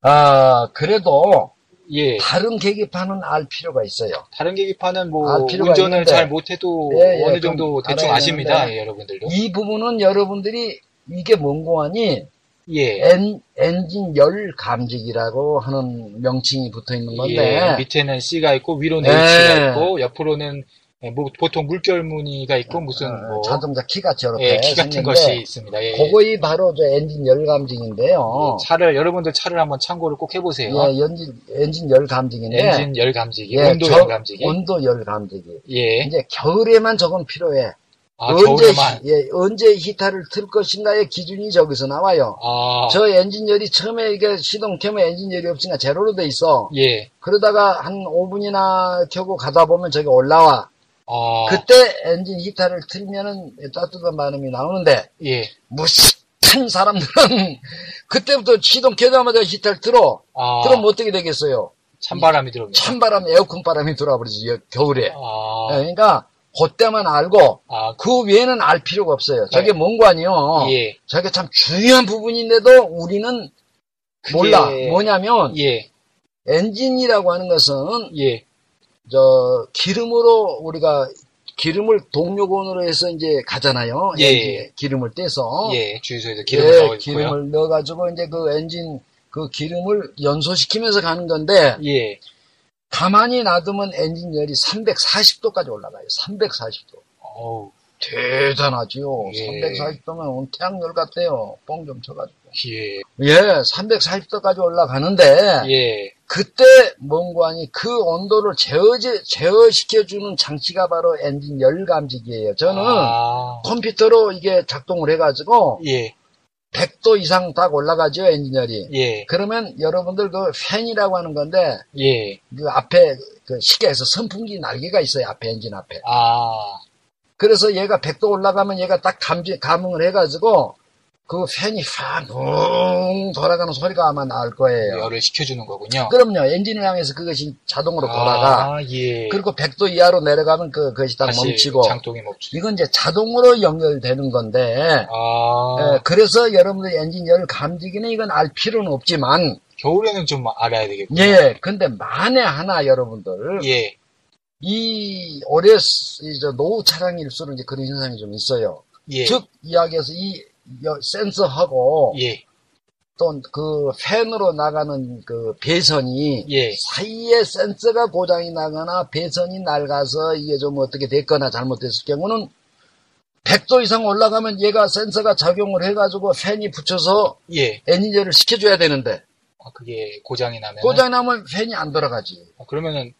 아, 0.00 0.68
그래도 0.72 1.50
예. 1.90 2.16
다른 2.18 2.58
계기판은 2.58 3.20
알 3.22 3.46
필요가 3.50 3.82
있어요. 3.84 4.12
다른 4.34 4.54
계기판은 4.54 5.10
뭐 5.10 5.44
운전을. 5.44 6.06
잘 6.06 6.28
못해도 6.28 6.90
예, 6.94 7.20
예, 7.20 7.24
어느 7.24 7.34
좀 7.40 7.56
정도 7.56 7.82
대충 7.82 8.10
아십니다. 8.12 8.70
예, 8.72 8.78
여러분들도. 8.78 9.26
이 9.30 9.52
부분은 9.52 10.00
여러분들이 10.00 10.80
이게 11.10 11.36
뭔 11.36 11.64
고 11.64 11.82
하니 11.82 12.22
예. 12.70 13.00
엔, 13.10 13.40
엔진 13.56 14.16
열 14.16 14.52
감지기라고 14.56 15.60
하는 15.60 16.20
명칭이 16.20 16.70
붙어 16.70 16.94
있는 16.94 17.16
건데 17.16 17.60
예, 17.72 17.76
밑에는 17.78 18.20
C가 18.20 18.54
있고 18.54 18.76
위로는 18.76 19.10
네. 19.10 19.16
H가 19.16 19.70
있고 19.70 20.00
옆으로는 20.00 20.64
예, 21.04 21.10
뭐 21.10 21.26
보통 21.38 21.66
물결 21.66 22.02
무늬가 22.02 22.56
있고 22.56 22.80
무슨 22.80 23.06
어, 23.06 23.28
뭐 23.28 23.42
자동차 23.42 23.82
키 23.86 24.00
같이 24.00 24.26
이렇게 24.26 24.54
예, 24.54 24.56
키 24.56 24.74
같은 24.74 25.02
것이 25.04 25.32
있습니다. 25.38 25.82
예, 25.84 25.92
그거이 25.92 26.40
바로 26.40 26.74
저 26.74 26.84
엔진 26.88 27.24
열 27.26 27.46
감지기인데요. 27.46 28.58
예, 28.60 28.64
차를 28.66 28.96
여러분들 28.96 29.32
차를 29.32 29.60
한번 29.60 29.78
참고를 29.80 30.16
꼭 30.16 30.34
해보세요. 30.34 30.74
예, 30.76 31.04
엔진, 31.04 31.40
엔진 31.54 31.90
열 31.90 32.06
감지기인데 32.08 32.58
엔진 32.58 32.96
열 32.96 33.12
감지기, 33.12 33.56
예, 33.56 33.70
온도 33.70 33.86
저- 33.86 33.98
열 33.98 34.06
감지기. 34.08 34.44
온도 34.44 34.82
열 34.82 35.04
감지기. 35.04 35.60
예. 35.70 35.98
이제 36.04 36.24
겨울에만 36.32 36.98
저건 36.98 37.24
필요해. 37.26 37.70
아, 38.20 38.32
언제 38.32 38.72
예, 39.04 39.28
언제 39.32 39.74
히터를 39.76 40.24
틀 40.32 40.48
것인가의 40.48 41.08
기준이 41.08 41.52
저기서 41.52 41.86
나와요. 41.86 42.36
아, 42.42 42.88
저 42.90 43.06
엔진열이 43.08 43.70
처음에 43.70 44.10
이게 44.12 44.36
시동 44.36 44.78
켜면 44.80 45.06
엔진열이 45.06 45.46
없으니까 45.46 45.78
제로로 45.78 46.14
돼 46.16 46.24
있어. 46.26 46.68
예. 46.76 47.10
그러다가 47.20 47.80
한 47.80 47.94
5분이나 48.04 49.08
켜고 49.10 49.36
가다 49.36 49.66
보면 49.66 49.92
저기 49.92 50.08
올라와. 50.08 50.68
아, 51.06 51.46
그때 51.48 51.74
엔진 52.06 52.40
히터를 52.40 52.80
틀면은 52.90 53.52
따뜻한 53.72 54.16
바람이 54.16 54.50
나오는데 54.50 55.10
예. 55.24 55.48
무식한 55.68 56.68
사람들은 56.68 57.06
그때부터 58.08 58.56
시동 58.60 58.96
켜자마자 58.96 59.42
히터를 59.44 59.80
틀어. 59.80 60.22
아, 60.34 60.62
그럼 60.64 60.82
어떻게 60.84 61.12
되겠어요? 61.12 61.70
찬바람이 62.00 62.50
들어옵니다. 62.52 62.80
찬바람, 62.80 63.26
에어컨 63.28 63.62
바람이 63.64 63.96
들어와 63.96 64.18
버리지 64.18 64.48
여- 64.48 64.58
겨울에. 64.70 65.10
아, 65.14 65.68
예, 65.72 65.76
그러니까 65.78 66.27
그때만 66.56 67.06
알고 67.06 67.60
아, 67.68 67.94
그 67.96 68.22
외에는 68.22 68.60
알 68.60 68.82
필요가 68.82 69.12
없어요. 69.12 69.46
저게 69.52 69.72
뭔 69.72 69.98
관이요? 69.98 70.66
예. 70.70 70.96
저게 71.06 71.30
참 71.30 71.48
중요한 71.52 72.06
부분인데도 72.06 72.84
우리는 72.84 73.50
몰라. 74.32 74.70
뭐냐면 74.90 75.56
예, 75.58 75.90
엔진이라고 76.46 77.32
하는 77.32 77.48
것은 77.48 77.74
예. 78.18 78.44
저 79.10 79.66
기름으로 79.72 80.58
우리가 80.62 81.08
기름을 81.56 82.00
동력원으로 82.12 82.84
해서 82.84 83.10
이제 83.10 83.42
가잖아요. 83.46 84.14
예. 84.20 84.70
기름을 84.76 85.10
떼서 85.14 85.70
예, 85.74 86.00
주유소에서 86.02 86.42
기름을 86.44 86.68
예, 86.68 86.76
넣어 86.76 86.84
있고요. 86.94 86.98
기름을 86.98 87.50
넣어가지고 87.50 88.10
이제 88.10 88.26
그 88.28 88.56
엔진 88.56 89.00
그 89.30 89.48
기름을 89.50 90.14
연소시키면서 90.22 91.00
가는 91.00 91.26
건데 91.26 91.76
예. 91.84 92.18
가만히 92.90 93.42
놔두면 93.42 93.92
엔진 93.94 94.34
열이 94.34 94.52
340도까지 94.52 95.70
올라가요. 95.70 96.04
340도. 96.20 97.00
어우, 97.20 97.70
대단하지요. 98.00 99.30
예. 99.34 99.46
340도면 99.46 100.48
태양열 100.58 100.94
같대요. 100.94 101.56
뻥 101.66 101.84
좀 101.86 102.00
쳐가지고. 102.02 102.38
예. 102.68 102.96
예, 103.20 103.34
340도까지 103.62 104.58
올라가는데 104.58 105.24
예. 105.70 106.12
그때 106.26 106.64
뭔고하니 106.98 107.70
그 107.72 107.98
온도를 108.00 108.54
제어 108.56 108.82
제어시켜주는 109.24 110.36
장치가 110.36 110.88
바로 110.88 111.16
엔진 111.20 111.60
열 111.60 111.84
감지기예요. 111.86 112.54
저는 112.56 112.82
아, 112.84 113.60
컴퓨터로 113.64 114.32
이게 114.32 114.64
작동을 114.66 115.10
해가지고 115.10 115.80
예. 115.86 116.14
100도 116.72 117.20
이상 117.20 117.52
딱 117.54 117.74
올라가죠 117.74 118.26
엔진열이. 118.26 118.88
예. 118.92 119.24
그러면 119.24 119.74
여러분들 119.80 120.30
그 120.30 120.50
팬이라고 120.70 121.16
하는 121.16 121.34
건데 121.34 121.78
예. 121.98 122.36
그 122.56 122.68
앞에 122.68 123.16
그 123.46 123.58
시계에서 123.60 124.04
선풍기 124.14 124.58
날개가 124.60 125.00
있어요 125.00 125.26
앞에 125.28 125.50
엔진 125.50 125.74
앞에. 125.74 126.00
아, 126.04 126.78
그래서 127.36 127.74
얘가 127.74 128.00
100도 128.00 128.30
올라가면 128.30 128.78
얘가 128.80 129.00
딱 129.00 129.18
감지 129.20 129.58
감응을 129.58 130.06
해가지고 130.08 130.74
그 131.28 131.44
팬이 131.60 131.82
팡붕 131.82 133.32
돌아가는 133.32 133.70
소리가 133.70 134.08
아마 134.08 134.24
나올 134.24 134.50
거예요. 134.56 134.98
열을 134.98 135.20
식혀주는 135.20 135.64
거군요. 135.66 136.08
그럼요 136.08 136.46
엔진을 136.46 136.82
향해서 136.82 137.12
그것이 137.12 137.54
자동으로 137.66 138.06
돌아가. 138.08 138.76
아, 138.76 138.82
예. 138.84 139.28
그리고 139.28 139.52
100도 139.54 139.92
이하로 139.92 140.22
내려가면 140.22 140.70
그, 140.70 140.94
그것이 140.94 141.18
딱 141.18 141.26
다시 141.26 141.44
멈추고. 141.44 141.82
장동이 141.82 142.22
멈추. 142.22 142.56
이건 142.56 142.72
이제 142.72 142.86
자동으로 142.90 143.60
연결되는 143.60 144.30
건데, 144.30 145.06
아, 145.12 145.76
예, 145.96 146.00
그래서 146.02 146.54
여러분들 146.54 146.94
엔진 146.94 147.26
열 147.28 147.44
감지기는 147.46 148.08
이건 148.08 148.30
알 148.30 148.50
필요는 148.54 148.90
없지만, 148.90 149.60
겨울에는 149.76 150.24
좀 150.24 150.44
알아야 150.56 150.88
되겠군요. 150.88 151.22
예, 151.22 151.58
근데 151.60 151.88
만에 151.88 152.40
하나 152.40 152.86
여러분들, 152.86 153.60
예. 153.64 153.94
이, 154.60 155.42
올해, 155.46 155.74
이, 155.74 156.40
노후 156.56 156.82
차량 156.84 157.18
일수록 157.18 157.52
이제 157.52 157.64
그런 157.66 157.86
현상이 157.86 158.16
좀 158.16 158.32
있어요. 158.32 158.82
예. 159.10 159.26
즉, 159.26 159.44
이야기해서 159.62 160.12
이, 160.14 160.38
여- 160.40 160.42
센서하고, 161.02 162.14
예. 162.20 162.42
또그 163.18 163.92
팬으로 164.00 164.52
나가는 164.52 165.20
그 165.24 165.54
배선이, 165.60 166.46
예. 166.50 166.72
사이에 166.90 167.42
센서가 167.44 168.06
고장이 168.06 168.52
나거나 168.52 169.08
배선이 169.08 169.60
낡아서 169.60 170.36
이게 170.36 170.56
좀 170.56 170.78
어떻게 170.78 171.08
됐거나 171.08 171.50
잘못됐을 171.50 172.04
경우는 172.06 172.48
100도 173.44 173.82
이상 173.82 174.06
올라가면 174.06 174.60
얘가 174.60 174.86
센서가 174.86 175.34
작용을 175.34 175.82
해가지고 175.84 176.32
팬이 176.32 176.70
붙여서 176.70 177.38
예. 177.54 177.82
엔진열을 177.86 178.32
시켜줘야 178.32 178.76
되는데 178.76 179.22
아, 179.58 179.70
그게 179.74 180.20
고장이 180.22 180.60
나면. 180.60 180.82
고장이 180.82 181.10
나면 181.10 181.44
팬이 181.52 181.74
안 181.74 181.92
돌아가지. 181.92 182.36
그러면은 182.68 183.12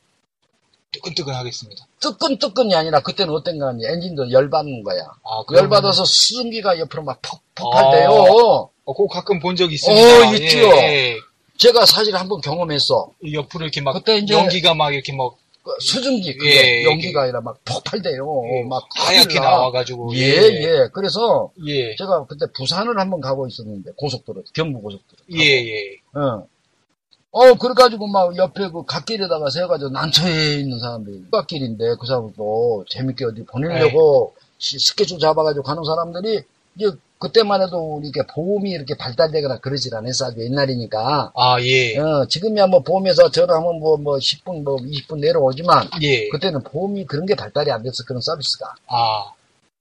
뜨끈뜨끈 0.93 1.35
하겠습니다. 1.35 1.87
뜨끈뜨끈이 2.01 2.75
아니라 2.75 3.01
그때는 3.01 3.33
어떤가 3.35 3.69
하니 3.69 3.85
엔진도 3.85 4.31
열받는 4.31 4.83
거야. 4.83 5.03
아, 5.25 5.43
열받아서 5.55 6.05
수증기가 6.05 6.79
옆으로 6.79 7.03
막 7.03 7.21
퍽, 7.23 7.41
아. 7.57 7.63
퍽할때요. 7.63 8.09
어, 8.11 8.71
그거 8.93 9.07
가끔 9.07 9.39
본적 9.39 9.71
있습니다. 9.73 10.29
어, 10.31 10.35
있지요. 10.35 10.67
예, 10.77 11.17
제가 11.59 11.85
사실 11.85 12.17
한번 12.17 12.41
경험했어. 12.41 13.11
예. 13.27 13.33
옆으로 13.35 13.65
이렇게 13.65 13.81
막 13.83 13.93
그때 13.93 14.17
이제- 14.19 14.33
연기가 14.33 14.73
막 14.75 14.95
이렇게 14.95 15.13
막그 15.15 15.37
수증기, 15.81 16.35
그게 16.39 16.81
예, 16.81 16.85
연기가 16.85 17.23
아니라 17.25 17.43
막 17.43 17.63
폭발돼요. 17.67 18.43
예, 18.55 18.63
막 18.65 18.89
하얗게 18.97 19.41
나. 19.41 19.51
나와가지고 19.51 20.15
예, 20.17 20.21
예. 20.23 20.89
그래서 20.95 21.51
예. 21.67 21.95
제가 21.97 22.25
그때 22.27 22.47
부산을 22.57 22.99
한번 22.99 23.21
가고 23.21 23.47
있었는데 23.47 23.91
고속도로 23.97 24.45
경부 24.55 24.81
고속도로 24.81 25.19
예, 25.35 25.67
예. 25.67 25.97
어. 26.19 26.47
어 27.31 27.55
그래가지고 27.55 28.07
막 28.07 28.37
옆에 28.37 28.69
그 28.71 28.85
갓길에다가 28.85 29.51
세워가지고 29.51 29.91
난처해 29.91 30.61
있는 30.61 30.79
사람들이 30.79 31.25
갓길인데 31.31 31.97
그 32.01 32.07
사람도 32.07 32.85
재밌게 32.89 33.25
어디 33.27 33.45
보내려고 33.45 34.33
네. 34.35 34.47
시- 34.59 34.79
스케줄 34.79 35.19
잡아가지고 35.19 35.63
가는 35.63 35.83
사람들이 35.85 36.43
이제 36.77 36.91
그때만 37.19 37.61
해도 37.61 38.01
이렇게 38.03 38.23
보험이 38.33 38.71
이렇게 38.71 38.97
발달되거나 38.97 39.59
그러질 39.59 39.95
않았어 39.95 40.27
아주 40.27 40.41
옛날이니까 40.41 41.33
아, 41.35 41.57
예. 41.63 41.99
어, 41.99 42.25
지금이야 42.29 42.69
뭐 42.69 42.81
보험에서 42.81 43.31
전화하면 43.31 43.81
뭐, 43.81 43.97
뭐 43.97 44.17
10분 44.19 44.63
뭐 44.63 44.77
20분 44.77 45.19
내려오지만 45.19 45.89
예. 46.03 46.29
그때는 46.29 46.63
보험이 46.63 47.05
그런 47.05 47.27
게 47.27 47.35
발달이 47.35 47.71
안 47.73 47.83
됐어 47.83 48.05
그런 48.07 48.21
서비스가 48.23 48.73
아, 48.87 49.33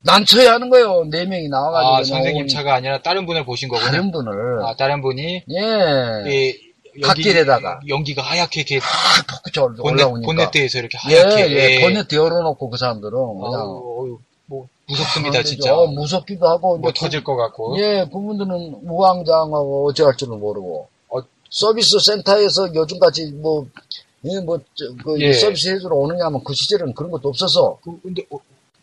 난처해 0.04 0.48
하는 0.48 0.70
거예요 0.72 1.06
네 1.12 1.26
명이 1.26 1.48
나와가지고 1.48 1.96
아, 1.96 2.04
선생님 2.04 2.42
온 2.44 2.48
차가 2.48 2.74
아니라 2.74 3.02
다른 3.04 3.26
분을 3.28 3.46
보신 3.46 3.70
거군요. 3.70 3.86
다른 3.88 4.12
분을 4.12 4.64
아, 4.66 4.76
다른 4.76 5.02
분이 5.04 5.44
예. 5.52 6.24
예, 6.26 6.54
갓길에다가. 7.02 7.82
연기가 7.88 8.22
하얗게 8.22 8.62
이렇게 8.62 8.80
탁 8.80 9.44
그쵸 9.44 9.74
본넷, 9.76 10.06
올라오니까 10.06 10.26
본넷대에서 10.26 10.80
이렇게 10.80 10.98
예, 11.10 11.20
하얗게 11.20 11.52
예, 11.52 11.82
본넷 11.82 12.12
열어놓고 12.12 12.70
그 12.70 12.78
사람들은 12.78 13.12
그냥 13.12 13.54
아우, 13.54 14.00
어우, 14.00 14.20
뭐 14.46 14.68
무섭습니다, 14.88 15.40
아, 15.40 15.44
진짜. 15.44 15.76
어, 15.76 15.86
무섭기도 15.88 16.48
하고 16.48 16.78
뭐 16.78 16.90
이제 16.90 17.00
터질 17.00 17.24
것 17.24 17.36
같고. 17.36 17.72
그, 17.72 17.82
예, 17.82 18.06
그분들은 18.12 18.82
우왕좌왕하고 18.84 19.90
어찌할 19.90 20.16
줄은 20.16 20.40
모르고 20.40 20.88
어. 21.10 21.20
서비스 21.50 22.00
센터에서 22.00 22.74
요즘같이 22.74 23.32
뭐이 23.34 24.42
뭐, 24.46 24.60
저, 24.76 24.86
그 25.04 25.20
예. 25.22 25.34
서비스 25.34 25.70
해주러 25.70 25.96
오느냐면 25.96 26.44
그 26.44 26.54
시절에는 26.54 26.94
그런 26.94 27.12
것도 27.12 27.30
없어서. 27.30 27.78
그, 27.84 28.00
근데 28.02 28.24
어, 28.32 28.38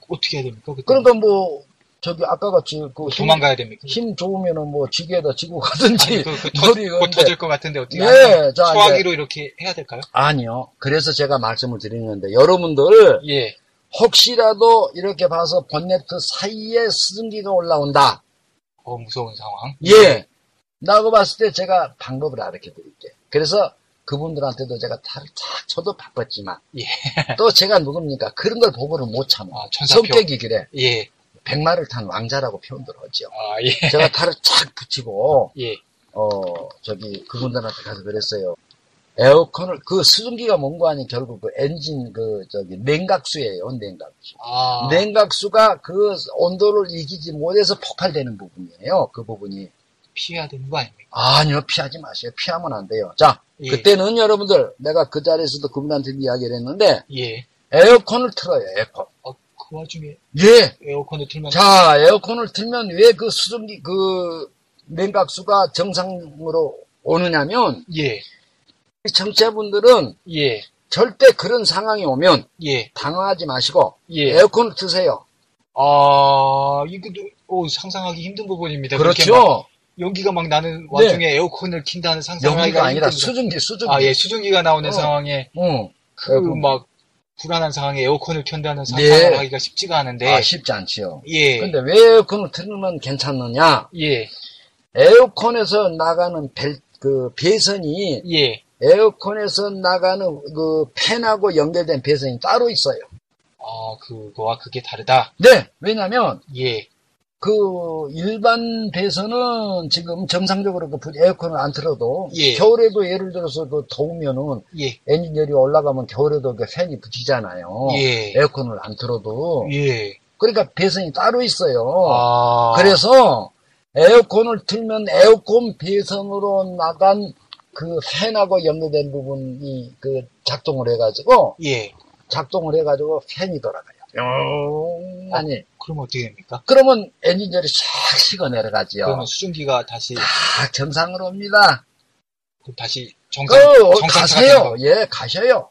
떻게 0.08 0.38
해야 0.38 0.44
됩니까? 0.44 0.72
그때? 0.74 0.82
그러니까 0.84 1.14
뭐, 1.14 1.62
저기 2.04 2.22
아까 2.26 2.50
같이 2.50 2.78
그 2.94 3.08
힘, 3.08 3.24
도망가야 3.24 3.56
됩니까? 3.56 3.80
힘 3.86 4.14
좋으면은 4.14 4.70
뭐 4.70 4.86
지게에다 4.90 5.34
지고 5.34 5.58
가든지. 5.58 6.12
아니, 6.12 6.22
그, 6.22 6.36
그 6.42 6.50
터, 6.52 6.66
머리 6.66 6.86
곧 6.86 6.98
건데. 6.98 7.16
터질 7.16 7.38
것 7.38 7.48
같은데 7.48 7.80
어떻게 7.80 7.98
예, 7.98 8.52
자, 8.54 8.66
소화기로 8.74 9.14
이렇게 9.14 9.54
해야 9.62 9.72
될까요? 9.72 10.02
아니요. 10.12 10.68
그래서 10.76 11.12
제가 11.12 11.38
말씀을 11.38 11.78
드리는데 11.78 12.34
여러분들 12.34 13.22
예. 13.30 13.56
혹시라도 13.98 14.90
이렇게 14.94 15.28
봐서 15.28 15.64
본네트 15.70 16.18
사이에 16.20 16.88
수증기가 16.90 17.50
올라온다. 17.50 18.22
어, 18.82 18.98
무서운 18.98 19.34
상황. 19.34 19.74
예. 19.86 20.26
나고 20.80 21.10
봤을 21.10 21.46
때 21.46 21.52
제가 21.52 21.94
방법을 21.98 22.38
알려 22.42 22.58
드릴게요. 22.60 23.12
그래서 23.30 23.72
그분들한테도 24.04 24.78
제가 24.78 25.00
탈, 25.00 25.22
탁, 25.28 25.68
저도 25.68 25.96
바빴지만. 25.96 26.58
예. 26.80 26.84
또 27.38 27.50
제가 27.50 27.78
누굽니까? 27.78 28.34
그런 28.34 28.60
걸 28.60 28.72
보고는 28.72 29.10
못 29.10 29.26
참아. 29.26 29.48
아. 29.50 29.86
성격이 29.86 30.36
그래. 30.36 30.66
예. 30.76 31.08
백마를 31.44 31.86
탄 31.88 32.06
왕자라고 32.06 32.60
표현들 32.60 32.94
하죠. 32.96 33.26
아, 33.26 33.62
예. 33.62 33.88
제가 33.90 34.08
탈을 34.10 34.32
착 34.42 34.74
붙이고, 34.74 35.52
예. 35.58 35.76
어, 36.12 36.68
저기, 36.82 37.24
그분들한테 37.26 37.82
가서 37.82 38.02
그랬어요. 38.02 38.56
에어컨을, 39.16 39.80
그 39.86 40.02
수증기가 40.02 40.56
뭔가 40.56 40.90
아니 40.90 41.06
결국 41.06 41.40
그 41.40 41.48
엔진, 41.56 42.12
그, 42.12 42.42
저기, 42.50 42.76
냉각수예요, 42.78 43.70
냉각수. 43.72 44.34
아. 44.42 44.88
냉각수가 44.90 45.82
그 45.82 46.16
온도를 46.36 46.88
이기지 46.90 47.32
못해서 47.32 47.78
폭발되는 47.78 48.36
부분이에요, 48.38 49.10
그 49.12 49.24
부분이. 49.24 49.70
피해야 50.14 50.46
되는 50.48 50.70
거 50.70 50.78
아닙니까? 50.78 51.04
아니요, 51.10 51.60
피하지 51.66 51.98
마세요. 51.98 52.30
피하면 52.36 52.72
안 52.72 52.86
돼요. 52.88 53.12
자, 53.16 53.40
예. 53.60 53.68
그때는 53.68 54.16
여러분들, 54.16 54.72
내가 54.78 55.08
그 55.10 55.22
자리에서도 55.22 55.68
그분한테 55.68 56.12
이야기를 56.18 56.56
했는데, 56.56 57.02
예. 57.14 57.44
에어컨을 57.72 58.30
틀어요, 58.36 58.62
에어컨. 58.78 59.06
어, 59.74 59.76
그 59.76 59.78
와중에 59.78 60.16
예! 60.40 60.76
에어컨을 60.88 61.26
틀면 61.28 61.50
자, 61.50 61.96
에어컨을 61.98 62.52
틀면 62.52 62.90
왜 62.90 63.12
그 63.12 63.28
수증기, 63.30 63.82
그, 63.82 64.50
냉각수가 64.86 65.72
정상으로 65.74 66.76
오느냐면, 67.02 67.84
예. 67.96 68.16
이 69.06 69.12
청취자분들은 69.12 70.14
예. 70.32 70.62
절대 70.88 71.32
그런 71.32 71.64
상황이 71.64 72.04
오면 72.04 72.46
예. 72.64 72.90
당황하지 72.94 73.46
마시고, 73.46 73.94
예. 74.12 74.36
에어컨을 74.36 74.74
트세요. 74.76 75.24
아, 75.74 76.84
이것도 76.88 77.28
오, 77.48 77.68
상상하기 77.68 78.22
힘든 78.22 78.46
부분입니다. 78.46 78.96
그렇죠? 78.96 79.66
연기가 79.98 80.32
막 80.32 80.48
나는 80.48 80.86
와중에 80.90 81.34
에어컨을 81.34 81.84
킨다는 81.84 82.22
상상하기가 82.22 82.84
아니라 82.84 83.08
힘듭니다. 83.08 83.10
수증기, 83.10 83.60
수증기. 83.60 83.92
아, 83.92 84.02
예, 84.02 84.12
수증기가 84.12 84.62
나오는 84.62 84.88
어. 84.88 84.92
상황에 84.92 85.50
응. 85.58 85.88
그. 86.14 86.32
막 86.60 86.86
불안한 87.40 87.72
상황에 87.72 88.02
에어컨을 88.02 88.44
켠다는 88.44 88.84
상상을 88.84 89.30
네. 89.30 89.36
하기가 89.36 89.58
쉽지가 89.58 89.98
않은데 89.98 90.32
아, 90.32 90.40
쉽지 90.40 90.72
않지요. 90.72 91.22
예. 91.26 91.58
근데 91.58 91.80
왜 91.80 91.98
에어컨을 91.98 92.50
틀면 92.52 93.00
괜찮느냐? 93.00 93.88
예. 93.98 94.28
에어컨에서 94.94 95.88
나가는 95.90 96.48
벨, 96.54 96.78
그 97.00 97.32
배선이 97.34 98.22
예. 98.32 98.62
에어컨에서 98.80 99.70
나가는 99.70 100.26
그 100.54 100.84
팬하고 100.94 101.56
연결된 101.56 102.02
배선이 102.02 102.38
따로 102.40 102.70
있어요. 102.70 102.98
아, 103.58 103.96
그거와 104.00 104.58
그게 104.58 104.82
다르다. 104.82 105.32
네, 105.38 105.68
왜냐면 105.80 106.40
예. 106.56 106.86
그 107.44 108.08
일반 108.14 108.90
배선은 108.90 109.90
지금 109.90 110.26
정상적으로 110.26 110.88
그 110.88 111.12
에어컨을 111.14 111.58
안 111.58 111.72
틀어도 111.72 112.30
예. 112.36 112.54
겨울에도 112.54 113.06
예를 113.06 113.34
들어서 113.34 113.68
그 113.68 113.84
더우면은 113.90 114.62
예. 114.78 114.98
엔진열이 115.06 115.52
올라가면 115.52 116.06
겨울에도 116.06 116.56
그 116.56 116.64
팬이 116.74 116.98
붙이잖아요. 117.00 117.88
예. 117.96 118.32
에어컨을 118.34 118.78
안 118.80 118.96
틀어도 118.98 119.68
예. 119.72 120.14
그러니까 120.38 120.70
배선이 120.74 121.12
따로 121.12 121.42
있어요. 121.42 121.84
아. 122.08 122.72
그래서 122.78 123.50
에어컨을 123.94 124.64
틀면 124.64 125.04
에어컨 125.10 125.76
배선으로 125.76 126.76
나간 126.78 127.34
그 127.74 127.98
팬하고 128.10 128.64
연결된 128.64 129.12
부분이 129.12 129.96
그 130.00 130.22
작동을 130.44 130.88
해가지고 130.94 131.56
예. 131.62 131.92
작동을 132.28 132.74
해가지고 132.76 133.20
팬이 133.28 133.60
돌아가요. 133.60 134.03
아니 135.32 135.62
그럼 135.78 135.98
어떻게 136.00 136.22
됩니까? 136.24 136.62
그러면 136.66 137.10
엔진열이 137.22 137.66
샥 137.66 138.18
식어 138.18 138.48
내려가지요. 138.48 139.04
그러면 139.06 139.26
수증기가 139.26 139.84
다시 139.86 140.14
다 140.14 140.22
정상으로 140.72 141.26
옵니다. 141.26 141.84
그럼 142.62 142.74
다시 142.76 143.06
그 143.06 143.30
정상 143.30 143.60
어, 143.60 143.94
정상차가 143.96 144.40
되는 144.40 144.54
가세요. 144.54 144.70
거- 144.70 144.76
예, 144.80 145.06
가셔요. 145.10 145.68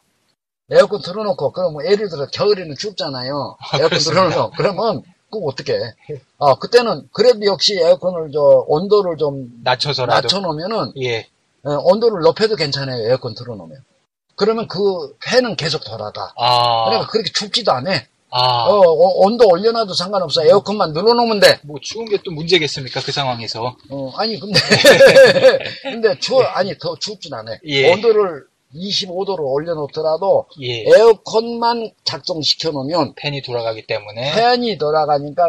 에어컨 0.70 1.02
틀어놓고 1.02 1.52
그러면 1.52 1.84
예를 1.86 2.08
들어 2.08 2.26
겨울에는 2.26 2.74
춥잖아요. 2.76 3.56
아, 3.60 3.78
에어컨. 3.78 3.98
틀어놓고 3.98 4.50
그러면 4.56 5.02
그럼 5.30 5.44
어떻게? 5.48 5.78
아 6.38 6.54
그때는 6.56 7.08
그래도 7.12 7.44
역시 7.44 7.76
에어컨을 7.78 8.30
저 8.32 8.40
온도를 8.68 9.16
좀 9.18 9.48
낮춰서라도 9.62 10.22
낮춰놓으면은 10.22 10.92
예. 11.02 11.28
어, 11.64 11.70
온도를 11.82 12.20
높여도 12.22 12.56
괜찮아요. 12.56 13.02
에어컨 13.08 13.34
틀어놓으면. 13.34 13.82
그러면 14.36 14.66
그 14.68 15.16
팬은 15.24 15.56
계속 15.56 15.82
돌아가. 15.84 16.32
아. 16.36 16.84
그러니까 16.86 17.10
그렇게 17.10 17.30
춥지도 17.32 17.72
않아. 17.72 17.90
아. 18.36 18.66
어, 18.68 18.80
어, 18.80 19.24
온도 19.26 19.46
올려놔도 19.48 19.94
상관없어. 19.94 20.44
에어컨만 20.44 20.92
눌러놓으면 20.92 21.38
돼. 21.38 21.60
뭐 21.62 21.76
추운 21.80 22.04
게 22.06 22.16
또 22.24 22.32
문제겠습니까? 22.32 23.00
그 23.00 23.12
상황에서. 23.12 23.76
어, 23.90 24.10
아니 24.16 24.38
근데 24.40 24.58
근데 25.82 26.18
추워 26.18 26.42
아니 26.42 26.76
더 26.78 26.96
춥진 26.98 27.32
않아. 27.32 27.58
예. 27.64 27.92
온도를 27.92 28.44
25도로 28.74 29.38
올려놓더라도 29.40 30.46
예. 30.62 30.82
에어컨만 30.82 31.92
작동시켜 32.02 32.72
놓으면 32.72 33.14
팬이 33.14 33.40
돌아가기 33.42 33.86
때문에 33.86 34.32
팬이 34.34 34.78
돌아가니까 34.78 35.44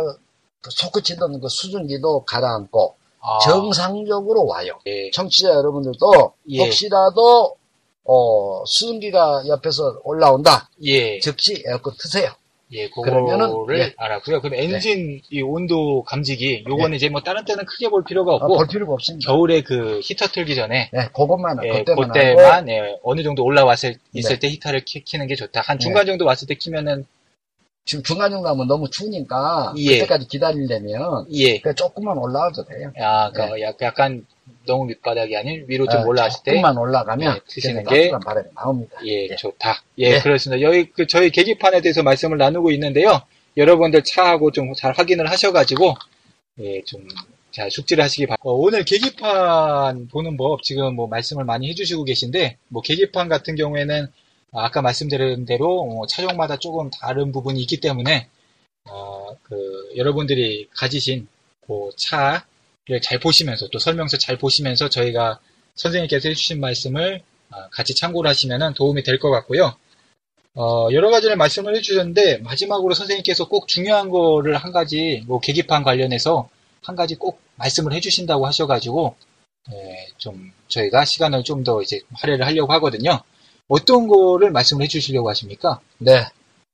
그 0.62 0.70
솟구치던 0.72 1.42
그 1.42 1.48
수증기도 1.50 2.24
가라앉고 2.26 2.96
아. 3.22 3.40
정상적으로 3.40 4.46
와요. 4.46 4.78
예. 4.86 5.10
청취자 5.12 5.50
여러분들도 5.50 6.34
예. 6.52 6.64
혹시라도 6.66 7.56
어, 8.04 8.64
수증기가 8.68 9.44
옆에서 9.48 10.02
올라온다. 10.04 10.70
예. 10.84 11.20
즉시 11.20 11.64
에어컨 11.68 11.94
트세요. 12.00 12.30
예, 12.72 12.89
그거를 12.89 13.78
네. 13.78 13.93
알았고요. 13.95 14.41
그럼 14.41 14.55
엔진 14.55 15.22
이 15.30 15.41
온도 15.41 16.01
감지기 16.03 16.66
요거는 16.68 16.95
이제 16.95 17.09
뭐 17.09 17.22
다른 17.22 17.45
때는 17.45 17.63
크게 17.66 17.89
볼 17.89 18.03
필요가 18.03 18.34
아, 18.34 18.36
없고 18.36 18.57
볼 18.57 18.68
필요가 18.68 18.93
없습니다. 18.93 19.32
겨울에 19.32 19.61
그 19.61 19.99
히터 20.03 20.28
틀기 20.28 20.55
전에 20.55 20.89
네, 20.91 21.07
그것만 21.13 21.59
예, 21.63 21.84
그때만, 21.84 22.68
예, 22.70 22.97
어느 23.03 23.22
정도 23.22 23.43
올라왔을 23.43 23.95
있을 24.13 24.36
네. 24.36 24.39
때 24.39 24.49
히터를 24.49 24.82
키, 24.82 25.03
키는 25.03 25.28
게 25.28 25.36
좋다. 25.36 25.61
한 25.61 25.78
중간 25.78 26.05
정도 26.07 26.26
왔을 26.26 26.47
때 26.47 26.55
키면은 26.55 27.05
지금 27.86 28.03
중간 28.03 28.32
정도 28.32 28.49
하면 28.49 28.68
너무 28.68 28.89
추우니까 28.89 29.76
예. 29.78 29.99
그때까지 29.99 30.28
기다리려면 30.28 31.28
예. 31.34 31.61
조금만 31.76 32.18
올라와도 32.18 32.66
돼요. 32.66 32.91
아, 32.99 33.32
그 33.32 33.61
약- 33.61 33.80
약간 33.82 34.26
너무 34.66 34.86
밑바닥이 34.86 35.36
아닌 35.38 35.64
위로 35.68 35.88
좀 35.88 36.02
아, 36.02 36.04
올라왔을 36.06 36.43
때 36.43 36.52
조금만 36.52 36.78
올라가면 36.78 37.36
예, 37.36 37.39
그때는 37.54 37.84
게- 37.86 38.12
바람이 38.12 38.48
나옵니다. 38.56 38.98
예, 39.06 39.28
예. 39.30 39.36
좋다. 39.36 39.82
예, 40.00 40.12
네. 40.12 40.22
그렇습니다. 40.22 40.62
여기 40.62 40.89
그 40.91 41.08
저희 41.08 41.30
계기판에 41.30 41.82
대해서 41.82 42.04
말씀을 42.04 42.38
나누고 42.38 42.72
있는데요. 42.72 43.22
여러분들 43.58 44.04
차하고 44.04 44.52
좀 44.52 44.74
잘 44.76 44.93
확인을 44.93 45.30
하셔가지고 45.30 45.96
예, 46.62 46.82
좀 46.84 47.08
잘 47.52 47.72
숙지를 47.72 48.04
하시기 48.04 48.26
바랍니다. 48.26 48.43
어, 48.50 48.52
오늘 48.54 48.84
계기판 48.84 50.10
보는 50.10 50.36
법 50.36 50.62
지금 50.62 50.93
뭐 50.96 51.08
말씀을 51.08 51.46
많이 51.46 51.70
해주시고 51.70 52.04
계신데 52.04 52.58
뭐 52.68 52.82
계기판 52.82 53.30
같은 53.30 53.56
경우에는 53.56 54.08
아까 54.52 54.82
말씀드린 54.82 55.46
대로 55.46 55.84
어, 55.84 56.06
차종마다 56.06 56.58
조금 56.58 56.89
다른 56.89 57.32
부분이 57.32 57.62
있기 57.62 57.80
때문에 57.80 58.28
어, 58.89 59.28
그 59.43 59.89
여러분들이 59.96 60.68
가지신 60.76 61.28
그 61.66 61.91
차를 61.96 62.41
잘 63.02 63.20
보시면서 63.20 63.68
또 63.72 63.80
설명서 63.80 64.18
잘 64.18 64.38
보시면서 64.38 64.90
저희가 64.90 65.40
선생님께서 65.76 66.30
해주신 66.30 66.60
말씀을 66.60 67.22
아, 67.52 67.68
같이 67.70 67.96
참고를 67.96 68.30
하시면 68.30 68.74
도움이 68.76 69.04
될 69.04 69.20
것 69.20 69.30
같고요. 69.32 69.76
어, 70.56 70.88
여러 70.94 71.10
가지를 71.10 71.36
말씀을 71.36 71.76
해주셨는데 71.76 72.38
마지막으로 72.38 72.94
선생님께서 72.94 73.48
꼭 73.50 73.68
중요한 73.68 74.10
거를 74.10 74.56
한 74.56 74.72
가지 74.72 75.24
뭐 75.28 75.40
계기판 75.40 75.84
관련해서 75.84 76.50
한 76.82 76.96
가지 76.96 77.16
꼭 77.16 77.42
말씀을 77.56 77.94
해주신다고 77.94 78.46
하셔가지고 78.48 79.16
예, 79.74 80.08
좀 80.18 80.52
저희가 80.68 81.06
시간을 81.06 81.44
좀 81.44 81.64
더 81.64 81.82
이제 81.82 82.00
할애를 82.14 82.46
하려고 82.46 82.72
하거든요. 82.74 83.20
어떤 83.68 84.08
거를 84.08 84.52
말씀을 84.52 84.84
해주시려고 84.86 85.28
하십니까? 85.30 85.80
네. 85.98 86.26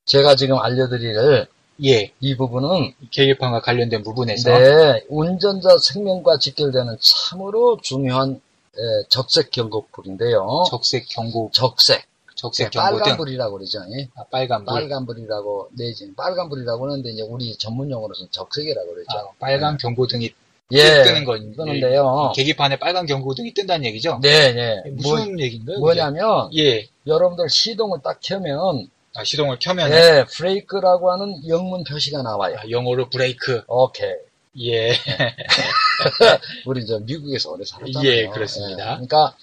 제가 0.05 0.35
지금 0.35 0.57
알려드릴 0.57 1.47
예, 1.83 2.11
이 2.19 2.35
부분은 2.35 2.93
계기판과 3.11 3.61
관련된 3.61 4.03
부분에서 4.03 4.57
네, 4.57 5.03
운전자 5.09 5.69
생명과 5.77 6.37
직결되는 6.37 6.97
참으로 6.99 7.79
중요한 7.81 8.39
에, 8.77 9.07
적색 9.09 9.51
경고불인데요. 9.51 10.65
적색 10.69 11.09
경고, 11.09 11.49
적색, 11.53 12.05
적색 12.35 12.71
네, 12.71 12.79
빨간 12.79 12.99
경고등, 12.99 13.17
불이라고 13.17 13.57
그러죠. 13.57 13.79
예? 13.97 14.07
아, 14.15 14.23
빨간 14.31 14.63
불, 14.63 14.73
빨간 14.73 15.05
불이라고 15.05 15.69
내지 15.77 16.13
빨간 16.15 16.49
불이라고 16.49 16.85
하는데 16.85 17.09
이제 17.09 17.23
우리 17.23 17.55
전문 17.57 17.89
용어로는 17.89 18.27
적색이라고 18.31 18.93
그러죠. 18.93 19.17
아, 19.17 19.31
빨간 19.39 19.77
경고등이 19.77 20.29
예. 20.73 21.03
뜨는 21.03 21.25
건 21.25 21.53
뜨는데요. 21.55 22.31
계기판에 22.35 22.77
빨간 22.79 23.05
경고등이 23.05 23.53
뜬다는 23.53 23.85
얘기죠. 23.87 24.19
네, 24.21 24.53
네. 24.53 24.81
무슨 24.91 25.39
얘기인가요? 25.39 25.79
뭐냐면? 25.79 26.49
예. 26.55 26.87
여러분들 27.05 27.49
시동을 27.49 27.99
딱 28.03 28.19
켜면, 28.21 28.87
아, 29.13 29.23
시동을 29.23 29.59
켜면 29.59 29.91
예, 29.91 30.25
브레이크라고 30.37 31.11
하는 31.11 31.47
영문 31.47 31.83
표시가 31.83 32.21
나와요. 32.21 32.57
아, 32.59 32.69
영어로 32.69 33.09
브레이크. 33.09 33.61
오케이. 33.67 34.13
예. 34.61 34.91
우리 36.65 36.85
저 36.85 36.99
미국에서 36.99 37.51
오래 37.51 37.65
살았잖아요. 37.65 38.09
예, 38.09 38.27
그렇습니다. 38.27 38.85
그러니까 38.95 39.35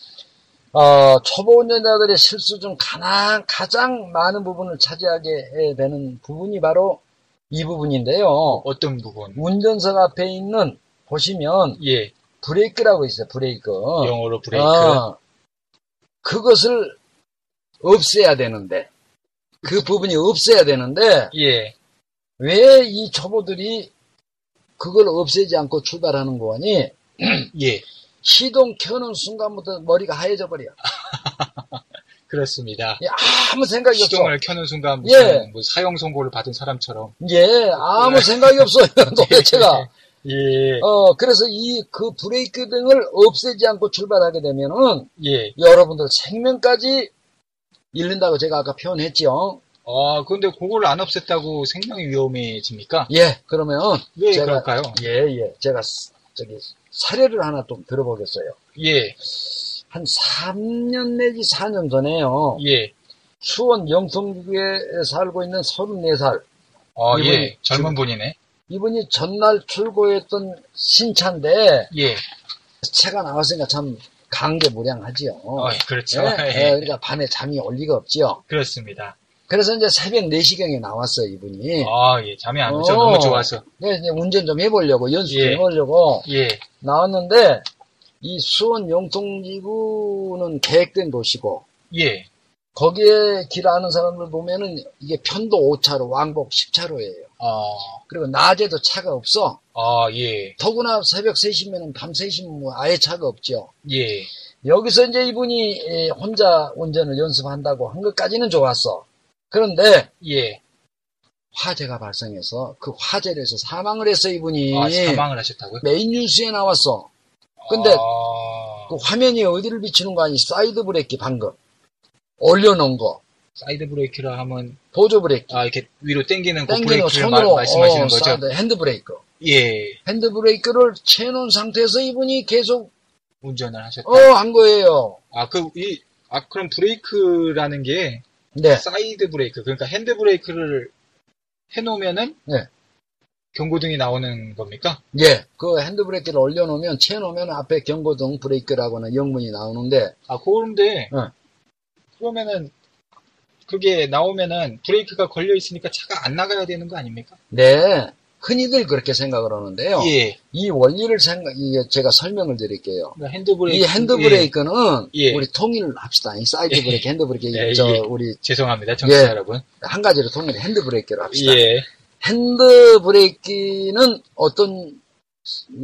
어, 0.73 1.21
초보 1.23 1.61
운전자들의 1.61 2.17
실수 2.17 2.59
중 2.61 2.77
가장 2.79 3.45
가장 3.47 4.11
많은 4.13 4.45
부분을 4.45 4.79
차지하게 4.79 5.75
되는 5.77 6.19
부분이 6.23 6.61
바로 6.61 7.01
이 7.51 7.65
부분인데요. 7.65 8.27
어떤 8.65 8.99
부분? 8.99 9.35
운전석 9.37 9.97
앞에 9.97 10.31
있는 10.31 10.79
보시면 11.07 11.79
예. 11.85 12.11
브레이크라고 12.43 13.05
있어요. 13.05 13.27
브레이크. 13.29 13.71
영어로 13.71 14.41
브레이크. 14.41 14.67
어, 14.67 15.19
그것을 16.23 16.97
없애야 17.83 18.37
되는데 18.37 18.89
그 19.63 19.83
부분이 19.83 20.15
없애야 20.17 20.65
되는데 20.65 21.29
예. 21.37 21.75
왜 22.39 22.85
이 22.87 23.11
초보들이 23.11 23.91
그걸 24.77 25.09
없애지 25.09 25.57
않고 25.57 25.83
출발하는 25.83 26.39
거니? 26.39 26.89
예. 27.63 27.83
시동 28.23 28.77
켜는 28.81 29.13
순간부터 29.15 29.81
머리가 29.81 30.15
하얘져 30.15 30.49
버려. 30.49 30.67
그렇습니다. 32.29 32.99
예, 33.03 33.07
아무 33.55 33.65
생각이 33.65 33.97
없어. 34.03 34.11
시동을 34.17 34.39
켜는 34.47 34.67
순간 34.67 35.01
무슨 35.03 35.19
예. 35.19 35.51
뭐 35.53 35.63
사형 35.63 35.97
선고를 35.97 36.31
받은 36.31 36.53
사람처럼. 36.53 37.15
예, 37.31 37.71
아무 37.73 38.21
생각이 38.21 38.59
없어요. 38.59 38.87
도대체가. 39.17 39.89
예. 40.27 40.81
어, 40.83 41.15
그래서 41.15 41.47
이 41.49 41.83
그 41.91 42.11
브레이크 42.21 42.69
등을 42.69 43.03
없애지 43.13 43.67
않고 43.67 43.91
출발하게 43.91 44.43
되면은 44.43 45.09
예. 45.25 45.53
여러분들 45.59 46.07
생명까지 46.11 47.09
잃는다고 47.93 48.39
제가 48.39 48.59
아까 48.59 48.75
표현했죠. 48.75 49.61
아, 49.87 50.25
근데 50.27 50.51
그걸 50.51 50.85
안 50.87 50.99
없앴다고 50.99 51.65
생명이 51.67 52.07
위험해집니까? 52.09 53.09
예, 53.15 53.39
그러면 53.47 53.81
왜 54.17 54.33
제가 54.33 54.45
그럴까요? 54.63 54.83
예, 55.03 55.09
예. 55.41 55.55
제가 55.61 55.81
스- 55.83 56.13
저기 56.35 56.59
사례를 56.91 57.43
하나 57.43 57.65
좀 57.67 57.85
들어보겠어요. 57.87 58.51
예. 58.85 59.15
한 59.89 60.05
3년 60.05 61.13
내지 61.17 61.41
4년 61.55 61.91
전에요. 61.91 62.59
예. 62.67 62.93
수원 63.41 63.89
영통구에 63.89 65.05
살고 65.11 65.45
있는 65.45 65.63
34살. 65.63 66.43
아, 66.97 67.15
예. 67.25 67.57
젊은 67.63 67.95
분이네. 67.95 68.35
이분이 68.69 69.09
전날 69.09 69.63
출고했던 69.67 70.57
신차인데 70.75 71.89
예. 71.97 72.17
차가 72.93 73.23
나왔으니까 73.23 73.67
참 73.67 73.97
강제무량하지요. 74.31 75.41
어, 75.45 75.69
그렇죠. 75.87 76.23
예, 76.23 76.45
예. 76.45 76.49
예, 76.49 76.71
그러니까 76.71 76.99
밤에 76.99 77.27
잠이 77.27 77.59
올 77.61 77.77
리가 77.77 77.95
없지요. 77.95 78.45
그렇습니다. 78.47 79.17
그래서 79.49 79.75
이제 79.75 79.89
새벽 79.89 80.25
4시경에 80.25 80.79
나왔어요, 80.79 81.27
이분이. 81.29 81.85
아, 81.85 82.23
예. 82.23 82.37
잠이 82.37 82.61
안 82.61 82.75
오죠. 82.75 82.93
어. 82.93 82.97
너무 82.97 83.19
좋아서. 83.19 83.63
네, 83.79 83.97
이제 83.97 84.11
운전 84.11 84.45
좀 84.45 84.61
해보려고, 84.61 85.11
연습 85.11 85.33
좀 85.33 85.43
예. 85.43 85.53
해보려고 85.53 86.23
예. 86.29 86.49
나왔는데, 86.81 87.63
이 88.21 88.39
수원 88.41 88.91
영통지구는 88.91 90.61
계획된 90.61 91.11
도시고, 91.11 91.65
예. 91.97 92.27
거기에 92.75 93.47
길 93.51 93.67
아는 93.67 93.91
사람들 93.91 94.31
보면은 94.31 94.77
이게 95.01 95.17
편도 95.25 95.57
5차로, 95.57 96.11
왕복 96.11 96.51
10차로예요. 96.51 97.28
아, 97.41 97.63
그리고 98.09 98.27
낮에도 98.27 98.81
차가 98.83 99.13
없어. 99.13 99.61
아, 99.75 100.09
예. 100.13 100.55
더구나 100.57 101.01
새벽 101.05 101.37
3시면은 101.37 101.95
밤 101.95 102.13
3시면 102.13 102.61
뭐 102.61 102.73
아예 102.77 102.97
차가 102.99 103.27
없죠. 103.27 103.69
예. 103.93 104.25
여기서 104.67 105.07
이제 105.07 105.25
이분이 105.27 105.81
에, 105.87 106.09
혼자 106.11 106.73
운전을 106.77 107.17
연습한다고 107.17 107.89
한 107.91 108.03
것까지는 108.03 108.51
좋았어. 108.51 109.05
그런데 109.51 110.11
예. 110.27 110.61
화재가 111.55 111.99
발생해서 111.99 112.77
그 112.79 112.93
화재로 112.99 113.41
해서 113.41 113.57
사망을 113.57 114.09
했어 114.09 114.29
이분이. 114.29 114.77
아, 114.77 114.91
사망을 114.91 115.39
하셨다고요? 115.39 115.81
메인 115.85 116.11
뉴스에 116.11 116.51
나왔어. 116.51 117.09
근데 117.71 117.91
아, 117.91 118.89
그 118.89 118.97
화면이 119.01 119.45
어디를 119.45 119.81
비치는고 119.81 120.25
하니? 120.25 120.37
사이드 120.39 120.83
브레이크 120.85 121.17
방금 121.19 121.51
올려놓은 122.39 122.97
거, 122.97 123.21
사이드 123.59 123.89
브레이크라 123.89 124.39
하면, 124.41 124.77
보조 124.93 125.21
브레이크, 125.21 125.47
아, 125.55 125.65
이렇게 125.65 125.89
위로 126.01 126.25
당기는 126.25 126.67
그 126.67 126.77
브레이크를 126.81 127.29
마- 127.31 127.43
말씀하시는 127.55 128.05
어, 128.05 128.09
거죠? 128.09 128.25
사이드 128.25 128.53
핸드 128.53 128.77
브레이크, 128.77 129.15
예. 129.47 129.95
핸드 130.07 130.31
브레이크를 130.31 130.95
채놓은 131.03 131.51
상태에서 131.51 132.01
이분이 132.01 132.47
계속 132.47 132.93
운전을 133.43 133.83
하셨다. 133.85 134.09
어 134.09 134.15
한 134.35 134.53
거예요. 134.53 135.19
아, 135.33 135.49
그, 135.49 135.69
이, 135.77 136.01
아, 136.29 136.47
그럼 136.49 136.69
브레이크라는 136.75 137.83
게, 137.83 138.23
네, 138.55 138.77
사이드 138.77 139.31
브레이크, 139.31 139.63
그러니까 139.65 139.87
핸드 139.87 140.17
브레이크를 140.17 140.91
해놓으면은, 141.77 142.37
네. 142.45 142.65
경고등이 143.55 143.97
나오는 143.97 144.55
겁니까? 144.55 145.01
예, 145.19 145.45
그 145.57 145.81
핸드 145.81 146.05
브레이크를 146.05 146.39
올려놓으면 146.39 146.99
채놓으면 147.01 147.51
앞에 147.51 147.81
경고등 147.81 148.39
브레이크라고는 148.41 149.15
영문이 149.15 149.51
나오는데 149.51 150.15
아, 150.29 150.39
그런데, 150.39 151.09
네. 151.13 151.19
그러면은, 152.19 152.71
그게 153.69 154.07
나오면은, 154.07 154.79
브레이크가 154.85 155.29
걸려 155.29 155.55
있으니까 155.55 155.91
차가 155.93 156.27
안 156.27 156.35
나가야 156.37 156.65
되는 156.65 156.89
거 156.89 156.97
아닙니까? 156.97 157.37
네, 157.51 158.07
흔히들 158.41 158.87
그렇게 158.87 159.13
생각을 159.13 159.53
하는데요. 159.53 160.01
예. 160.07 160.39
이 160.53 160.71
원리를 160.71 161.19
생각, 161.19 161.53
제가 161.91 162.11
설명을 162.13 162.57
드릴게요. 162.57 163.13
그러니까 163.17 163.37
핸드 163.37 163.55
브레이크. 163.57 163.85
이 163.85 163.87
핸드 163.87 164.17
브레이크는 164.17 165.09
예. 165.15 165.35
우리 165.35 165.47
통일을 165.53 165.93
합시다. 165.97 166.35
이 166.37 166.45
사이드 166.47 166.77
예. 166.77 166.83
브레이크, 166.83 167.09
핸드 167.09 167.27
브레이크, 167.27 167.53
예, 167.53 167.75
저 167.75 167.89
예. 167.91 167.99
우리 167.99 168.35
죄송합니다, 168.41 168.97
청취자 168.97 169.25
예. 169.25 169.29
여러분. 169.29 169.61
한 169.83 170.03
가지로 170.03 170.31
통일을 170.31 170.61
핸드 170.61 170.83
브레이크로 170.83 171.23
합시다. 171.25 171.53
예. 171.57 171.81
핸드 172.27 173.01
브레이크는 173.03 174.23
어떤 174.35 175.01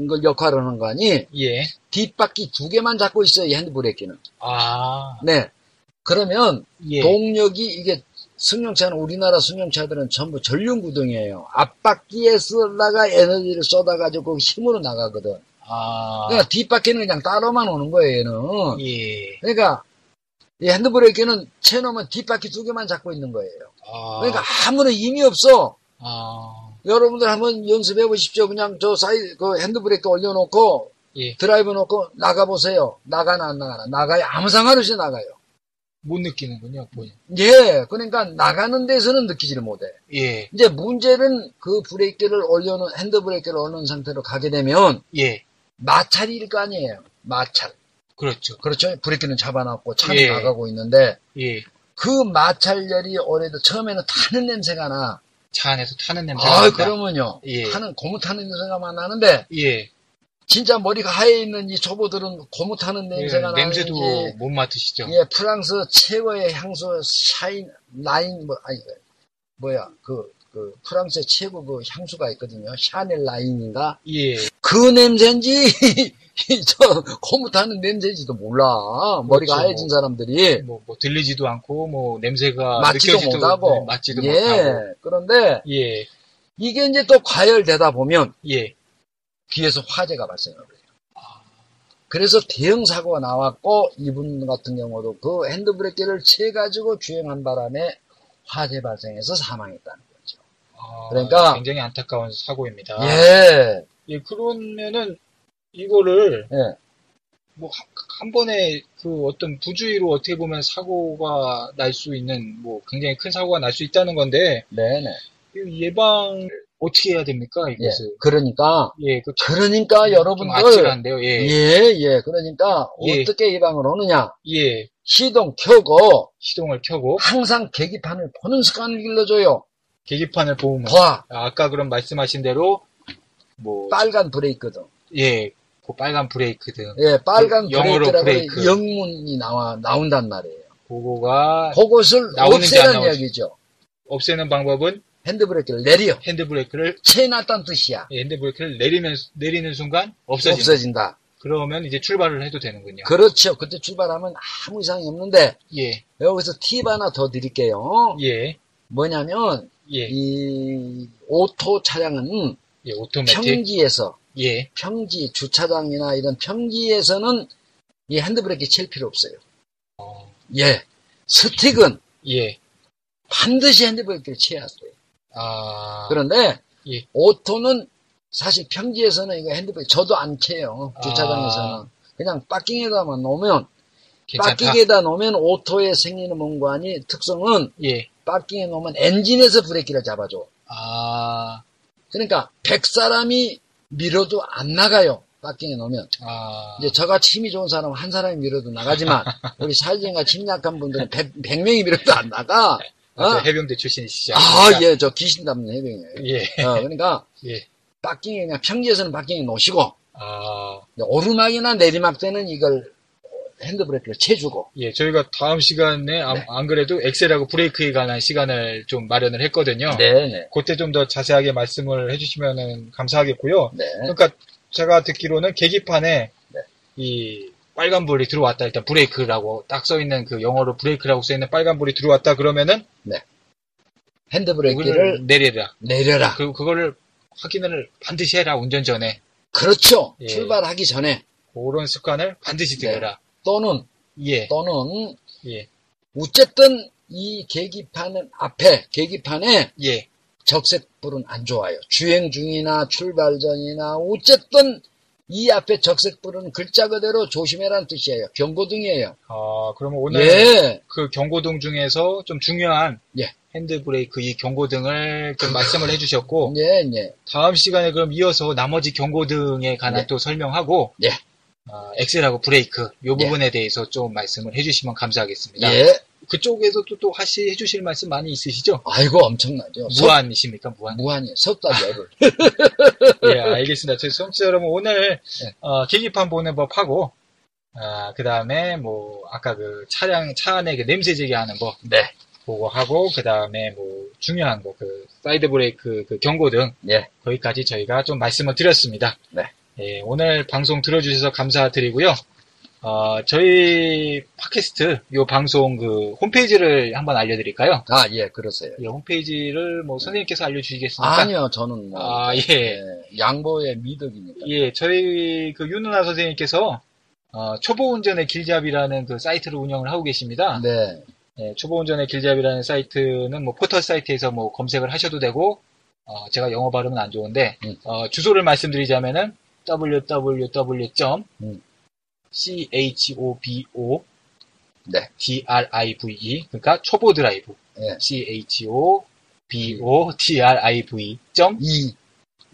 걸 0.08 0.22
역할을 0.22 0.58
하는고 0.58 0.88
하니? 0.88 1.26
예. 1.36 1.64
뒷바퀴 1.90 2.50
두 2.52 2.68
개만 2.68 2.98
잡고 2.98 3.24
있어요. 3.24 3.46
이 3.46 3.54
핸드 3.54 3.72
브레이크는. 3.72 4.16
아, 4.38 5.18
네. 5.22 5.48
그러면 6.04 6.64
예. 6.88 7.00
동력이 7.00 7.64
이게 7.64 8.02
승용차는 8.36 8.96
우리나라 8.96 9.40
승용차들은 9.40 10.10
전부 10.10 10.40
전륜 10.40 10.82
구동이에요. 10.82 11.46
앞바퀴에서다가 11.52 13.08
에너지를 13.08 13.62
쏟아가지고 13.64 14.38
힘으로 14.38 14.80
나가거든. 14.80 15.38
아, 15.66 16.26
그러니까 16.28 16.48
뒷바퀴는 16.48 17.00
그냥 17.00 17.22
따로만 17.22 17.68
오는 17.68 17.90
거예요, 17.90 18.18
얘는. 18.18 18.80
예. 18.80 19.38
그러니까 19.40 19.82
이 20.60 20.68
핸드브레이크는 20.68 21.50
채놓으면 21.60 22.08
뒷바퀴 22.10 22.50
두 22.50 22.64
개만 22.64 22.86
잡고 22.86 23.12
있는 23.12 23.32
거예요. 23.32 23.50
아, 23.90 24.20
그러니까 24.20 24.42
아무런 24.66 24.92
힘이 24.92 25.22
없어. 25.22 25.76
아, 26.00 26.70
여러분들 26.84 27.28
한번 27.28 27.66
연습해 27.66 28.06
보십시오. 28.06 28.46
그냥 28.46 28.78
저 28.78 28.94
사이 28.94 29.18
그 29.38 29.58
핸드브레이크 29.58 30.06
올려놓고 30.06 30.92
예. 31.16 31.36
드라이브 31.36 31.70
놓고 31.70 32.08
나가 32.12 32.44
보세요. 32.44 32.98
나가나 33.04 33.48
안 33.48 33.58
나가나 33.58 33.86
나가요. 33.86 34.24
아무 34.28 34.50
상관없이 34.50 34.96
나가요. 34.96 35.24
못 36.06 36.20
느끼는군요, 36.20 36.86
본인. 36.94 37.12
예, 37.38 37.86
그러니까 37.88 38.24
나가는 38.24 38.86
데서는 38.86 39.26
느끼지를 39.26 39.62
못해. 39.62 39.86
예, 40.14 40.48
이제 40.52 40.68
문제는 40.68 41.50
그 41.58 41.82
브레이크를 41.82 42.42
올려놓은 42.46 42.92
핸드 42.98 43.20
브레이크를 43.22 43.58
올려놓은 43.58 43.86
상태로 43.86 44.22
가게 44.22 44.50
되면 44.50 45.02
예. 45.16 45.42
마찰일 45.76 46.48
거 46.48 46.58
아니에요. 46.60 47.02
마찰. 47.22 47.72
그렇죠. 48.16 48.56
그렇죠. 48.58 48.96
브레이크는 49.00 49.36
잡아놨고 49.36 49.94
차는 49.96 50.20
예. 50.20 50.28
나가고 50.28 50.68
있는데 50.68 51.18
예. 51.38 51.62
그 51.96 52.08
마찰열이 52.24 53.18
오래도 53.18 53.58
처음에는 53.60 54.02
타는 54.06 54.46
냄새가 54.46 54.88
나. 54.88 55.20
차 55.52 55.70
안에서 55.70 55.94
타는 55.96 56.26
냄새가 56.26 56.52
아, 56.52 56.60
납니다. 56.62 56.84
그러면요. 56.84 57.40
예. 57.46 57.70
타는 57.70 57.94
고무 57.94 58.18
타는 58.20 58.42
냄새가 58.42 58.92
나는데 58.92 59.46
예. 59.56 59.88
진짜 60.46 60.78
머리가 60.78 61.10
하얘 61.10 61.42
있는 61.42 61.70
이 61.70 61.76
초보들은 61.76 62.46
고무 62.50 62.76
타는 62.76 63.08
냄새가 63.08 63.38
예, 63.38 63.42
나는지 63.42 63.78
냄새도 63.78 64.36
못 64.38 64.50
맡으시죠? 64.50 65.06
예, 65.10 65.24
프랑스 65.34 65.72
최고의 65.90 66.52
향수 66.52 67.00
샤인 67.02 67.70
라인 68.02 68.46
뭐 68.46 68.56
아니 68.64 68.78
뭐야 69.56 69.88
그 70.02 70.34
그 70.54 70.72
프랑스의 70.88 71.24
최고 71.26 71.64
그 71.64 71.80
향수가 71.90 72.30
있거든요. 72.32 72.70
샤넬 72.78 73.24
라인인가? 73.24 73.98
예. 74.06 74.36
그 74.60 74.90
냄새인지 74.90 75.50
저 76.66 77.02
고무 77.20 77.50
타는 77.50 77.80
냄새인지도 77.80 78.34
몰라. 78.34 78.64
머리가 79.26 79.52
그렇죠. 79.52 79.52
하얘진 79.54 79.88
사람들이 79.88 80.62
뭐, 80.62 80.80
뭐 80.86 80.96
들리지도 81.00 81.48
않고 81.48 81.88
뭐 81.88 82.18
냄새가 82.20 82.80
맞지도 82.80 83.12
느껴지도 83.14 83.36
못하고 83.36 83.70
네, 83.70 83.84
맞지도 83.86 84.24
예. 84.24 84.30
못하고. 84.30 84.94
그런데 85.00 85.62
예. 85.68 86.06
이게 86.56 86.86
이제 86.86 87.04
또 87.04 87.18
과열되다 87.18 87.90
보면 87.90 88.32
예. 88.48 88.74
뒤에서 89.50 89.80
화재가 89.88 90.26
발생을 90.26 90.58
해요. 90.58 90.66
그래서 92.08 92.38
대형 92.48 92.84
사고가 92.84 93.18
나왔고 93.18 93.90
이분 93.96 94.46
같은 94.46 94.76
경우도 94.76 95.18
그 95.18 95.48
핸드브레이크를 95.48 96.20
채 96.24 96.52
가지고 96.52 96.98
주행한 96.98 97.42
바람에 97.42 97.98
화재 98.46 98.80
발생해서 98.80 99.34
사망했다는 99.34 100.02
거죠. 100.12 100.38
아, 100.76 101.08
그러니까- 101.08 101.54
굉장히 101.54 101.80
안타까운 101.80 102.30
사고입니다. 102.30 102.98
예. 103.04 103.84
예, 104.10 104.18
그러면은 104.20 105.16
이거를 105.72 106.46
예. 106.52 106.76
뭐한 107.54 108.30
번에 108.32 108.80
그 109.00 109.24
어떤 109.26 109.58
부주의로 109.58 110.10
어떻게 110.10 110.36
보면 110.36 110.62
사고가 110.62 111.72
날 111.76 111.92
수 111.92 112.14
있는 112.14 112.60
뭐 112.62 112.80
굉장히 112.88 113.16
큰 113.16 113.30
사고가 113.32 113.58
날 113.60 113.72
수 113.72 113.82
있다는 113.82 114.14
건데 114.14 114.64
네네. 114.68 115.08
이 115.56 115.80
예방 115.82 116.48
어떻게 116.78 117.12
해야 117.14 117.24
됩니까 117.24 117.62
예. 117.68 117.72
이것을? 117.72 118.10
그러니까, 118.20 118.92
예, 119.00 119.20
그 119.22 119.32
그러니까 119.46 120.06
좀 120.06 120.12
여러분들, 120.12 120.54
아찔한데요. 120.54 121.22
예, 121.24 121.46
예, 121.46 121.94
예. 121.96 122.20
그러니까 122.22 122.88
예. 123.06 123.22
어떻게 123.22 123.54
예방을 123.54 123.84
하느냐. 123.86 124.32
예, 124.52 124.88
시동 125.04 125.54
켜고 125.58 126.30
시동을 126.38 126.80
켜고 126.86 127.16
항상 127.20 127.70
계기판을 127.72 128.30
보는 128.42 128.62
습관을 128.62 128.98
길러줘요. 128.98 129.64
계기판을 130.06 130.56
보면 130.56 130.84
봐. 130.84 131.24
아까 131.28 131.70
그럼 131.70 131.88
말씀하신 131.88 132.42
대로 132.42 132.82
뭐 133.56 133.88
빨간 133.88 134.30
브레이크등. 134.30 134.84
예, 135.16 135.50
그 135.86 135.94
빨간 135.96 136.28
브레이크 136.28 136.72
등 136.72 136.94
예, 136.98 137.18
빨간 137.24 137.68
그 137.70 137.78
브레이크라고 137.80 138.24
브레이크. 138.24 138.66
영문이 138.66 139.38
나와, 139.38 139.78
나온단 139.80 140.28
말이에요. 140.28 140.58
그거가 140.88 141.72
그것을 141.74 142.32
나오는지. 142.36 142.76
이야기죠. 142.76 143.56
없애는 144.08 144.48
방법은 144.50 145.02
핸드브레이크를 145.26 145.82
내려. 145.82 146.18
핸드브레이크를 146.26 146.96
채놨다는 147.02 147.64
뜻이야. 147.64 148.08
예, 148.12 148.20
핸드브레이크를 148.20 148.78
내리면 148.78 149.16
내리는 149.34 149.72
순간 149.74 150.14
없어진다. 150.26 150.60
없어진다. 150.60 151.18
그러면 151.40 151.84
이제 151.84 152.00
출발을 152.00 152.44
해도 152.44 152.58
되는군요. 152.58 153.04
그렇죠. 153.04 153.56
그때 153.56 153.78
출발하면 153.78 154.34
아무 154.66 154.80
이상이 154.80 155.06
없는데, 155.06 155.56
예, 155.76 156.04
여기서 156.20 156.52
팁 156.60 156.86
하나 156.86 157.10
더 157.12 157.28
드릴게요. 157.30 158.16
예, 158.22 158.56
뭐냐면, 158.88 159.70
예, 159.92 160.08
이 160.10 161.06
오토 161.28 161.82
차량은 161.82 162.56
예, 162.86 162.92
오토매틱. 162.92 163.42
평지에서, 163.42 164.18
예, 164.38 164.70
평지, 164.74 165.30
주차장이나 165.32 166.14
이런 166.14 166.36
평지에서는 166.36 167.46
이 168.08 168.20
핸드브레이크 168.20 168.66
칠 168.66 168.88
필요 168.88 169.06
없어요. 169.06 169.32
어, 169.98 170.32
예. 170.56 170.82
스틱은 171.26 171.98
예, 172.28 172.58
반드시 173.28 173.86
핸드브레이크를 173.86 174.36
쳐야 174.38 174.66
돼요. 174.66 174.92
아, 175.34 176.06
그런데 176.08 176.58
예. 176.88 177.06
오토는 177.12 177.88
사실 178.30 178.66
평지에서는 178.68 179.38
이거 179.38 179.50
핸드브레이크 179.52 179.88
저도 179.88 180.16
안 180.16 180.38
쳐요. 180.38 180.92
주차장에서는. 181.02 181.70
아. 181.70 181.86
그냥 182.16 182.44
파킹에다만 182.48 183.22
놓으면 183.22 183.66
괜찮다. 184.26 184.56
파킹에다 184.56 185.00
놓으면 185.02 185.34
오토에 185.34 185.94
생기는 185.94 186.36
뭔가니 186.36 187.04
특성은 187.06 187.72
예, 187.84 188.08
파킹에 188.24 188.66
놓으면 188.66 188.94
엔진에서 188.96 189.62
브레이크를 189.62 190.02
잡아줘. 190.02 190.46
아, 190.66 191.62
그러니까 192.10 192.50
100사람이 192.62 193.60
밀어도 193.88 194.42
안 194.42 194.72
나가요. 194.72 195.22
파킹에 195.42 195.76
놓으면. 195.76 196.08
아, 196.22 196.76
이제 196.80 196.90
저같이 196.90 197.38
힘이 197.38 197.50
좋은 197.50 197.68
사람은 197.68 197.96
한 197.96 198.10
사람이 198.10 198.36
밀어도 198.36 198.70
나가지만 198.70 199.24
우리 199.60 199.74
힘 200.26 200.46
약한 200.48 200.80
분들은 200.80 201.10
100, 201.10 201.42
100 201.42 201.62
명이 201.62 201.84
밀어도 201.84 202.12
안 202.14 202.28
나가. 202.30 202.78
어? 203.16 203.38
해병대 203.38 203.76
출신이시죠? 203.76 204.34
아, 204.34 204.70
예, 204.82 204.96
저 204.96 205.10
귀신 205.10 205.44
닮는 205.44 205.72
해병이에요. 205.72 206.08
예, 206.24 206.62
어, 206.64 206.74
그러니까 206.74 207.24
예, 207.46 207.64
파킹에 208.02 208.46
그냥 208.46 208.60
평지에서는 208.62 209.12
파킹에 209.12 209.42
놓으시고 209.42 209.92
아, 210.14 210.80
오르막이나 210.98 211.74
내리막 211.74 212.18
때는 212.18 212.48
이걸 212.48 212.92
핸드브레이크를 213.62 214.14
채주고 214.18 214.70
예, 214.78 214.92
저희가 214.92 215.30
다음 215.38 215.60
시간에 215.60 216.20
안, 216.20 216.34
네. 216.34 216.46
안 216.48 216.66
그래도 216.66 217.00
엑셀하고 217.00 217.46
브레이크에 217.46 217.92
관한 217.92 218.18
시간을 218.20 218.84
좀 218.86 219.06
마련을 219.08 219.40
했거든요. 219.42 219.96
네 219.96 220.12
네 220.28 220.48
그때 220.52 220.76
좀 220.76 220.90
더 220.92 221.06
자세하게 221.06 221.52
말씀을 221.52 222.12
해주시면 222.12 222.90
감사하겠고요. 222.90 223.70
네. 223.74 223.84
그러니까 224.00 224.30
제가 224.70 225.04
듣기로는 225.04 225.54
계기판에 225.54 226.30
네. 226.48 226.60
이 226.96 227.48
빨간불이 227.74 228.28
들어왔다 228.28 228.66
일단 228.66 228.84
브레이크라고 228.84 229.64
딱 229.68 229.86
써있는 229.86 230.24
그 230.26 230.42
영어로 230.42 230.76
브레이크라고 230.76 231.22
써있는 231.22 231.50
빨간불이 231.50 231.94
들어왔다 231.94 232.36
그러면은 232.36 232.84
핸드브레이크를 234.34 234.90
이거를 234.90 235.26
내려라. 235.26 235.74
내려라. 235.78 236.34
그 236.34 236.52
그거를 236.52 236.94
확인을 237.38 237.88
반드시 238.00 238.36
해라 238.36 238.56
운전 238.56 238.82
전에 238.82 239.20
그렇죠. 239.50 240.16
예. 240.20 240.26
출발하기 240.26 240.86
전에 240.86 241.22
그런 241.52 241.86
습관을 241.86 242.36
반드시 242.42 242.78
네. 242.78 242.88
들여라. 242.88 243.18
또는 243.44 243.84
예, 244.20 244.48
또는 244.48 245.16
예, 245.46 245.68
어쨌든 246.18 246.90
이 247.08 247.46
계기판은 247.48 248.30
앞에 248.38 248.86
계기판에 248.90 249.72
예, 249.84 250.08
적색불은 250.44 251.24
안 251.26 251.44
좋아요. 251.44 251.78
주행 251.88 252.30
중이나 252.30 252.88
출발 252.88 253.38
전이나 253.38 253.96
어쨌든 253.96 254.80
이 255.28 255.50
앞에 255.50 255.80
적색불은 255.80 256.52
글자 256.52 256.88
그대로 256.88 257.28
조심해라는 257.28 257.86
뜻이에요. 257.86 258.26
경고등이에요. 258.34 259.16
아 259.28 259.72
그러면 259.78 260.00
오늘 260.00 260.20
예. 260.20 260.80
그 260.86 261.08
경고등 261.10 261.60
중에서 261.60 262.22
좀 262.26 262.40
중요한 262.40 263.00
예. 263.18 263.32
핸드브레이크 263.54 264.20
이 264.20 264.34
경고등을 264.34 265.36
좀 265.38 265.52
말씀을 265.52 265.88
해주셨고 265.90 266.54
예, 266.58 266.84
예. 266.94 267.14
다음 267.30 267.54
시간에 267.54 267.92
그럼 267.92 268.12
이어서 268.12 268.54
나머지 268.54 268.92
경고등에 268.92 269.76
관한 269.76 270.02
예. 270.02 270.06
또 270.06 270.18
설명하고 270.18 270.94
예. 271.04 271.08
어, 271.70 271.90
엑셀하고 271.96 272.40
브레이크 272.42 272.88
이 273.04 273.08
예. 273.08 273.16
부분에 273.16 273.50
대해서 273.50 273.88
좀 273.88 274.12
말씀을 274.12 274.54
해주시면 274.56 274.94
감사하겠습니다. 274.94 275.68
예. 276.24 276.26
그쪽에서도 276.30 276.96
또 277.00 277.12
하시 277.12 277.48
해주실 277.50 277.82
말씀 277.82 278.08
많이 278.08 278.30
있으시죠? 278.30 278.80
아이고, 278.84 279.18
엄청나죠. 279.24 279.88
무한이십니까 280.00 280.74
무한? 280.78 280.96
무한이에요. 280.96 281.34
석달 281.36 281.72
열흘. 281.82 282.08
예, 283.36 283.40
알겠습니다. 283.40 283.98
저희 283.98 284.10
청취자 284.10 284.46
여러분 284.46 284.68
오늘 284.70 285.20
네. 285.40 285.54
어, 285.60 285.86
계기판 285.86 286.28
보는 286.30 286.54
법 286.54 286.76
하고 286.78 287.12
그 288.16 288.22
다음에 288.22 288.76
뭐 288.76 289.22
아까 289.32 289.56
그 289.56 289.84
차량 289.90 290.32
차 290.36 290.56
안에 290.58 290.76
그 290.76 290.86
냄새 290.86 291.14
제거하는 291.14 291.56
법 291.58 291.76
네. 291.82 292.12
그거 292.46 292.68
하고 292.68 293.10
그 293.14 293.22
다음에 293.22 293.70
뭐 293.70 294.06
중요한 294.18 294.62
거 294.62 294.74
그 294.78 295.06
사이드 295.24 295.48
브레이크 295.48 296.04
그 296.06 296.18
경고등 296.18 296.72
예. 296.90 297.08
거기까지 297.24 297.64
저희가 297.64 298.02
좀 298.04 298.18
말씀을 298.18 298.54
드렸습니다. 298.54 299.16
네. 299.30 299.44
예, 299.80 300.00
오늘 300.02 300.46
방송 300.46 300.82
들어주셔서 300.82 301.32
감사드리고요. 301.32 302.14
어, 302.84 303.24
저희 303.24 304.22
팟캐스트 304.36 305.00
요 305.14 305.24
방송 305.24 305.76
그 305.78 306.12
홈페이지를 306.20 306.94
한번 306.94 307.16
알려드릴까요? 307.16 307.82
아, 307.88 308.06
예, 308.10 308.28
그러세요. 308.28 308.72
예, 308.78 308.86
홈페이지를 308.86 309.82
뭐 309.84 309.98
선생님께서 309.98 310.44
알려주시겠습니까? 310.44 311.18
아니요, 311.18 311.48
저는 311.50 311.90
뭐. 311.90 311.98
아, 311.98 312.36
예. 312.36 312.40
예, 312.50 312.78
양보의 313.18 313.78
미덕이니까. 313.78 314.46
예, 314.48 314.72
저희 314.74 315.54
그 315.54 315.66
윤은아 315.66 316.04
선생님께서 316.04 316.82
어, 317.32 317.58
초보 317.60 317.90
운전의 317.94 318.26
길잡이라는 318.26 319.06
그 319.06 319.18
사이트를 319.18 319.58
운영을 319.58 319.90
하고 319.90 320.02
계십니다. 320.02 320.60
네. 320.62 321.02
예, 321.38 321.54
초보 321.56 321.80
운전의 321.80 322.06
길잡이라는 322.06 322.62
사이트는 322.62 323.42
뭐 323.44 323.54
포털 323.54 323.80
사이트에서 323.80 324.30
뭐 324.30 324.52
검색을 324.52 324.92
하셔도 324.92 325.18
되고 325.18 325.62
어, 326.04 326.28
제가 326.28 326.52
영어 326.52 326.70
발음은 326.70 326.98
안 326.98 327.10
좋은데 327.10 327.56
음. 327.64 327.76
어, 327.84 328.08
주소를 328.10 328.42
말씀드리자면은 328.42 329.34
www. 329.66 331.24
음. 331.42 331.62
Chobo 332.34 333.38
네. 334.86 335.08
drive 335.18 336.48
그러니까 336.50 336.80
초보 336.82 337.12
드라이브 337.12 337.54
예. 337.78 337.96
chobo 338.00 339.04
drive 340.18 341.18
점 341.32 341.58
이, 341.60 341.94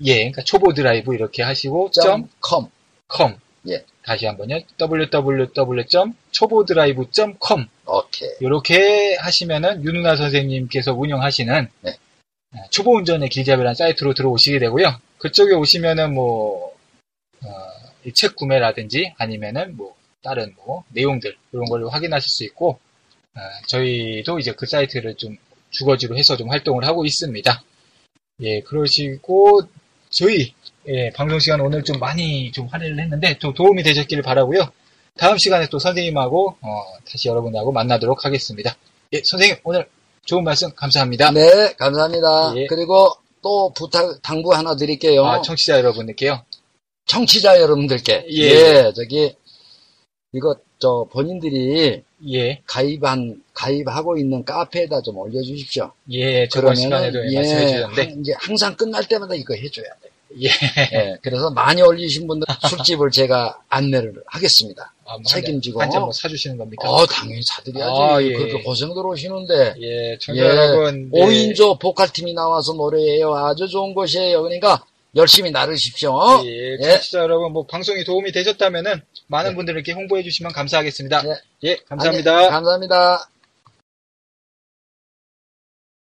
예, 0.03 0.15
그러니까 0.17 0.43
초보 0.43 0.73
드라이브 0.73 1.15
이렇게 1.15 1.43
하시고 1.43 1.91
점 1.93 2.05
점, 2.05 2.71
com. 3.13 3.25
com. 3.25 3.37
예. 3.69 3.85
다시 4.05 4.27
한번요. 4.27 4.61
www.초보드라이브.com. 4.81 7.67
오케이. 7.87 8.31
이렇게 8.41 9.17
하시면은 9.17 9.85
윤운하 9.85 10.17
선생님께서 10.17 10.95
운영하시는 10.95 11.69
네. 11.83 11.97
아, 12.53 12.57
초보 12.71 12.97
운전의 12.97 13.29
길잡이라는 13.29 13.75
사이트로 13.75 14.15
들어오시게 14.15 14.59
되고요. 14.59 14.99
그쪽에 15.19 15.55
오시면은 15.55 16.15
뭐, 16.15 16.67
어, 16.67 16.70
이 16.70 16.70
책 18.15 18.37
구매라든지 18.37 19.15
아니면은 19.19 19.77
뭐, 19.77 19.95
다른 20.23 20.55
뭐, 20.57 20.85
내용들, 20.91 21.37
이런 21.53 21.65
걸 21.67 21.89
확인하실 21.89 22.29
수 22.29 22.45
있고, 22.45 22.79
아, 23.35 23.41
저희도 23.69 24.39
이제 24.39 24.53
그 24.53 24.67
사이트를 24.67 25.17
좀 25.17 25.37
주거지로 25.71 26.17
해서 26.17 26.37
좀 26.37 26.51
활동을 26.51 26.85
하고 26.85 27.05
있습니다. 27.05 27.63
예, 28.43 28.61
그러시고, 28.61 29.63
저희, 30.11 30.55
예, 30.89 31.11
방송 31.11 31.39
시간 31.39 31.61
오늘 31.61 31.85
좀 31.85 31.99
많이 31.99 32.51
좀 32.53 32.67
할애를 32.67 32.99
했는데, 33.01 33.39
좀 33.39 33.55
도움이 33.55 33.83
되셨기를 33.83 34.23
바라고요 34.23 34.71
다음 35.17 35.39
시간에 35.39 35.67
또 35.69 35.79
선생님하고, 35.79 36.57
어, 36.61 36.83
다시 37.11 37.29
여러분하고 37.29 37.73
만나도록 37.73 38.25
하겠습니다. 38.25 38.77
예, 39.13 39.23
선생님, 39.25 39.57
오늘 39.65 39.87
좋은 40.25 40.45
말씀 40.45 40.71
감사합니다. 40.75 41.31
네, 41.33 41.73
감사합니다. 41.79 42.55
예. 42.57 42.67
그리고 42.67 43.11
또 43.43 43.73
부탁, 43.75 44.21
당부 44.23 44.55
하나 44.55 44.77
드릴게요. 44.77 45.25
아, 45.25 45.41
청취자 45.41 45.79
여러분들께요. 45.79 46.45
청취자 47.15 47.61
여러분들께. 47.61 48.27
예. 48.31 48.93
저기, 48.95 49.35
이거, 50.33 50.55
저, 50.79 51.07
본인들이 51.13 52.03
예, 52.33 52.63
가입한, 52.67 53.43
가입하고 53.53 54.17
있는 54.17 54.45
카페에다 54.45 55.03
좀 55.03 55.19
올려주십시오. 55.19 55.91
예, 56.13 56.47
저번 56.49 56.75
그러면은, 56.75 56.77
시간에도 57.11 57.33
예, 57.33 57.35
말씀해 57.35 57.67
주셨는데, 57.67 58.03
한- 58.03 58.21
이제 58.21 58.33
항상 58.39 58.77
끝날 58.77 59.07
때마다 59.09 59.35
이거 59.35 59.55
해줘야 59.55 59.87
돼. 60.03 60.09
예. 60.43 60.49
예, 60.97 61.17
그래서 61.23 61.51
많이 61.51 61.83
올리신 61.83 62.29
분들 62.29 62.47
술집을 62.71 63.11
제가 63.11 63.59
안내를 63.69 64.15
하겠습니다. 64.27 64.95
아, 65.05 65.15
뭐 65.15 65.23
책임지고. 65.25 65.83
한잔 65.83 66.03
뭐 66.03 66.13
사주시는 66.13 66.57
겁니까? 66.57 66.89
어, 66.89 67.05
당연히 67.07 67.43
사드려야지. 67.43 68.01
아, 68.01 68.23
예. 68.23 68.33
그렇게 68.35 68.63
고생들 68.63 69.05
오시는데. 69.05 69.75
예, 69.81 70.17
청자 70.21 70.41
예, 70.41 70.47
여러분. 70.47 71.11
예. 71.13 71.19
5인조 71.21 71.81
보컬팀이 71.81 72.33
나와서 72.35 72.73
노래해요. 72.75 73.35
아주 73.35 73.67
좋은 73.67 73.93
곳이에요. 73.95 74.43
그러니까 74.43 74.85
열심히 75.17 75.51
나르십시오. 75.51 76.13
예, 76.45 76.77
예. 76.81 76.93
청취자 76.93 77.21
여러분, 77.21 77.53
뭐 77.53 77.67
방송이 77.67 78.05
도움이 78.05 78.33
되셨다면은 78.33 79.03
많은 79.27 79.55
분들에게 79.57 79.93
홍보해 79.93 80.23
주시면 80.23 80.53
감사하겠습니다. 80.53 81.23
예. 81.27 81.71
예, 81.71 81.77
감사합니다. 81.89 82.39
아니, 82.39 82.49
감사합니다. 82.49 83.31